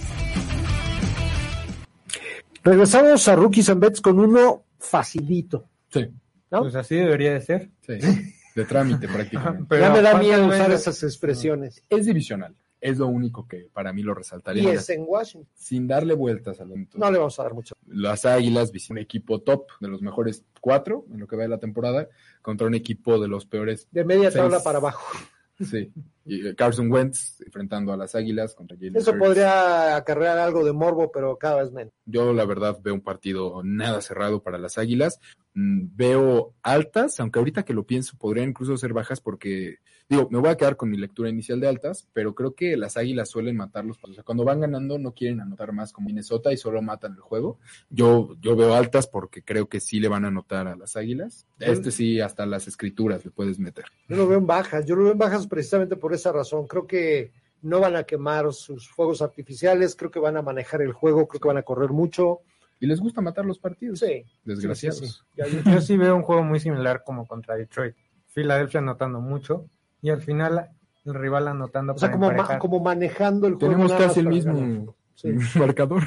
Regresamos 2.62 3.28
a 3.28 3.36
Rookies 3.36 3.68
and 3.68 3.80
Bets 3.80 4.00
con 4.00 4.18
uno 4.18 4.64
facilito. 4.78 5.68
Sí, 5.88 6.08
¿no? 6.50 6.60
Pues 6.62 6.74
así 6.74 6.96
debería 6.96 7.32
de 7.32 7.40
ser. 7.40 7.70
sí. 7.86 7.98
De 8.56 8.64
trámite 8.64 9.06
prácticamente. 9.06 9.66
Pero 9.68 9.82
ya 9.86 9.90
me 9.90 10.00
da 10.00 10.12
¿cuántas 10.12 10.26
miedo 10.26 10.46
usar 10.48 10.70
esas 10.72 11.02
expresiones. 11.02 11.82
Es 11.90 12.06
divisional. 12.06 12.56
Es 12.80 12.98
lo 12.98 13.06
único 13.06 13.48
que 13.48 13.68
para 13.72 13.92
mí 13.92 14.02
lo 14.02 14.14
resaltaría. 14.14 14.62
Y 14.62 14.66
es 14.68 14.88
en 14.90 15.04
Washington. 15.06 15.48
Sin 15.54 15.86
darle 15.86 16.14
vueltas 16.14 16.60
al 16.60 16.68
asunto. 16.68 16.98
No 16.98 17.10
le 17.10 17.18
vamos 17.18 17.38
a 17.40 17.42
dar 17.42 17.54
mucho. 17.54 17.74
las 17.86 18.24
Águilas, 18.24 18.70
un 18.90 18.98
equipo 18.98 19.40
top 19.40 19.66
de 19.80 19.88
los 19.88 20.02
mejores 20.02 20.44
cuatro 20.60 21.06
en 21.10 21.20
lo 21.20 21.26
que 21.26 21.36
va 21.36 21.42
de 21.42 21.48
la 21.48 21.58
temporada, 21.58 22.08
contra 22.42 22.66
un 22.66 22.74
equipo 22.74 23.18
de 23.18 23.28
los 23.28 23.46
peores. 23.46 23.88
De 23.90 24.04
media 24.04 24.30
Seis. 24.30 24.42
tabla 24.42 24.60
para 24.62 24.78
abajo. 24.78 25.16
Sí. 25.60 25.92
Y 26.26 26.54
Carson 26.54 26.90
Wentz 26.90 27.40
enfrentando 27.40 27.92
a 27.92 27.96
las 27.96 28.14
Águilas 28.14 28.54
contra 28.54 28.76
Jalen 28.76 28.96
Eso 28.96 29.12
Hurts. 29.12 29.22
podría 29.22 29.96
acarrear 29.96 30.38
algo 30.38 30.64
de 30.64 30.72
morbo, 30.72 31.12
pero 31.12 31.36
cada 31.38 31.62
vez 31.62 31.72
menos. 31.72 31.92
Yo, 32.04 32.32
la 32.32 32.44
verdad, 32.44 32.78
veo 32.82 32.94
un 32.94 33.00
partido 33.00 33.62
nada 33.64 34.00
cerrado 34.00 34.42
para 34.42 34.58
las 34.58 34.76
Águilas. 34.76 35.20
Mm, 35.54 35.86
Veo 35.96 36.54
altas, 36.62 37.18
aunque 37.20 37.38
ahorita 37.38 37.64
que 37.64 37.72
lo 37.72 37.84
pienso, 37.86 38.16
podrían 38.18 38.50
incluso 38.50 38.76
ser 38.76 38.92
bajas 38.92 39.20
porque, 39.22 39.76
digo, 40.08 40.28
me 40.30 40.38
voy 40.38 40.50
a 40.50 40.56
quedar 40.56 40.76
con 40.76 40.90
mi 40.90 40.98
lectura 40.98 41.30
inicial 41.30 41.60
de 41.60 41.68
altas, 41.68 42.06
pero 42.12 42.34
creo 42.34 42.54
que 42.54 42.76
las 42.76 42.98
Águilas 42.98 43.30
suelen 43.30 43.56
matarlos. 43.56 43.96
O 44.02 44.12
sea, 44.12 44.22
cuando 44.22 44.44
van 44.44 44.60
ganando 44.60 44.98
no 44.98 45.14
quieren 45.14 45.40
anotar 45.40 45.72
más 45.72 45.92
como 45.94 46.08
Minnesota 46.08 46.52
y 46.52 46.58
solo 46.58 46.82
matan 46.82 47.14
el 47.14 47.20
juego. 47.20 47.58
Yo, 47.88 48.36
yo 48.40 48.54
veo 48.54 48.74
altas 48.74 49.06
porque 49.06 49.42
creo 49.42 49.68
que 49.68 49.80
sí 49.80 49.98
le 49.98 50.08
van 50.08 50.24
a 50.26 50.28
anotar 50.28 50.68
a 50.68 50.76
las 50.76 50.96
Águilas. 50.96 51.46
Este 51.58 51.90
sí, 51.90 52.20
hasta 52.20 52.44
las 52.44 52.68
escrituras 52.68 53.24
le 53.24 53.30
puedes 53.30 53.58
meter. 53.58 53.86
Yo 54.08 54.16
lo 54.16 54.28
veo 54.28 54.38
en 54.38 54.46
bajas. 54.46 54.84
Yo 54.84 54.94
lo 54.94 55.04
veo 55.04 55.12
en 55.12 55.18
bajas 55.18 55.46
precisamente 55.46 55.96
por 55.96 56.12
esa 56.16 56.32
razón. 56.32 56.66
Creo 56.66 56.86
que 56.86 57.32
no 57.62 57.80
van 57.80 57.96
a 57.96 58.04
quemar 58.04 58.52
sus 58.52 58.88
fuegos 58.90 59.22
artificiales. 59.22 59.94
Creo 59.96 60.10
que 60.10 60.18
van 60.18 60.36
a 60.36 60.42
manejar 60.42 60.82
el 60.82 60.92
juego. 60.92 61.26
Creo 61.28 61.40
que 61.40 61.48
van 61.48 61.56
a 61.58 61.62
correr 61.62 61.90
mucho. 61.90 62.40
Y 62.80 62.86
les 62.86 63.00
gusta 63.00 63.20
matar 63.22 63.46
los 63.46 63.58
partidos. 63.58 64.00
Sí. 64.00 64.24
Desgraciados. 64.44 64.98
Sí, 64.98 65.06
sí, 65.06 65.12
sí. 65.12 65.20
Ya- 65.36 65.46
Yo, 65.46 65.70
yo 65.70 65.80
sí 65.80 65.96
veo 65.96 66.14
un 66.16 66.22
juego 66.22 66.42
muy 66.42 66.60
similar 66.60 67.02
como 67.04 67.26
contra 67.26 67.56
Detroit. 67.56 67.94
Filadelfia 68.26 68.80
anotando 68.80 69.20
mucho 69.20 69.64
y 70.02 70.10
al 70.10 70.20
final 70.20 70.68
el 71.06 71.14
rival 71.14 71.48
anotando 71.48 71.94
O 71.94 71.98
sea, 71.98 72.08
para 72.08 72.12
como, 72.12 72.26
ma- 72.26 72.32
emparejar. 72.32 72.58
como 72.58 72.80
manejando 72.80 73.46
el 73.46 73.54
juego. 73.54 73.72
Tenemos 73.72 73.92
casi 73.94 74.20
el 74.20 74.28
mismo 74.28 74.94
marcador. 75.54 76.02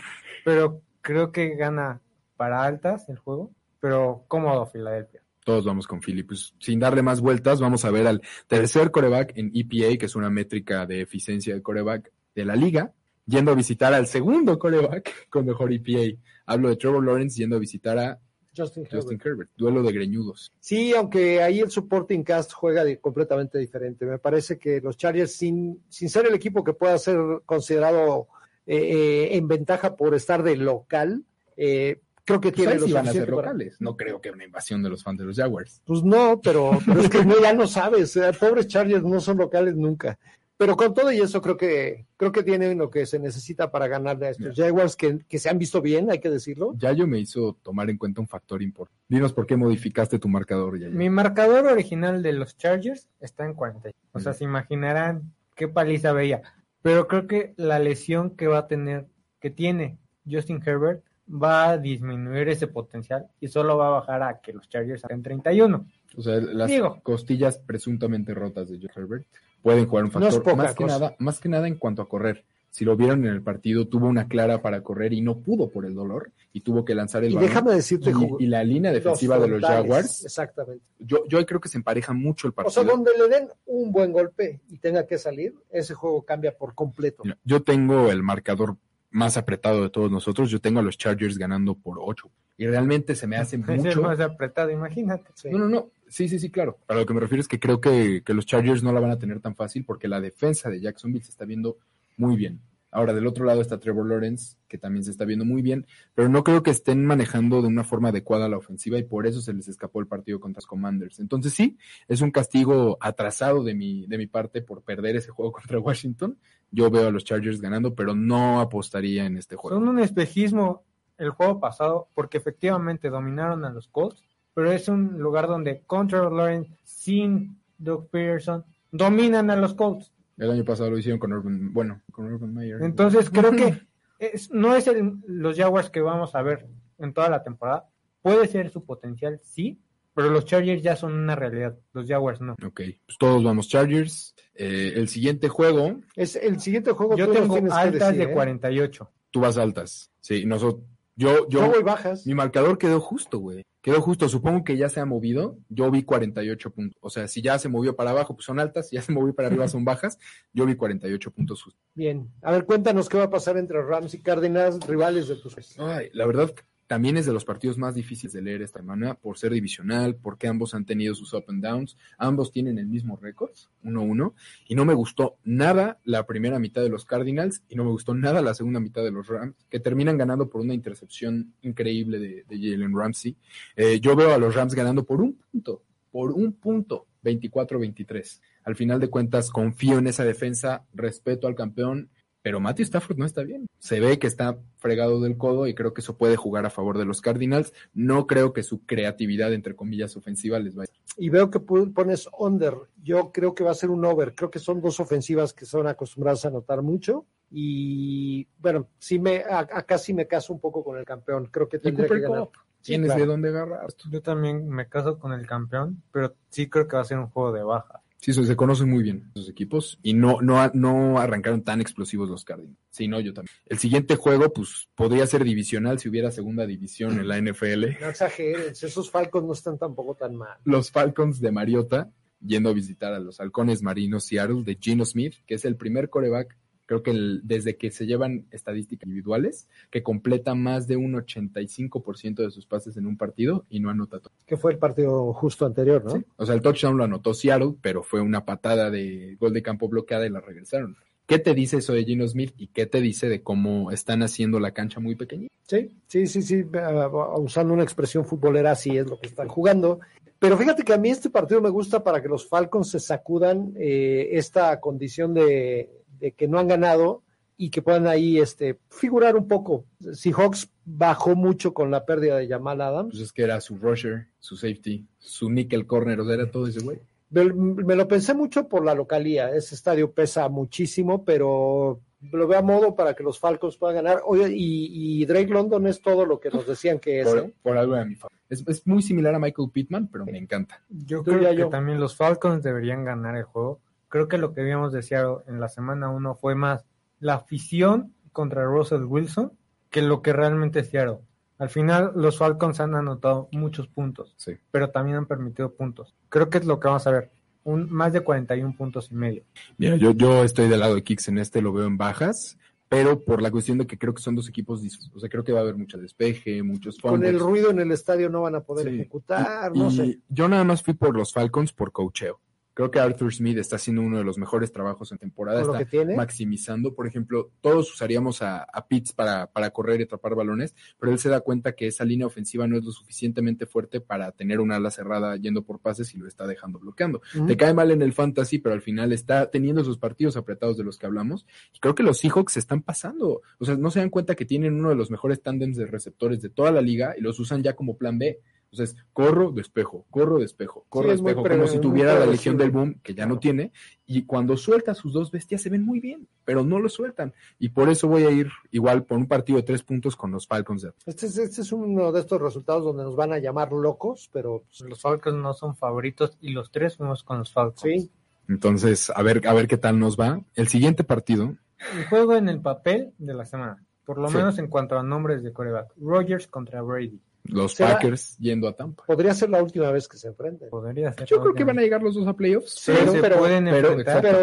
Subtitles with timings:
[0.45, 2.01] Pero creo que gana
[2.37, 5.18] para altas el juego, pero cómodo Filadelfia.
[5.49, 6.21] Todos vamos con Philly.
[6.21, 10.15] Pues sin darle más vueltas, vamos a ver al tercer coreback en EPA, que es
[10.15, 12.93] una métrica de eficiencia de coreback de la liga.
[13.25, 16.19] yendo a visitar al segundo coreback con mejor EPA.
[16.45, 18.19] Hablo de Trevor Lawrence yendo a visitar a
[18.55, 19.01] Justin Herbert.
[19.01, 19.49] Justin Herbert.
[19.57, 20.51] Duelo de greñudos.
[20.59, 24.05] Sí, aunque ahí el supporting cast juega de- completamente diferente.
[24.05, 28.27] Me parece que los Chargers, sin, sin ser el equipo que pueda ser considerado
[28.67, 31.23] eh, eh, en ventaja por estar de local,
[31.57, 33.75] eh, creo que Pues tiene los van a ser locales.
[33.79, 35.81] No creo que una invasión de los fans de los Jaguars.
[35.85, 38.15] Pues no, pero, pero es que no, ya no sabes.
[38.15, 40.17] eh, pobres Chargers no son locales nunca.
[40.57, 43.87] Pero con todo y eso creo que creo que tienen lo que se necesita para
[43.87, 46.73] ganarle a estos Jaguars que, que se han visto bien, hay que decirlo.
[46.77, 49.01] Yayo me hizo tomar en cuenta un factor importante.
[49.07, 50.91] Dinos por qué modificaste tu marcador, Yayo.
[50.91, 53.91] Mi marcador original de los Chargers está en 40.
[54.11, 56.41] O sea, se imaginarán qué paliza veía.
[56.81, 59.07] Pero creo que la lesión que va a tener,
[59.39, 59.97] que tiene
[60.29, 64.67] Justin Herbert, va a disminuir ese potencial y solo va a bajar a que los
[64.69, 65.85] Chargers hagan 31.
[66.17, 66.99] O sea, las Digo.
[67.03, 69.25] costillas presuntamente rotas de Joe Herbert
[69.61, 72.01] pueden jugar un No es factor poca más que nada, más que nada en cuanto
[72.01, 72.45] a correr.
[72.71, 75.85] Si lo vieron en el partido, tuvo una clara para correr y no pudo por
[75.85, 77.49] el dolor y tuvo que lanzar el Y balón.
[77.49, 80.83] déjame decirte, y, y la línea defensiva de los frontales, Jaguars, Exactamente.
[80.99, 82.83] yo, yo ahí creo que se empareja mucho el O partido.
[82.83, 86.75] sea, donde le den un buen golpe y tenga que salir, ese juego cambia por
[86.75, 87.23] completo.
[87.43, 88.77] Yo tengo el marcador
[89.11, 90.49] más apretado de todos nosotros.
[90.49, 92.29] Yo tengo a los Chargers ganando por 8.
[92.57, 94.01] Y realmente se me hace Es mucho.
[94.01, 95.31] más apretado, imagínate.
[95.35, 95.49] Sí.
[95.49, 95.89] No, no, no.
[96.07, 96.77] Sí, sí, sí, claro.
[96.85, 99.11] Para lo que me refiero es que creo que, que los Chargers no la van
[99.11, 101.77] a tener tan fácil porque la defensa de Jacksonville se está viendo
[102.17, 102.59] muy bien.
[102.91, 105.85] Ahora, del otro lado está Trevor Lawrence, que también se está viendo muy bien,
[106.15, 109.41] pero no creo que estén manejando de una forma adecuada la ofensiva y por eso
[109.41, 111.19] se les escapó el partido contra los Commanders.
[111.19, 111.77] Entonces sí,
[112.07, 116.37] es un castigo atrasado de mi, de mi parte por perder ese juego contra Washington.
[116.71, 119.77] Yo veo a los Chargers ganando, pero no apostaría en este juego.
[119.77, 120.83] Son un espejismo
[121.17, 124.23] el juego pasado porque efectivamente dominaron a los Colts,
[124.53, 130.11] pero es un lugar donde contra Lawrence, sin Doug Peterson, dominan a los Colts.
[130.39, 132.81] El año pasado lo hicieron con Urban, bueno, con Urban Meyer.
[132.81, 133.81] Entonces creo que
[134.19, 136.65] es- no es el- los Jaguars que vamos a ver
[136.97, 137.87] en toda la temporada.
[138.21, 139.79] Puede ser su potencial, sí,
[140.13, 142.53] pero los Chargers ya son una realidad, los Jaguars no.
[142.65, 144.35] Ok, pues todos vamos Chargers.
[144.55, 147.15] Eh, el siguiente juego, Es el siguiente juego.
[147.15, 148.33] Yo tengo altas decir, de ¿eh?
[148.33, 149.09] 48.
[149.31, 150.11] tú vas altas.
[150.19, 150.83] Sí, nosotros,
[151.19, 152.25] yo, yo, Yo voy bajas.
[152.25, 153.63] mi marcador quedó justo, güey.
[153.81, 154.27] Quedó justo.
[154.29, 155.57] Supongo que ya se ha movido.
[155.69, 156.97] Yo vi 48 puntos.
[157.01, 158.89] O sea, si ya se movió para abajo, pues son altas.
[158.89, 160.17] Si ya se movió para arriba, son bajas.
[160.53, 161.81] Yo vi 48 puntos justos.
[161.93, 162.29] Bien.
[162.41, 165.55] A ver, cuéntanos qué va a pasar entre Rams y Cardinals, rivales de tus.
[165.79, 166.51] Ay, la verdad,
[166.89, 170.47] también es de los partidos más difíciles de leer esta semana por ser divisional, porque
[170.47, 173.51] ambos han tenido sus up and downs, ambos tienen el mismo récord,
[173.83, 174.33] 1-1,
[174.67, 178.15] y no me gustó nada la primera mitad de los Cardinals y no me gustó
[178.15, 182.43] nada la segunda mitad de los Rams, que terminan ganando por una intercepción increíble de,
[182.49, 183.37] Jalen Ramsey.
[183.75, 188.41] Eh, yo veo a los Rams ganando por un punto, por un punto, 24-23.
[188.63, 192.09] Al final de cuentas, confío en esa defensa, respeto al campeón
[192.41, 193.67] pero Matthew Stafford no está bien.
[193.79, 196.97] Se ve que está fregado del codo y creo que eso puede jugar a favor
[196.97, 197.73] de los Cardinals.
[197.93, 200.91] No creo que su creatividad, entre comillas, ofensiva les vaya.
[201.17, 202.75] Y veo que pones under.
[203.03, 204.35] Yo creo que va a ser un over.
[204.35, 207.25] Creo que son dos ofensivas que son acostumbradas a anotar mucho.
[207.51, 211.47] Y bueno, sí me, a- acá sí me caso un poco con el campeón.
[211.51, 212.49] Creo que tendría que ganar.
[212.81, 213.21] Sí, tienes claro.
[213.21, 213.87] de dónde agarrar.
[214.09, 217.27] Yo también me caso con el campeón, pero sí creo que va a ser un
[217.27, 217.98] juego de baja.
[218.21, 222.43] Sí, se conocen muy bien esos equipos y no, no, no arrancaron tan explosivos los
[222.43, 222.77] Cardinals.
[222.89, 223.55] Sí, no, yo también.
[223.65, 227.99] El siguiente juego, pues, podría ser divisional si hubiera segunda división en la NFL.
[228.01, 230.57] No exageres, esos Falcons no están tampoco tan mal.
[230.65, 232.11] Los Falcons de Mariota
[232.45, 236.09] yendo a visitar a los halcones marinos Seattle de Gino Smith, que es el primer
[236.09, 236.57] coreback,
[236.89, 242.41] creo que el- desde que se llevan estadísticas individuales, que completa más de un 85%
[242.43, 244.31] de sus pases en un partido y no anota todo.
[244.47, 246.11] Que fue el partido justo anterior, ¿no?
[246.17, 246.25] Sí.
[246.37, 249.87] O sea, el touchdown lo anotó Seattle, pero fue una patada de gol de campo
[249.87, 250.97] bloqueada y la regresaron.
[251.27, 254.59] ¿Qué te dice eso de Gino Smith y qué te dice de cómo están haciendo
[254.59, 255.47] la cancha muy pequeña?
[255.67, 256.63] Sí, sí, sí, sí.
[256.63, 259.99] uh, Usando una expresión futbolera, así es lo que están jugando.
[260.39, 263.73] Pero fíjate que a mí este partido me gusta para que los Falcons se sacudan
[263.77, 267.23] eh, esta condición de, de que no han ganado
[267.57, 269.83] y que puedan ahí este, figurar un poco.
[270.13, 273.11] Seahawks bajó mucho con la pérdida de Jamal Adams.
[273.11, 276.67] Pues es que era su rusher, su safety, su nickel corner, o sea, era todo
[276.67, 276.99] ese güey.
[277.31, 279.53] Me, me lo pensé mucho por la localía.
[279.53, 281.99] Ese estadio pesa muchísimo, pero
[282.31, 284.21] lo veo a modo para que los Falcons puedan ganar.
[284.25, 287.27] Oye, y, y Drake London es todo lo que nos decían que es.
[287.27, 287.53] Por, ¿eh?
[287.61, 288.31] por algo de mi favor.
[288.49, 290.81] Es, es muy similar a Michael Pittman, pero me encanta.
[290.89, 291.69] Yo Tú creo ya que yo.
[291.69, 293.79] también los Falcons deberían ganar el juego.
[294.09, 296.85] Creo que lo que vimos de Seattle en la semana 1 fue más
[297.19, 299.51] la afición contra Russell Wilson
[299.89, 301.19] que lo que realmente es Seattle.
[301.57, 304.53] Al final, los Falcons han anotado muchos puntos, Sí.
[304.71, 306.15] pero también han permitido puntos.
[306.29, 307.31] Creo que es lo que vamos a ver.
[307.65, 309.43] Un, más de 41 puntos y medio.
[309.77, 312.57] Mira, yo, yo estoy del lado de Kicks en este, lo veo en bajas,
[312.87, 315.43] pero por la cuestión de que creo que son dos equipos, dis- o sea, creo
[315.43, 317.41] que va a haber mucho despeje, muchos Con el fumbles.
[317.41, 318.95] ruido en el estadio no van a poder Sí.
[318.95, 320.19] ejecutar, Y- no y sé.
[320.29, 322.39] Yo nada más fui por los Falcons por coacheo.
[322.79, 325.63] Creo que Arthur Smith está haciendo uno de los mejores trabajos en temporada.
[325.63, 326.15] Está tiene.
[326.15, 326.95] maximizando.
[326.95, 331.19] Por ejemplo, todos usaríamos a, a Pitts para, para correr y atrapar balones, pero él
[331.19, 334.77] se da cuenta que esa línea ofensiva no es lo suficientemente fuerte para tener una
[334.77, 337.21] ala cerrada yendo por pases y lo está dejando bloqueando.
[337.35, 337.47] Ujú.
[337.47, 340.85] Te cae mal en el fantasy, pero al final está teniendo esos partidos apretados de
[340.85, 341.45] los que hablamos.
[341.73, 343.41] Y creo que los Seahawks se están pasando.
[343.57, 346.41] O sea, no se dan cuenta que tienen uno de los mejores tándems de receptores
[346.41, 348.39] de toda la liga y los usan ya como plan B.
[348.71, 352.55] O sea, es corro, despejo, corro, despejo, corro, Sí, despejo, como si tuviera la legión
[352.55, 353.71] del boom, que ya no tiene.
[354.05, 357.33] Y cuando suelta sus dos bestias se ven muy bien, pero no lo sueltan.
[357.57, 360.45] Y por eso voy a ir igual por un partido de tres puntos con los
[360.45, 360.87] Falcons.
[361.07, 364.63] Este es, este es uno de estos resultados donde nos van a llamar locos, pero
[364.67, 367.81] pues, Los Falcons no son favoritos y los tres fuimos con los Falcons.
[367.81, 368.11] sí.
[368.47, 370.41] Entonces, a ver, a ver qué tal nos va.
[370.55, 371.55] El siguiente partido,
[371.95, 374.37] El juego en el papel de la semana, por lo Sí.
[374.37, 375.93] menos en cuanto a nombres de coreback.
[376.01, 377.21] Rogers contra Brady.
[377.43, 377.93] Los ¿Será?
[377.93, 379.03] Packers yendo a Tampa.
[379.05, 380.69] Podría ser la última vez que se enfrenten.
[380.69, 381.25] Podría ser.
[381.27, 382.71] Yo creo que van a llegar los dos a playoffs.
[382.79, 384.21] Sí, Pero- se pero- pueden pero- enfrentar.
[384.21, 384.39] Pero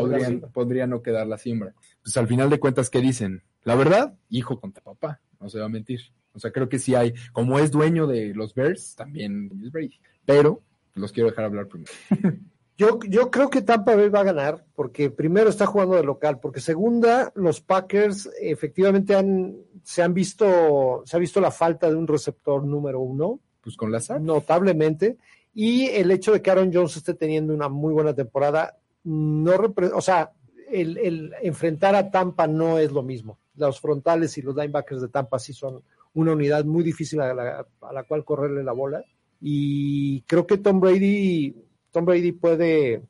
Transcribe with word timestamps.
podrían, 0.00 0.32
cifra. 0.34 0.48
podría 0.50 0.86
no 0.86 1.02
quedar 1.02 1.26
la 1.26 1.38
siembra. 1.38 1.74
Pues 2.02 2.16
al 2.16 2.26
final 2.28 2.48
de 2.50 2.60
cuentas, 2.60 2.90
¿qué 2.90 3.00
dicen? 3.00 3.42
La 3.64 3.74
verdad, 3.74 4.14
hijo 4.28 4.60
contra 4.60 4.82
papá, 4.82 5.20
no 5.40 5.48
se 5.48 5.58
va 5.58 5.66
a 5.66 5.68
mentir. 5.68 6.00
O 6.32 6.38
sea, 6.38 6.52
creo 6.52 6.68
que 6.68 6.78
sí 6.78 6.94
hay, 6.94 7.12
como 7.32 7.58
es 7.58 7.70
dueño 7.72 8.06
de 8.06 8.32
los 8.34 8.54
Bears, 8.54 8.94
también 8.94 9.50
es 9.64 9.72
Brady. 9.72 9.98
Pero 10.24 10.62
los 10.94 11.10
quiero 11.12 11.30
dejar 11.30 11.46
hablar 11.46 11.66
primero. 11.68 11.90
Yo, 12.78 12.98
yo 13.06 13.30
creo 13.30 13.50
que 13.50 13.60
Tampa 13.60 13.94
Bay 13.94 14.08
va 14.08 14.20
a 14.20 14.24
ganar, 14.24 14.64
porque 14.74 15.10
primero 15.10 15.50
está 15.50 15.66
jugando 15.66 15.96
de 15.96 16.02
local, 16.02 16.40
porque 16.40 16.60
segunda, 16.62 17.30
los 17.34 17.60
Packers 17.60 18.30
efectivamente 18.40 19.14
han, 19.14 19.54
se 19.82 20.02
han 20.02 20.14
visto, 20.14 21.02
se 21.04 21.16
ha 21.16 21.20
visto 21.20 21.40
la 21.40 21.50
falta 21.50 21.88
de 21.88 21.96
un 21.96 22.06
receptor 22.06 22.64
número 22.64 23.00
uno, 23.00 23.40
Pues 23.60 23.76
con 23.76 23.92
la 23.92 24.00
SAT. 24.00 24.20
notablemente, 24.20 25.18
y 25.54 25.86
el 25.88 26.10
hecho 26.10 26.32
de 26.32 26.42
que 26.42 26.50
Aaron 26.50 26.72
Jones 26.72 26.96
esté 26.96 27.14
teniendo 27.14 27.52
una 27.52 27.68
muy 27.68 27.92
buena 27.92 28.14
temporada, 28.14 28.78
no 29.04 29.52
o 29.94 30.00
sea, 30.00 30.32
el, 30.70 30.98
el 30.98 31.32
enfrentar 31.42 31.94
a 31.94 32.10
Tampa 32.10 32.46
no 32.46 32.78
es 32.78 32.92
lo 32.92 33.02
mismo. 33.02 33.38
Los 33.56 33.80
frontales 33.80 34.36
y 34.38 34.42
los 34.42 34.54
linebackers 34.54 35.02
de 35.02 35.08
Tampa 35.08 35.38
sí 35.38 35.52
son 35.52 35.82
una 36.14 36.32
unidad 36.32 36.64
muy 36.64 36.82
difícil 36.82 37.20
a 37.20 37.34
la, 37.34 37.66
a 37.80 37.92
la 37.92 38.02
cual 38.04 38.24
correrle 38.24 38.62
la 38.62 38.72
bola. 38.72 39.04
Y 39.40 40.22
creo 40.22 40.46
que 40.46 40.58
Tom 40.58 40.80
Brady, 40.80 41.56
Tom 41.90 42.04
Brady 42.04 42.32
puede, 42.32 43.02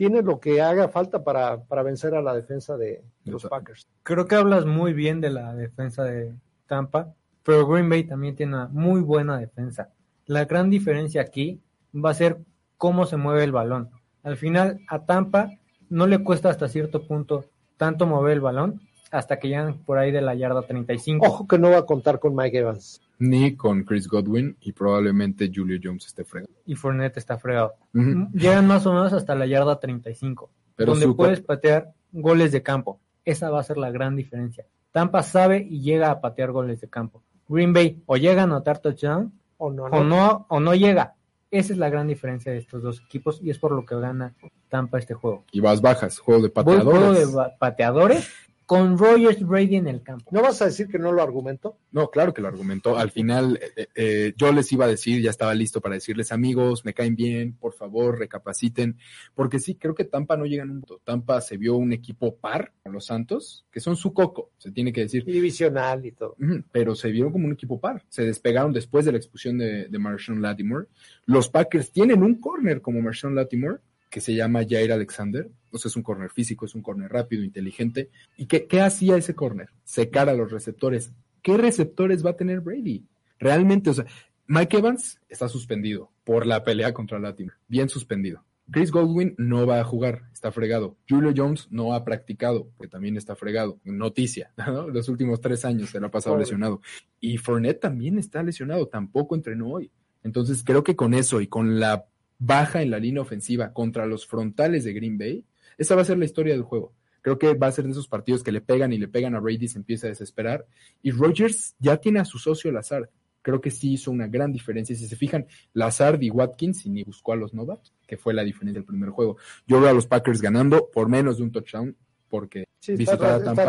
tiene 0.00 0.22
lo 0.22 0.40
que 0.40 0.62
haga 0.62 0.88
falta 0.88 1.22
para, 1.22 1.62
para 1.64 1.82
vencer 1.82 2.14
a 2.14 2.22
la 2.22 2.32
defensa 2.32 2.78
de 2.78 3.04
los 3.26 3.44
Packers. 3.44 3.86
Creo 4.02 4.26
que 4.26 4.34
hablas 4.34 4.64
muy 4.64 4.94
bien 4.94 5.20
de 5.20 5.28
la 5.28 5.54
defensa 5.54 6.04
de 6.04 6.32
Tampa, 6.66 7.12
pero 7.42 7.66
Green 7.66 7.90
Bay 7.90 8.04
también 8.04 8.34
tiene 8.34 8.54
una 8.54 8.68
muy 8.68 9.02
buena 9.02 9.36
defensa. 9.36 9.90
La 10.24 10.46
gran 10.46 10.70
diferencia 10.70 11.20
aquí 11.20 11.60
va 11.94 12.12
a 12.12 12.14
ser 12.14 12.38
cómo 12.78 13.04
se 13.04 13.18
mueve 13.18 13.44
el 13.44 13.52
balón. 13.52 13.90
Al 14.22 14.38
final, 14.38 14.80
a 14.88 15.04
Tampa 15.04 15.50
no 15.90 16.06
le 16.06 16.24
cuesta 16.24 16.48
hasta 16.48 16.68
cierto 16.68 17.06
punto 17.06 17.44
tanto 17.76 18.06
mover 18.06 18.32
el 18.32 18.40
balón 18.40 18.80
hasta 19.10 19.38
que 19.38 19.48
llegan 19.48 19.78
por 19.78 19.98
ahí 19.98 20.12
de 20.12 20.20
la 20.20 20.34
yarda 20.34 20.62
35. 20.62 21.26
Ojo 21.26 21.46
que 21.46 21.58
no 21.58 21.70
va 21.70 21.78
a 21.78 21.86
contar 21.86 22.18
con 22.20 22.34
Mike 22.34 22.58
Evans. 22.58 23.00
Ni 23.18 23.56
con 23.56 23.82
Chris 23.84 24.08
Godwin 24.08 24.56
y 24.60 24.72
probablemente 24.72 25.50
Julio 25.54 25.78
Jones 25.82 26.06
esté 26.06 26.24
fregado. 26.24 26.52
Y 26.64 26.74
Fournette 26.74 27.18
está 27.18 27.38
fregado. 27.38 27.74
Ujú. 27.94 28.28
Llegan 28.32 28.66
más 28.66 28.86
o 28.86 28.92
menos 28.92 29.12
hasta 29.12 29.34
la 29.34 29.46
yarda 29.46 29.78
35, 29.78 30.50
Pero 30.76 30.92
donde 30.92 31.12
puedes 31.14 31.40
patear 31.40 31.92
goles 32.12 32.52
de 32.52 32.62
campo. 32.62 33.00
Esa 33.24 33.50
va 33.50 33.60
a 33.60 33.64
ser 33.64 33.76
la 33.76 33.90
gran 33.90 34.16
diferencia. 34.16 34.64
Tampa 34.92 35.22
sabe 35.22 35.66
y 35.68 35.80
llega 35.82 36.10
a 36.10 36.20
patear 36.20 36.52
goles 36.52 36.80
de 36.80 36.88
campo. 36.88 37.22
Green 37.48 37.72
Bay 37.72 38.02
o 38.06 38.16
llega 38.16 38.42
a 38.42 38.44
anotar 38.44 38.78
touchdown 38.78 39.32
O 39.58 39.70
no, 39.70 39.84
o 39.84 40.04
no, 40.04 40.46
o 40.48 40.60
no 40.60 40.74
llega. 40.74 41.14
Esa 41.50 41.72
es 41.72 41.78
la 41.78 41.90
gran 41.90 42.06
diferencia 42.06 42.52
de 42.52 42.58
estos 42.58 42.82
dos 42.82 43.02
equipos 43.04 43.40
y 43.42 43.50
es 43.50 43.58
por 43.58 43.72
lo 43.72 43.84
que 43.84 43.96
gana 43.96 44.34
Tampa 44.68 44.98
este 44.98 45.14
juego. 45.14 45.44
Y 45.50 45.60
vas 45.60 45.80
bajas, 45.80 46.18
juego 46.20 46.42
de 46.42 46.48
Voy 46.48 46.64
pateadores. 46.64 47.24
juego 47.26 47.42
de 47.44 47.50
pateadores 47.58 48.30
con 48.70 48.96
Rogers 48.96 49.44
Brady 49.44 49.74
en 49.74 49.88
el 49.88 50.00
campo. 50.00 50.30
¿No 50.30 50.42
vas 50.42 50.62
a 50.62 50.66
decir 50.66 50.86
que 50.86 50.96
no 50.96 51.10
lo 51.10 51.24
argumento? 51.24 51.76
No, 51.90 52.08
claro 52.08 52.32
que 52.32 52.40
lo 52.40 52.46
argumentó. 52.46 52.96
Al 52.96 53.10
final, 53.10 53.58
eh, 53.74 53.88
eh, 53.96 54.32
yo 54.36 54.52
les 54.52 54.70
iba 54.70 54.84
a 54.84 54.88
decir, 54.88 55.20
ya 55.20 55.30
estaba 55.30 55.52
listo 55.54 55.80
para 55.80 55.96
decirles, 55.96 56.30
amigos, 56.30 56.84
me 56.84 56.94
caen 56.94 57.16
bien, 57.16 57.54
por 57.54 57.72
favor, 57.72 58.16
recapaciten. 58.16 58.96
Porque 59.34 59.58
sí, 59.58 59.74
creo 59.74 59.96
que 59.96 60.04
Tampa 60.04 60.36
no 60.36 60.46
llega 60.46 60.62
en 60.62 60.70
un 60.70 60.82
punto. 60.82 61.02
Tampa 61.02 61.40
se 61.40 61.56
vio 61.56 61.74
un 61.74 61.92
equipo 61.92 62.36
par 62.36 62.72
con 62.80 62.92
los 62.92 63.06
Santos, 63.06 63.66
que 63.72 63.80
son 63.80 63.96
su 63.96 64.14
coco, 64.14 64.52
se 64.56 64.70
tiene 64.70 64.92
que 64.92 65.00
decir. 65.00 65.24
Y 65.26 65.32
divisional 65.32 66.06
y 66.06 66.12
todo. 66.12 66.36
Pero 66.70 66.94
se 66.94 67.10
vieron 67.10 67.32
como 67.32 67.46
un 67.46 67.54
equipo 67.54 67.80
par. 67.80 68.04
Se 68.08 68.22
despegaron 68.22 68.72
después 68.72 69.04
de 69.04 69.10
la 69.10 69.18
expulsión 69.18 69.58
de, 69.58 69.88
de 69.88 69.98
Marshawn 69.98 70.40
Latimore. 70.40 70.86
Los 71.26 71.48
Packers 71.48 71.90
tienen 71.90 72.22
un 72.22 72.36
corner 72.36 72.80
como 72.80 73.02
Marshawn 73.02 73.34
Latimore, 73.34 73.80
que 74.10 74.20
se 74.20 74.34
llama 74.34 74.64
Jair 74.68 74.92
Alexander. 74.92 75.48
O 75.70 75.78
sea, 75.78 75.88
es 75.88 75.96
un 75.96 76.02
corner 76.02 76.30
físico, 76.30 76.66
es 76.66 76.74
un 76.74 76.82
corner 76.82 77.10
rápido, 77.10 77.44
inteligente. 77.44 78.10
¿Y 78.36 78.46
qué, 78.46 78.66
qué 78.66 78.80
hacía 78.80 79.16
ese 79.16 79.34
corner? 79.34 79.70
Secar 79.84 80.28
a 80.28 80.34
los 80.34 80.50
receptores. 80.50 81.12
¿Qué 81.42 81.56
receptores 81.56 82.24
va 82.26 82.30
a 82.30 82.36
tener 82.36 82.60
Brady? 82.60 83.06
Realmente, 83.38 83.90
o 83.90 83.94
sea, 83.94 84.04
Mike 84.46 84.78
Evans 84.78 85.20
está 85.28 85.48
suspendido 85.48 86.10
por 86.24 86.44
la 86.44 86.64
pelea 86.64 86.92
contra 86.92 87.18
Latimore. 87.18 87.56
Bien 87.68 87.88
suspendido. 87.88 88.44
Chris 88.70 88.92
Goldwyn 88.92 89.34
no 89.36 89.66
va 89.66 89.80
a 89.80 89.84
jugar, 89.84 90.22
está 90.32 90.52
fregado. 90.52 90.96
Julio 91.08 91.32
Jones 91.34 91.66
no 91.70 91.94
ha 91.94 92.04
practicado, 92.04 92.68
porque 92.76 92.90
también 92.90 93.16
está 93.16 93.34
fregado. 93.34 93.80
Noticia, 93.84 94.52
¿no? 94.66 94.88
Los 94.88 95.08
últimos 95.08 95.40
tres 95.40 95.64
años 95.64 95.90
se 95.90 96.00
lo 96.00 96.06
ha 96.06 96.10
pasado 96.10 96.34
Pobre. 96.34 96.44
lesionado. 96.44 96.80
Y 97.20 97.38
Fournette 97.38 97.80
también 97.80 98.18
está 98.18 98.42
lesionado, 98.42 98.86
tampoco 98.86 99.34
entrenó 99.34 99.70
hoy. 99.70 99.90
Entonces 100.22 100.62
creo 100.64 100.84
que 100.84 100.96
con 100.96 101.14
eso 101.14 101.40
y 101.40 101.46
con 101.46 101.80
la 101.80 102.06
baja 102.40 102.82
en 102.82 102.90
la 102.90 102.98
línea 102.98 103.22
ofensiva 103.22 103.72
contra 103.72 104.06
los 104.06 104.26
frontales 104.26 104.82
de 104.82 104.92
Green 104.92 105.16
Bay, 105.16 105.44
esa 105.78 105.94
va 105.94 106.02
a 106.02 106.04
ser 106.04 106.18
la 106.18 106.24
historia 106.24 106.52
del 106.54 106.62
juego. 106.62 106.92
Creo 107.22 107.38
que 107.38 107.54
va 107.54 107.68
a 107.68 107.72
ser 107.72 107.84
de 107.84 107.92
esos 107.92 108.08
partidos 108.08 108.42
que 108.42 108.50
le 108.50 108.62
pegan 108.62 108.92
y 108.92 108.98
le 108.98 109.06
pegan 109.06 109.34
a 109.34 109.40
Brady, 109.40 109.68
se 109.68 109.78
empieza 109.78 110.06
a 110.06 110.10
desesperar. 110.10 110.66
Y 111.02 111.10
Rodgers 111.10 111.76
ya 111.78 111.98
tiene 111.98 112.18
a 112.18 112.24
su 112.24 112.38
socio 112.38 112.72
Lazard. 112.72 113.08
Creo 113.42 113.60
que 113.60 113.70
sí 113.70 113.92
hizo 113.92 114.10
una 114.10 114.26
gran 114.26 114.52
diferencia. 114.52 114.96
Si 114.96 115.06
se 115.06 115.16
fijan, 115.16 115.46
Lazard 115.74 116.20
y 116.22 116.30
Watkins 116.30 116.84
y 116.86 116.90
ni 116.90 117.04
buscó 117.04 117.32
a 117.32 117.36
los 117.36 117.54
novatos, 117.54 117.94
que 118.06 118.16
fue 118.16 118.34
la 118.34 118.42
diferencia 118.42 118.80
del 118.80 118.86
primer 118.86 119.10
juego. 119.10 119.36
Yo 119.66 119.80
veo 119.80 119.90
a 119.90 119.94
los 119.94 120.06
Packers 120.06 120.40
ganando 120.40 120.90
por 120.90 121.08
menos 121.08 121.36
de 121.38 121.44
un 121.44 121.52
touchdown, 121.52 121.96
porque 122.28 122.64
Sí, 122.78 122.92
está 122.92 123.12
visitar 123.12 123.32
a 123.32 123.44
Tampa 123.44 123.62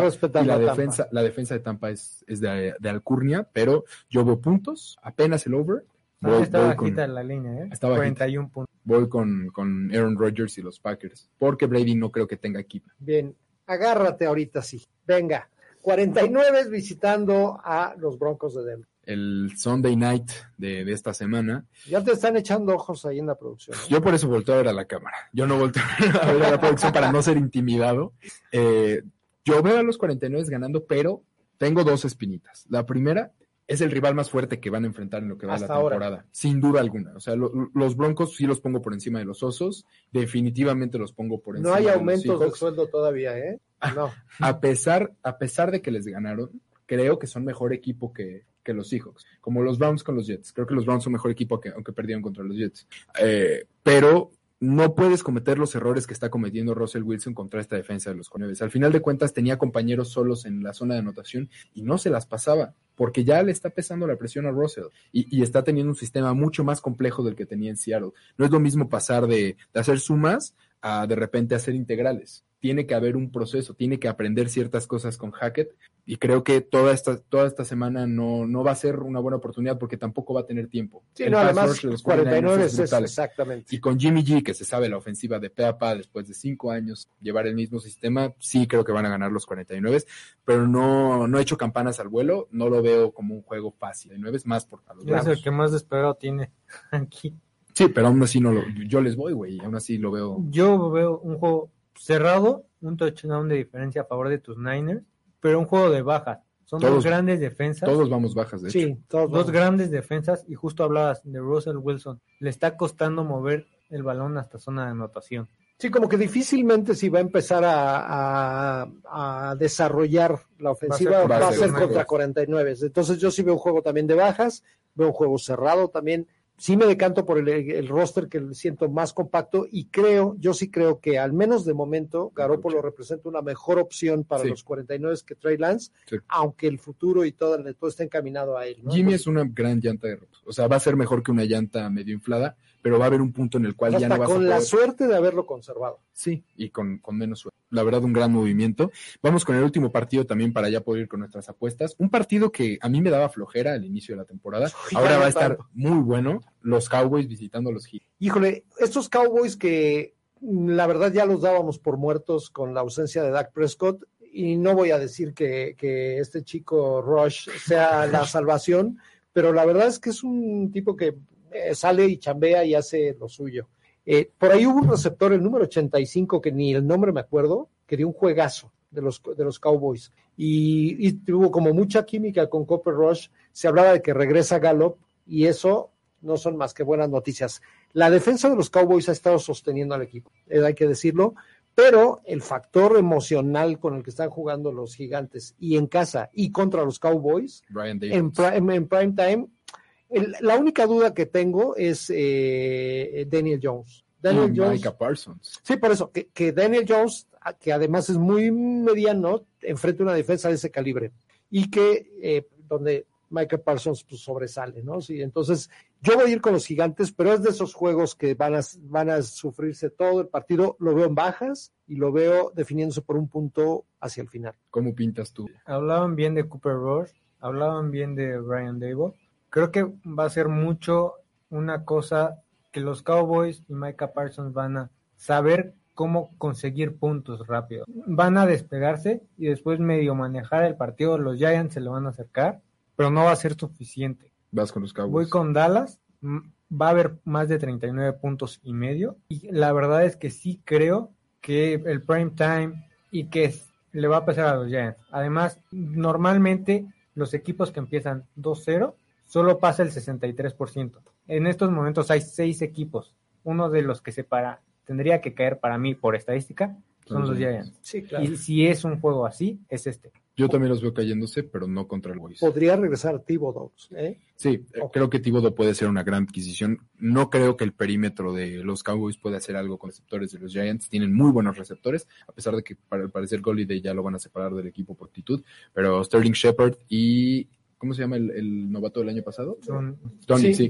y 0.43 0.45
la 0.45 0.55
Tampa. 0.55 0.71
defensa, 0.71 1.07
la 1.11 1.23
defensa 1.23 1.53
de 1.53 1.59
Tampa 1.59 1.89
es, 1.89 2.23
es 2.27 2.39
de, 2.39 2.73
de 2.79 2.89
alcurnia, 2.89 3.47
pero 3.51 3.83
yo 4.09 4.23
veo 4.23 4.39
puntos, 4.39 4.97
apenas 5.01 5.45
el 5.45 5.55
over. 5.55 5.83
Voy, 6.21 6.43
está 6.43 6.59
voy 6.65 6.75
con- 6.75 6.85
bajita 6.85 7.07
la 7.07 7.23
línea, 7.23 7.63
¿eh? 7.63 7.69
Está 7.71 7.87
bajita. 7.87 8.03
41 8.25 8.49
puntos. 8.49 8.75
voy 8.83 9.09
con, 9.09 9.47
con 9.53 9.93
Aaron 9.93 10.17
Rodgers 10.17 10.57
y 10.57 10.61
los 10.61 10.79
Packers, 10.79 11.29
porque 11.37 11.65
Brady 11.65 11.95
no 11.95 12.11
creo 12.11 12.27
que 12.27 12.37
tenga 12.37 12.59
equipo. 12.59 12.89
Bien, 12.99 13.35
agárrate 13.65 14.25
ahorita 14.25 14.61
sí. 14.61 14.85
Venga, 15.05 15.49
49 15.81 16.69
visitando 16.69 17.59
a 17.63 17.95
los 17.97 18.17
Broncos 18.19 18.53
de 18.55 18.63
Denver. 18.63 18.87
El 19.03 19.53
Sunday 19.57 19.95
night 19.95 20.29
de, 20.57 20.85
de 20.85 20.93
esta 20.93 21.11
semana, 21.13 21.65
Ya 21.87 22.03
te 22.03 22.11
están 22.11 22.37
echando 22.37 22.75
ojos 22.75 23.03
ahí 23.05 23.17
en 23.17 23.25
la 23.25 23.35
producción. 23.35 23.75
¿no? 23.75 23.87
yo 23.89 23.99
por 24.01 24.13
eso 24.13 24.27
volteo 24.27 24.53
a 24.53 24.57
ver 24.59 24.67
a 24.67 24.73
la 24.73 24.85
cámara. 24.85 25.17
Yo 25.33 25.47
no 25.47 25.57
volteo 25.57 25.81
a 26.21 26.31
ver 26.31 26.43
a 26.43 26.51
la 26.51 26.59
producción 26.61 26.93
para 26.93 27.11
no 27.11 27.21
ser 27.23 27.37
intimidado. 27.37 28.13
Eh, 28.51 29.01
yo 29.43 29.63
veo 29.63 29.79
a 29.79 29.83
los 29.83 29.97
49 29.97 30.45
ganando, 30.51 30.85
pero 30.85 31.23
tengo 31.57 31.83
dos 31.83 32.05
espinitas. 32.05 32.65
La 32.69 32.85
primera 32.85 33.31
es 33.71 33.81
el 33.81 33.91
rival 33.91 34.15
más 34.15 34.29
fuerte 34.29 34.59
que 34.59 34.69
van 34.69 34.83
a 34.83 34.87
enfrentar 34.87 35.23
en 35.23 35.29
lo 35.29 35.37
que 35.37 35.45
va 35.47 35.53
de 35.53 35.59
la 35.61 35.65
Hasta 35.65 35.73
ahora. 35.75 35.95
temporada, 35.95 36.25
sin 36.31 36.59
duda 36.61 36.79
alguna. 36.81 37.13
O 37.15 37.19
sea, 37.19 37.35
lo- 37.35 37.51
los 37.73 37.95
Broncos 37.95 38.35
sí 38.35 38.45
los 38.45 38.59
pongo 38.61 38.81
por 38.81 38.93
encima 38.93 39.19
de 39.19 39.25
los 39.25 39.43
Osos, 39.43 39.85
definitivamente 40.11 40.97
los 40.97 41.13
pongo 41.13 41.39
por 41.41 41.55
encima 41.57 41.69
No 41.71 41.75
hay 41.75 41.83
de 41.85 41.89
los 41.91 41.97
aumentos 41.97 42.23
de 42.23 42.37
Seahawks. 42.37 42.57
sueldo 42.59 42.87
todavía, 42.87 43.37
¿eh? 43.37 43.59
No. 43.95 44.11
a 44.39 44.59
pesar, 44.59 45.11
a 45.23 45.37
pesar 45.37 45.71
de 45.71 45.81
que 45.81 45.91
les 45.91 46.05
ganaron, 46.05 46.49
creo 46.85 47.17
que 47.17 47.25
son 47.27 47.43
mejor 47.45 47.73
equipo 47.73 48.13
que, 48.13 48.43
que 48.63 48.73
los 48.73 48.89
Seahawks, 48.89 49.25
como 49.39 49.63
los 49.63 49.79
Browns 49.79 50.03
con 50.03 50.15
los 50.15 50.27
Jets. 50.27 50.53
Creo 50.53 50.67
que 50.67 50.75
los 50.75 50.85
Browns 50.85 51.03
son 51.03 51.13
mejor 51.13 51.31
equipo 51.31 51.59
que, 51.59 51.69
aunque 51.69 51.93
perdieron 51.93 52.21
contra 52.21 52.43
los 52.43 52.55
Jets. 52.57 52.87
Eh, 53.19 53.65
pero 53.81 54.31
no 54.61 54.93
puedes 54.93 55.23
cometer 55.23 55.57
los 55.57 55.73
errores 55.73 56.05
que 56.05 56.13
está 56.13 56.29
cometiendo 56.29 56.75
Russell 56.75 57.01
Wilson 57.01 57.33
contra 57.33 57.59
esta 57.59 57.75
defensa 57.75 58.11
de 58.11 58.15
los 58.15 58.29
Coneves. 58.29 58.61
Al 58.61 58.69
final 58.69 58.91
de 58.91 59.01
cuentas 59.01 59.33
tenía 59.33 59.57
compañeros 59.57 60.09
solos 60.09 60.45
en 60.45 60.61
la 60.61 60.71
zona 60.73 60.93
de 60.93 60.99
anotación 60.99 61.49
y 61.73 61.81
no 61.81 61.97
se 61.97 62.11
las 62.11 62.27
pasaba 62.27 62.75
porque 62.95 63.23
ya 63.23 63.41
le 63.41 63.51
está 63.51 63.71
pesando 63.71 64.05
la 64.05 64.17
presión 64.17 64.45
a 64.45 64.51
Russell 64.51 64.85
y, 65.11 65.35
y 65.35 65.41
está 65.41 65.63
teniendo 65.63 65.89
un 65.89 65.95
sistema 65.95 66.35
mucho 66.35 66.63
más 66.63 66.79
complejo 66.79 67.23
del 67.23 67.35
que 67.35 67.47
tenía 67.47 67.71
en 67.71 67.77
Seattle. 67.77 68.11
No 68.37 68.45
es 68.45 68.51
lo 68.51 68.59
mismo 68.59 68.87
pasar 68.87 69.25
de, 69.25 69.57
de 69.73 69.79
hacer 69.79 69.99
sumas 69.99 70.55
a 70.81 71.07
de 71.07 71.15
repente 71.15 71.55
hacer 71.55 71.75
integrales. 71.75 72.45
Tiene 72.59 72.85
que 72.85 72.93
haber 72.93 73.17
un 73.17 73.31
proceso, 73.31 73.73
tiene 73.73 73.99
que 73.99 74.07
aprender 74.07 74.49
ciertas 74.49 74.85
cosas 74.85 75.17
con 75.17 75.31
Hackett 75.31 75.75
y 76.05 76.17
creo 76.17 76.43
que 76.43 76.61
toda 76.61 76.93
esta, 76.93 77.17
toda 77.17 77.47
esta 77.47 77.63
semana 77.63 78.07
no, 78.07 78.45
no 78.45 78.63
va 78.63 78.71
a 78.71 78.75
ser 78.75 78.99
una 78.99 79.19
buena 79.19 79.37
oportunidad 79.37 79.77
porque 79.77 79.97
tampoco 79.97 80.33
va 80.33 80.41
a 80.41 80.45
tener 80.45 80.67
tiempo. 80.67 81.03
Sí, 81.13 81.23
El 81.23 81.31
no, 81.31 81.39
además, 81.39 81.83
los 81.83 82.01
49 82.01 82.65
es, 82.65 82.79
exactamente. 82.79 83.75
Y 83.75 83.79
con 83.79 83.99
Jimmy 83.99 84.23
G, 84.23 84.43
que 84.43 84.53
se 84.53 84.65
sabe 84.65 84.89
la 84.89 84.97
ofensiva 84.97 85.39
de 85.39 85.49
pe 85.49 85.65
a 85.65 85.77
pa 85.77 85.95
después 85.95 86.27
de 86.27 86.33
cinco 86.33 86.71
años, 86.71 87.07
llevar 87.19 87.47
el 87.47 87.55
mismo 87.55 87.79
sistema, 87.79 88.33
sí 88.39 88.67
creo 88.67 88.83
que 88.83 88.91
van 88.91 89.05
a 89.05 89.09
ganar 89.09 89.31
los 89.31 89.45
49, 89.45 90.03
pero 90.43 90.67
no, 90.67 91.27
no 91.27 91.39
he 91.39 91.41
hecho 91.41 91.57
campanas 91.57 91.99
al 91.99 92.09
vuelo, 92.09 92.47
no 92.51 92.69
lo 92.69 92.81
veo 92.81 93.11
como 93.11 93.35
un 93.35 93.43
juego 93.43 93.71
fácil. 93.71 94.13
9 94.17 94.37
es 94.37 94.45
más 94.45 94.65
por 94.65 94.81
a 94.87 94.93
los 94.93 95.05
Es 95.07 95.27
el 95.27 95.41
que 95.41 95.51
más 95.51 95.71
despegado 95.71 96.15
tiene 96.15 96.51
aquí. 96.91 97.33
Sí, 97.73 97.87
pero 97.87 98.07
aún 98.07 98.21
así 98.23 98.39
no 98.39 98.51
lo, 98.51 98.61
yo 98.87 99.01
les 99.01 99.15
voy, 99.15 99.33
güey, 99.33 99.59
aún 99.59 99.75
así 99.75 99.97
lo 99.97 100.11
veo. 100.11 100.37
Yo 100.49 100.89
veo 100.91 101.19
un 101.19 101.37
juego 101.37 101.71
cerrado, 101.95 102.65
un 102.81 102.97
touchdown 102.97 103.47
de 103.47 103.55
diferencia 103.57 104.01
a 104.01 104.05
favor 104.05 104.29
de 104.29 104.37
tus 104.39 104.57
Niners, 104.57 105.03
pero 105.39 105.59
un 105.59 105.65
juego 105.65 105.89
de 105.89 106.01
bajas. 106.01 106.39
Son 106.65 106.79
Todos- 106.79 106.95
dos 106.95 107.05
grandes 107.05 107.39
defensas. 107.39 107.87
Todos 107.89 108.09
vamos 108.09 108.33
bajas, 108.33 108.61
de 108.61 108.69
hecho. 108.69 108.79
Sí, 108.79 108.97
todos 109.09 109.29
dos 109.29 109.39
vamos. 109.47 109.51
grandes 109.51 109.91
defensas 109.91 110.45
y 110.47 110.55
justo 110.55 110.83
hablabas 110.83 111.21
de 111.23 111.39
Russell 111.39 111.75
Wilson. 111.77 112.21
Le 112.39 112.49
está 112.49 112.77
costando 112.77 113.23
mover 113.25 113.67
el 113.89 114.03
balón 114.03 114.37
hasta 114.37 114.57
zona 114.57 114.85
de 114.85 114.91
anotación. 114.91 115.49
Sí, 115.79 115.89
como 115.89 116.07
que 116.07 116.15
difícilmente 116.15 116.95
si 116.95 117.09
va 117.09 117.17
a 117.17 117.21
empezar 117.23 117.63
a, 117.65 118.83
a- 118.85 119.49
a 119.49 119.55
desarrollar 119.55 120.39
la 120.59 120.71
ofensiva, 120.71 121.25
va 121.25 121.37
a 121.47 121.51
ser, 121.51 121.69
contra 121.71 121.79
contra 121.87 122.05
49. 122.05 122.75
Entonces 122.83 123.17
yo 123.19 123.31
sí 123.31 123.41
veo 123.43 123.55
un 123.55 123.59
juego 123.59 123.81
también 123.81 124.07
de 124.07 124.15
bajas, 124.15 124.63
veo 124.93 125.07
un 125.07 125.13
juego 125.13 125.37
cerrado 125.39 125.89
también. 125.89 126.27
Sí 126.61 126.77
me 126.77 126.85
decanto 126.85 127.25
por 127.25 127.39
el, 127.39 127.47
el 127.49 127.87
roster 127.87 128.27
que 128.27 128.53
siento 128.53 128.87
más 128.87 129.13
compacto 129.13 129.65
y 129.71 129.85
creo, 129.85 130.35
yo 130.37 130.53
sí 130.53 130.69
creo 130.69 130.99
que 130.99 131.17
al 131.17 131.33
menos 131.33 131.65
de 131.65 131.73
momento 131.73 132.31
Garoppolo 132.35 132.83
representa 132.83 133.27
una 133.29 133.41
mejor 133.41 133.79
opción 133.79 134.23
para 134.25 134.43
Sí. 134.43 134.49
los 134.49 134.63
49 134.63 135.17
que 135.25 135.33
Trey 135.33 135.57
Lance, 135.57 135.91
Sí. 136.05 136.17
aunque 136.27 136.67
el 136.67 136.77
futuro 136.77 137.25
y 137.25 137.31
todo, 137.31 137.57
todo 137.73 137.89
está 137.89 138.03
encaminado 138.03 138.59
a 138.59 138.67
él. 138.67 138.77
¿no? 138.83 138.91
Jimmy 138.91 139.15
es 139.15 139.25
una 139.25 139.43
gran 139.43 139.79
llanta 139.81 140.07
de 140.07 140.17
rotos. 140.17 140.43
O 140.45 140.53
sea, 140.53 140.67
va 140.67 140.75
a 140.75 140.79
ser 140.79 140.95
mejor 140.95 141.23
que 141.23 141.31
una 141.31 141.45
llanta 141.45 141.89
medio 141.89 142.13
inflada, 142.13 142.55
pero 142.81 142.97
va 142.99 143.05
a 143.05 143.07
haber 143.07 143.21
un 143.21 143.31
punto 143.31 143.57
en 143.57 143.65
el 143.65 143.75
cual 143.75 143.97
ya 143.97 144.09
no 144.09 144.17
vas 144.17 144.29
a 144.29 144.33
con 144.33 144.43
la 144.47 144.55
poder- 144.55 144.67
suerte 144.67 145.07
de 145.07 145.15
haberlo 145.15 145.45
conservado. 145.45 145.99
Sí, 146.13 146.43
y 146.55 146.69
con, 146.69 146.97
con 146.99 147.17
menos 147.17 147.39
suerte. 147.39 147.57
La 147.69 147.83
verdad, 147.83 148.03
un 148.03 148.11
gran 148.13 148.31
movimiento. 148.33 148.91
Vamos 149.21 149.45
con 149.45 149.55
el 149.55 149.63
último 149.63 149.91
partido 149.91 150.25
también 150.25 150.51
para 150.51 150.67
ya 150.69 150.81
poder 150.81 151.03
ir 151.03 151.07
con 151.07 151.19
nuestras 151.21 151.47
apuestas. 151.47 151.95
Un 151.99 152.09
partido 152.09 152.51
que 152.51 152.77
a 152.81 152.89
mí 152.89 153.01
me 153.01 153.09
daba 153.09 153.29
flojera 153.29 153.73
al 153.73 153.85
inicio 153.85 154.13
de 154.15 154.21
la 154.21 154.25
temporada. 154.25 154.69
Ahora 154.93 155.17
va 155.17 155.25
a 155.25 155.29
estar 155.29 155.55
tanto. 155.57 155.69
muy 155.73 155.99
bueno. 156.01 156.41
Los 156.61 156.89
Cowboys 156.89 157.27
visitando 157.27 157.69
a 157.69 157.73
los 157.73 157.85
Heat. 157.85 158.01
Híjole, 158.19 158.65
estos 158.79 159.07
Cowboys 159.07 159.55
que 159.55 160.15
mm, 160.41 160.69
la 160.71 160.85
verdad 160.87 161.13
ya 161.13 161.25
los 161.25 161.41
dábamos 161.41 161.79
por 161.79 161.97
muertos 161.97 162.49
con 162.49 162.73
la 162.73 162.81
ausencia 162.81 163.23
de 163.23 163.31
Dak 163.31 163.53
Prescott 163.53 164.03
y 164.33 164.57
no 164.57 164.75
voy 164.75 164.91
a 164.91 164.99
decir 164.99 165.33
que, 165.33 165.75
que 165.77 166.17
este 166.19 166.43
chico 166.43 167.01
Rush 167.01 167.49
sea 167.65 168.05
la 168.07 168.25
salvación, 168.25 168.97
pero 169.33 169.53
la 169.53 169.63
verdad 169.65 169.87
es 169.87 169.99
que 169.99 170.09
es 170.09 170.23
un 170.23 170.71
tipo 170.73 170.95
que 170.97 171.15
eh, 171.51 171.75
sale 171.75 172.05
y 172.05 172.17
chambea 172.17 172.63
y 172.65 172.75
hace 172.75 173.15
lo 173.19 173.27
suyo. 173.27 173.67
Eh, 174.05 174.29
por 174.37 174.51
ahí 174.51 174.65
hubo 174.65 174.79
un 174.79 174.89
receptor, 174.89 175.33
el 175.33 175.43
número 175.43 175.65
85, 175.65 176.41
que 176.41 176.51
ni 176.51 176.73
el 176.73 176.85
nombre 176.85 177.11
me 177.11 177.19
acuerdo, 177.19 177.69
que 177.85 177.97
dio 177.97 178.07
un 178.07 178.13
juegazo 178.13 178.71
de 178.89 179.01
los, 179.01 179.21
de 179.37 179.43
los 179.43 179.59
Cowboys. 179.59 180.11
Y, 180.37 181.07
y 181.07 181.13
tuvo 181.13 181.51
como 181.51 181.73
mucha 181.73 182.05
química 182.05 182.49
con 182.49 182.65
Copper 182.65 182.93
Rush. 182.93 183.27
Se 183.51 183.67
hablaba 183.67 183.93
de 183.93 184.01
que 184.01 184.13
regresa 184.13 184.59
Gallup 184.59 184.97
y 185.27 185.45
eso 185.45 185.91
no 186.21 186.37
son 186.37 186.57
más 186.57 186.73
que 186.73 186.83
buenas 186.83 187.09
noticias. 187.09 187.61
La 187.93 188.09
defensa 188.09 188.49
de 188.49 188.55
los 188.55 188.69
Cowboys 188.69 189.09
ha 189.09 189.11
estado 189.11 189.39
sosteniendo 189.39 189.95
al 189.95 190.01
equipo, 190.01 190.31
eh, 190.47 190.63
hay 190.63 190.73
que 190.73 190.87
decirlo, 190.87 191.35
pero 191.75 192.21
el 192.25 192.41
factor 192.41 192.97
emocional 192.97 193.79
con 193.79 193.95
el 193.95 194.03
que 194.03 194.09
están 194.09 194.29
jugando 194.29 194.71
los 194.71 194.95
gigantes 194.95 195.55
y 195.59 195.77
en 195.77 195.87
casa 195.87 196.29
y 196.33 196.51
contra 196.51 196.83
los 196.83 196.99
Cowboys 196.99 197.63
en 197.85 198.31
prime, 198.31 198.75
en 198.75 198.87
prime 198.87 199.13
time, 199.13 199.47
el- 200.11 200.35
la 200.41 200.57
única 200.57 200.85
duda 200.85 201.13
que 201.13 201.25
tengo 201.25 201.75
es 201.75 202.11
eh, 202.13 203.25
Daniel 203.29 203.59
Jones. 203.61 204.03
Daniel 204.21 204.53
y 204.53 204.57
Jones. 204.59 204.73
Micah 204.73 204.97
Parsons. 204.97 205.59
Sí, 205.63 205.77
por 205.77 205.91
eso, 205.91 206.11
que, 206.11 206.27
que 206.27 206.51
Daniel 206.51 206.85
Jones, 206.87 207.27
a- 207.41 207.53
que 207.53 207.73
además 207.73 208.09
es 208.09 208.17
muy 208.17 208.51
mediano, 208.51 209.45
enfrenta 209.61 210.03
una 210.03 210.13
defensa 210.13 210.49
de 210.49 210.55
ese 210.55 210.69
calibre 210.69 211.11
y 211.49 211.69
que 211.71 212.11
eh, 212.21 212.47
donde 212.67 213.07
Michael 213.31 213.61
Parsons 213.61 214.03
pues, 214.03 214.21
sobresale, 214.21 214.83
¿no? 214.83 215.01
Sí, 215.01 215.21
entonces 215.21 215.69
yo 216.01 216.15
voy 216.15 216.29
a 216.29 216.33
ir 216.33 216.41
con 216.41 216.53
los 216.53 216.65
gigantes, 216.65 217.11
pero 217.13 217.33
es 217.33 217.41
de 217.41 217.49
esos 217.49 217.73
juegos 217.73 218.13
que 218.13 218.35
van 218.35 218.55
a, 218.55 218.59
van 218.81 219.09
a 219.09 219.21
sufrirse 219.21 219.89
todo 219.89 220.21
el 220.21 220.27
partido, 220.27 220.75
lo 220.79 220.93
veo 220.93 221.05
en 221.05 221.15
bajas 221.15 221.71
y 221.87 221.95
lo 221.95 222.11
veo 222.11 222.51
definiéndose 222.53 223.01
por 223.01 223.17
un 223.17 223.27
punto 223.29 223.85
hacia 224.01 224.21
el 224.21 224.29
final. 224.29 224.53
¿Cómo 224.69 224.93
pintas 224.93 225.31
tú? 225.33 225.49
Hablaban 225.65 226.15
bien 226.15 226.35
de 226.35 226.47
Cooper 226.47 226.73
Rush, 226.73 227.11
hablaban 227.39 227.89
bien 227.89 228.15
de 228.15 228.37
Brian 228.37 228.79
Dable. 228.79 229.13
Creo 229.51 229.69
que 229.71 229.83
va 229.83 230.25
a 230.25 230.29
ser 230.29 230.47
mucho 230.47 231.13
una 231.49 231.85
cosa 231.85 232.41
que 232.71 232.79
los 232.79 233.03
Cowboys 233.03 233.63
y 233.67 233.73
Micah 233.73 234.13
Parsons 234.13 234.53
van 234.53 234.77
a 234.77 234.89
saber 235.17 235.75
cómo 235.93 236.31
conseguir 236.37 236.95
puntos 236.95 237.45
rápido. 237.45 237.83
Van 238.07 238.37
a 238.37 238.45
despegarse 238.45 239.21
y 239.37 239.47
después 239.47 239.79
medio 239.79 240.15
manejar 240.15 240.63
el 240.63 240.75
partido. 240.77 241.17
Los 241.17 241.37
Giants 241.37 241.73
se 241.73 241.81
lo 241.81 241.91
van 241.91 242.05
a 242.05 242.09
acercar, 242.09 242.61
pero 242.95 243.11
no 243.11 243.25
va 243.25 243.31
a 243.33 243.35
ser 243.35 243.55
suficiente. 243.55 244.31
Vas 244.51 244.71
con 244.71 244.83
los 244.83 244.93
Cowboys. 244.93 245.11
Voy 245.11 245.29
con 245.29 245.51
Dallas. 245.53 245.99
Va 246.23 246.87
a 246.87 246.91
haber 246.91 247.17
más 247.25 247.49
de 247.49 247.59
39 247.59 248.13
puntos 248.13 248.61
y 248.63 248.71
medio. 248.71 249.17
Y 249.27 249.51
la 249.51 249.73
verdad 249.73 250.05
es 250.05 250.15
que 250.15 250.29
sí 250.29 250.61
creo 250.63 251.11
que 251.41 251.73
el 251.73 252.01
prime 252.03 252.31
time 252.31 252.87
y 253.11 253.25
que 253.25 253.43
es- 253.45 253.67
le 253.91 254.07
va 254.07 254.17
a 254.17 254.25
pasar 254.25 254.45
a 254.47 254.55
los 254.55 254.69
Giants. 254.69 254.97
Además, 255.11 255.59
normalmente 255.71 256.85
los 257.15 257.33
equipos 257.33 257.71
que 257.71 257.79
empiezan 257.81 258.23
2-0 258.35 258.95
solo 259.31 259.59
pasa 259.59 259.81
el 259.81 259.91
63%. 259.91 260.99
En 261.27 261.47
estos 261.47 261.71
momentos 261.71 262.11
hay 262.11 262.19
seis 262.19 262.61
equipos. 262.61 263.15
Uno 263.45 263.69
de 263.69 263.81
los 263.81 264.01
que 264.01 264.11
se 264.11 264.25
para, 264.25 264.61
tendría 264.83 265.21
que 265.21 265.33
caer 265.33 265.57
para 265.61 265.77
mí 265.77 265.95
por 265.95 266.17
estadística 266.17 266.77
son 267.05 267.29
los 267.29 267.37
Giants. 267.37 267.79
Sí, 267.81 268.03
claro. 268.03 268.25
Y 268.25 268.35
si 268.35 268.67
es 268.67 268.83
un 268.83 268.99
juego 268.99 269.25
así, 269.25 269.61
es 269.69 269.87
este. 269.87 270.11
Yo 270.35 270.49
también 270.49 270.69
los 270.69 270.81
veo 270.81 270.93
cayéndose, 270.93 271.43
pero 271.43 271.65
no 271.65 271.87
contra 271.87 272.11
el 272.11 272.19
Boys. 272.19 272.41
Podría 272.41 272.75
regresar 272.75 273.19
Thibodeau, 273.19 273.71
¿eh? 273.95 274.19
Sí, 274.35 274.65
eh, 274.73 274.81
creo 274.91 275.09
que 275.09 275.19
Thibodeau 275.19 275.55
puede 275.55 275.75
ser 275.75 275.87
una 275.87 276.03
gran 276.03 276.23
adquisición. 276.23 276.79
No 276.97 277.29
creo 277.29 277.55
que 277.55 277.63
el 277.63 277.71
perímetro 277.71 278.33
de 278.33 278.57
los 278.65 278.83
Cowboys 278.83 279.17
pueda 279.17 279.37
hacer 279.37 279.55
algo 279.55 279.77
con 279.77 279.91
receptores 279.91 280.33
de 280.33 280.39
los 280.39 280.51
Giants. 280.51 280.89
Tienen 280.89 281.13
muy 281.13 281.31
buenos 281.31 281.57
receptores, 281.57 282.05
a 282.27 282.33
pesar 282.33 282.53
de 282.53 282.63
que 282.63 282.75
para 282.75 283.03
al 283.03 283.11
parecer 283.11 283.39
Golladay 283.39 283.79
ya 283.79 283.93
lo 283.93 284.03
van 284.03 284.15
a 284.15 284.19
separar 284.19 284.53
del 284.53 284.67
equipo 284.67 284.93
por 284.93 285.07
actitud. 285.07 285.41
Pero 285.73 286.03
Sterling 286.03 286.33
Shepard 286.33 286.75
y 286.89 287.47
¿cómo 287.81 287.95
se 287.95 288.03
llama 288.03 288.15
el, 288.17 288.29
el 288.29 288.71
novato 288.71 288.99
del 288.99 289.09
año 289.09 289.23
pasado? 289.23 289.57
Son- 289.61 289.97
Tony, 290.27 290.41
Sí, 290.41 290.53
sí, 290.53 290.63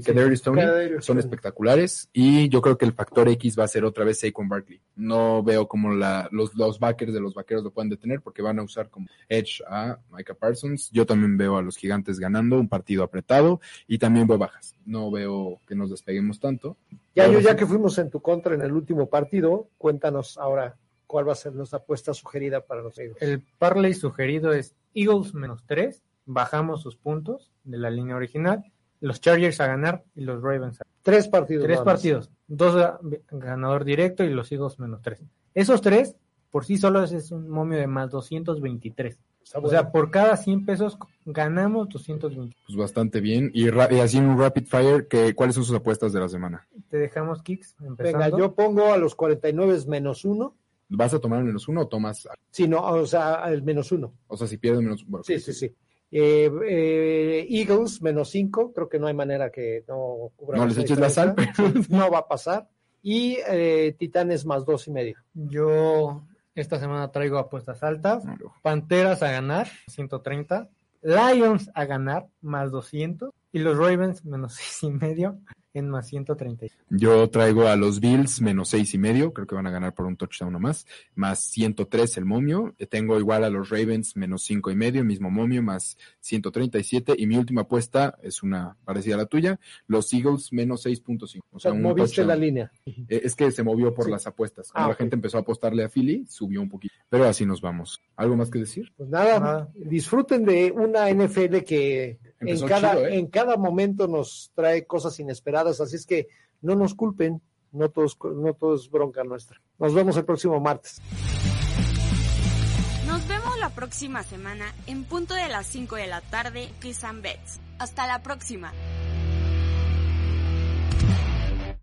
Son 1.02 1.18
espectaculares 1.18 2.08
y 2.10 2.48
yo 2.48 2.62
creo 2.62 2.78
que 2.78 2.86
el 2.86 2.94
factor 2.94 3.28
X 3.28 3.58
va 3.58 3.64
a 3.64 3.68
ser 3.68 3.84
otra 3.84 4.02
vez 4.06 4.20
Saquon 4.20 4.48
Barkley. 4.48 4.80
No 4.96 5.42
veo 5.42 5.68
como 5.68 5.92
la, 5.92 6.26
los, 6.32 6.54
los 6.54 6.78
backers 6.80 7.12
de 7.12 7.20
los 7.20 7.34
vaqueros 7.34 7.62
lo 7.64 7.70
pueden 7.70 7.90
detener 7.90 8.22
porque 8.22 8.40
van 8.40 8.58
a 8.58 8.62
usar 8.62 8.88
como 8.88 9.08
edge 9.28 9.62
a 9.68 9.98
Micah 10.10 10.32
Parsons. 10.32 10.90
Yo 10.90 11.04
también 11.04 11.36
veo 11.36 11.58
a 11.58 11.62
los 11.62 11.76
gigantes 11.76 12.18
ganando 12.18 12.58
un 12.58 12.70
partido 12.70 13.02
apretado 13.04 13.60
y 13.86 13.98
también 13.98 14.26
veo 14.26 14.38
bajas. 14.38 14.74
No 14.86 15.10
veo 15.10 15.60
que 15.68 15.74
nos 15.74 15.90
despeguemos 15.90 16.40
tanto. 16.40 16.78
Ya, 17.14 17.26
yo, 17.30 17.40
ya 17.40 17.50
sí, 17.50 17.56
que 17.58 17.66
fuimos 17.66 17.98
en 17.98 18.08
tu 18.08 18.22
contra 18.22 18.54
en 18.54 18.62
el 18.62 18.72
último 18.72 19.10
partido, 19.10 19.68
cuéntanos 19.76 20.38
ahora 20.38 20.78
cuál 21.06 21.28
va 21.28 21.32
a 21.32 21.36
ser 21.36 21.52
nuestra 21.52 21.78
apuesta 21.80 22.14
sugerida 22.14 22.64
para 22.64 22.80
los 22.80 22.98
Eagles. 22.98 23.20
El 23.20 23.42
parlay 23.58 23.92
sugerido 23.92 24.54
es 24.54 24.74
Eagles 24.94 25.34
menos 25.34 25.62
3. 25.66 26.02
Bajamos 26.26 26.82
sus 26.82 26.96
puntos 26.96 27.50
de 27.64 27.78
la 27.78 27.90
línea 27.90 28.16
original. 28.16 28.64
Los 29.00 29.20
Chargers 29.20 29.60
a 29.60 29.66
ganar 29.66 30.04
y 30.14 30.20
los 30.22 30.40
Ravens 30.42 30.80
a 30.80 30.84
Tres 31.02 31.26
partidos. 31.28 31.64
Tres 31.64 31.80
partidos. 31.80 32.30
Dos 32.46 32.76
ga- 32.76 32.98
ganador 33.32 33.84
directo 33.84 34.22
y 34.22 34.30
los 34.30 34.52
Eagles 34.52 34.78
menos 34.78 35.02
3. 35.02 35.20
Esos 35.54 35.80
tres, 35.80 36.14
por 36.50 36.64
sí 36.64 36.76
solos, 36.78 37.10
es 37.12 37.32
un 37.32 37.48
momio 37.48 37.78
de 37.78 37.88
más 37.88 38.10
223. 38.10 39.18
Está 39.42 39.58
O 39.58 39.62
bueno. 39.62 39.70
sea, 39.76 39.90
por 39.90 40.12
cada 40.12 40.36
100 40.36 40.64
pesos 40.64 40.96
ganamos 41.24 41.88
220. 41.88 42.56
pues 42.64 42.76
bastante 42.78 43.20
bien. 43.20 43.50
Y, 43.52 43.68
así 43.70 44.18
en 44.18 44.26
un 44.26 44.38
rapid 44.38 44.66
fire, 44.66 45.08
que, 45.08 45.34
¿cuáles 45.34 45.56
son 45.56 45.64
sus 45.64 45.74
apuestas 45.74 46.12
de 46.12 46.20
la 46.20 46.28
semana? 46.28 46.64
Te 46.88 46.98
dejamos 46.98 47.42
kicks 47.42 47.74
empezando. 47.82 48.18
Venga, 48.24 48.38
yo 48.38 48.54
pongo 48.54 48.92
a 48.92 48.96
los 48.98 49.16
49 49.16 49.80
menos 49.88 50.24
uno. 50.24 50.54
¿Vas 50.88 51.12
a 51.14 51.18
tomar 51.18 51.42
menos 51.42 51.66
uno 51.66 51.80
o 51.82 51.88
tomas? 51.88 52.28
Sí, 52.50 52.68
no, 52.68 52.80
o 52.84 53.06
sea, 53.06 53.42
el 53.50 53.62
menos 53.64 53.90
uno. 53.90 54.12
O 54.28 54.36
sea, 54.36 54.46
si 54.46 54.58
pierdes 54.58 54.82
menos 54.82 55.04
bueno, 55.06 55.24
Sí, 55.24 55.40
sí, 55.40 55.52
sí. 55.52 55.74
Eh, 56.14 56.50
eh, 56.68 57.46
Eagles 57.48 58.02
menos 58.02 58.28
cinco, 58.28 58.72
creo 58.72 58.86
que 58.86 58.98
no 58.98 59.06
hay 59.06 59.14
manera 59.14 59.50
que 59.50 59.82
no 59.88 60.30
cubra 60.36 60.58
No 60.58 60.66
les 60.66 60.76
eches 60.76 60.98
la 60.98 61.08
sal, 61.08 61.34
diferencia. 61.34 61.86
No 61.98 62.10
va 62.10 62.18
a 62.18 62.28
pasar. 62.28 62.68
y 63.02 63.38
eh, 63.48 63.96
Titanes 63.98 64.44
más 64.44 64.66
dos 64.66 64.86
y 64.88 64.90
medio. 64.90 65.16
Yo 65.32 66.22
esta 66.54 66.78
semana 66.78 67.10
traigo 67.10 67.38
apuestas 67.38 67.82
altas. 67.82 68.24
Panteras 68.60 69.22
a 69.22 69.30
ganar, 69.30 69.68
130. 69.88 70.68
Lions 71.00 71.70
a 71.74 71.86
ganar, 71.86 72.28
más 72.42 72.70
200. 72.70 73.30
Y 73.52 73.60
los 73.60 73.76
Ravens, 73.78 74.24
menos 74.24 74.54
seis 74.54 74.82
y 74.82 74.90
medio, 74.90 75.38
en 75.74 75.88
más 75.88 76.06
130. 76.08 76.66
Yo 76.90 77.28
traigo 77.30 77.66
a 77.66 77.76
los 77.76 78.00
Bills 78.00 78.40
menos 78.40 78.68
seis 78.68 78.92
y 78.94 78.98
medio, 78.98 79.32
creo 79.32 79.46
que 79.46 79.54
van 79.54 79.66
a 79.66 79.70
ganar 79.70 79.94
por 79.94 80.06
un 80.06 80.16
touchdown 80.16 80.60
más, 80.60 80.86
más 81.14 81.40
103 81.40 82.16
el 82.18 82.24
momio. 82.24 82.74
Eh, 82.78 82.86
Tengo 82.86 83.18
igual 83.18 83.44
a 83.44 83.50
los 83.50 83.70
Ravens 83.70 84.16
menos 84.16 84.42
cinco 84.42 84.70
y 84.70 84.76
medio, 84.76 85.04
mismo 85.04 85.30
momio, 85.30 85.62
más 85.62 85.96
137. 86.20 87.14
Y 87.16 87.26
mi 87.26 87.36
última 87.36 87.62
apuesta 87.62 88.18
es 88.22 88.42
una 88.42 88.76
parecida 88.84 89.14
a 89.14 89.18
la 89.18 89.26
tuya, 89.26 89.58
los 89.86 90.12
Eagles 90.12 90.52
menos 90.52 90.84
6.5. 90.84 91.40
O 91.50 91.58
sea, 91.58 91.72
un 91.72 91.82
moviste 91.82 92.16
touchdown. 92.16 92.28
la 92.28 92.36
línea. 92.36 92.72
Eh, 92.86 93.20
Es 93.24 93.34
que 93.34 93.50
se 93.50 93.62
movió 93.62 93.94
por 93.94 94.06
Sí. 94.06 94.10
las 94.10 94.26
apuestas. 94.26 94.70
Cuando 94.72 94.84
Ah, 94.86 94.88
la 94.88 94.92
ok. 94.94 94.98
gente 94.98 95.16
empezó 95.16 95.38
a 95.38 95.40
apostarle 95.40 95.84
a 95.84 95.88
Philly, 95.88 96.26
subió 96.28 96.60
un 96.60 96.68
poquito. 96.68 96.94
Pero 97.08 97.24
así 97.24 97.46
nos 97.46 97.60
vamos. 97.60 98.00
¿Algo 98.16 98.36
más 98.36 98.50
que 98.50 98.58
decir? 98.58 98.92
Pues 98.96 99.08
nada, 99.08 99.38
Nada. 99.40 99.68
disfruten 99.74 100.44
de 100.44 100.70
una 100.72 101.08
NFL 101.10 101.64
que 101.64 102.18
en 102.46 102.66
cada, 102.66 102.92
chido, 102.92 103.06
¿eh? 103.06 103.18
en 103.18 103.26
cada 103.26 103.56
momento 103.56 104.08
nos 104.08 104.50
trae 104.54 104.86
cosas 104.86 105.18
inesperadas, 105.20 105.80
así 105.80 105.96
es 105.96 106.06
que 106.06 106.28
no 106.60 106.74
nos 106.74 106.94
culpen, 106.94 107.40
no 107.72 107.90
todos, 107.90 108.18
no 108.22 108.54
todo 108.54 108.74
es 108.74 108.90
bronca 108.90 109.24
nuestra. 109.24 109.60
Nos 109.78 109.94
vemos 109.94 110.16
el 110.16 110.24
próximo 110.24 110.60
martes. 110.60 111.00
Nos 113.06 113.26
vemos 113.28 113.58
la 113.58 113.70
próxima 113.70 114.22
semana 114.22 114.74
en 114.86 115.04
punto 115.04 115.34
de 115.34 115.48
las 115.48 115.66
5 115.66 115.96
de 115.96 116.06
la 116.06 116.20
tarde, 116.20 116.70
Kiss 116.80 117.04
and 117.04 117.22
Bets. 117.22 117.60
Hasta 117.78 118.06
la 118.06 118.22
próxima. 118.22 118.72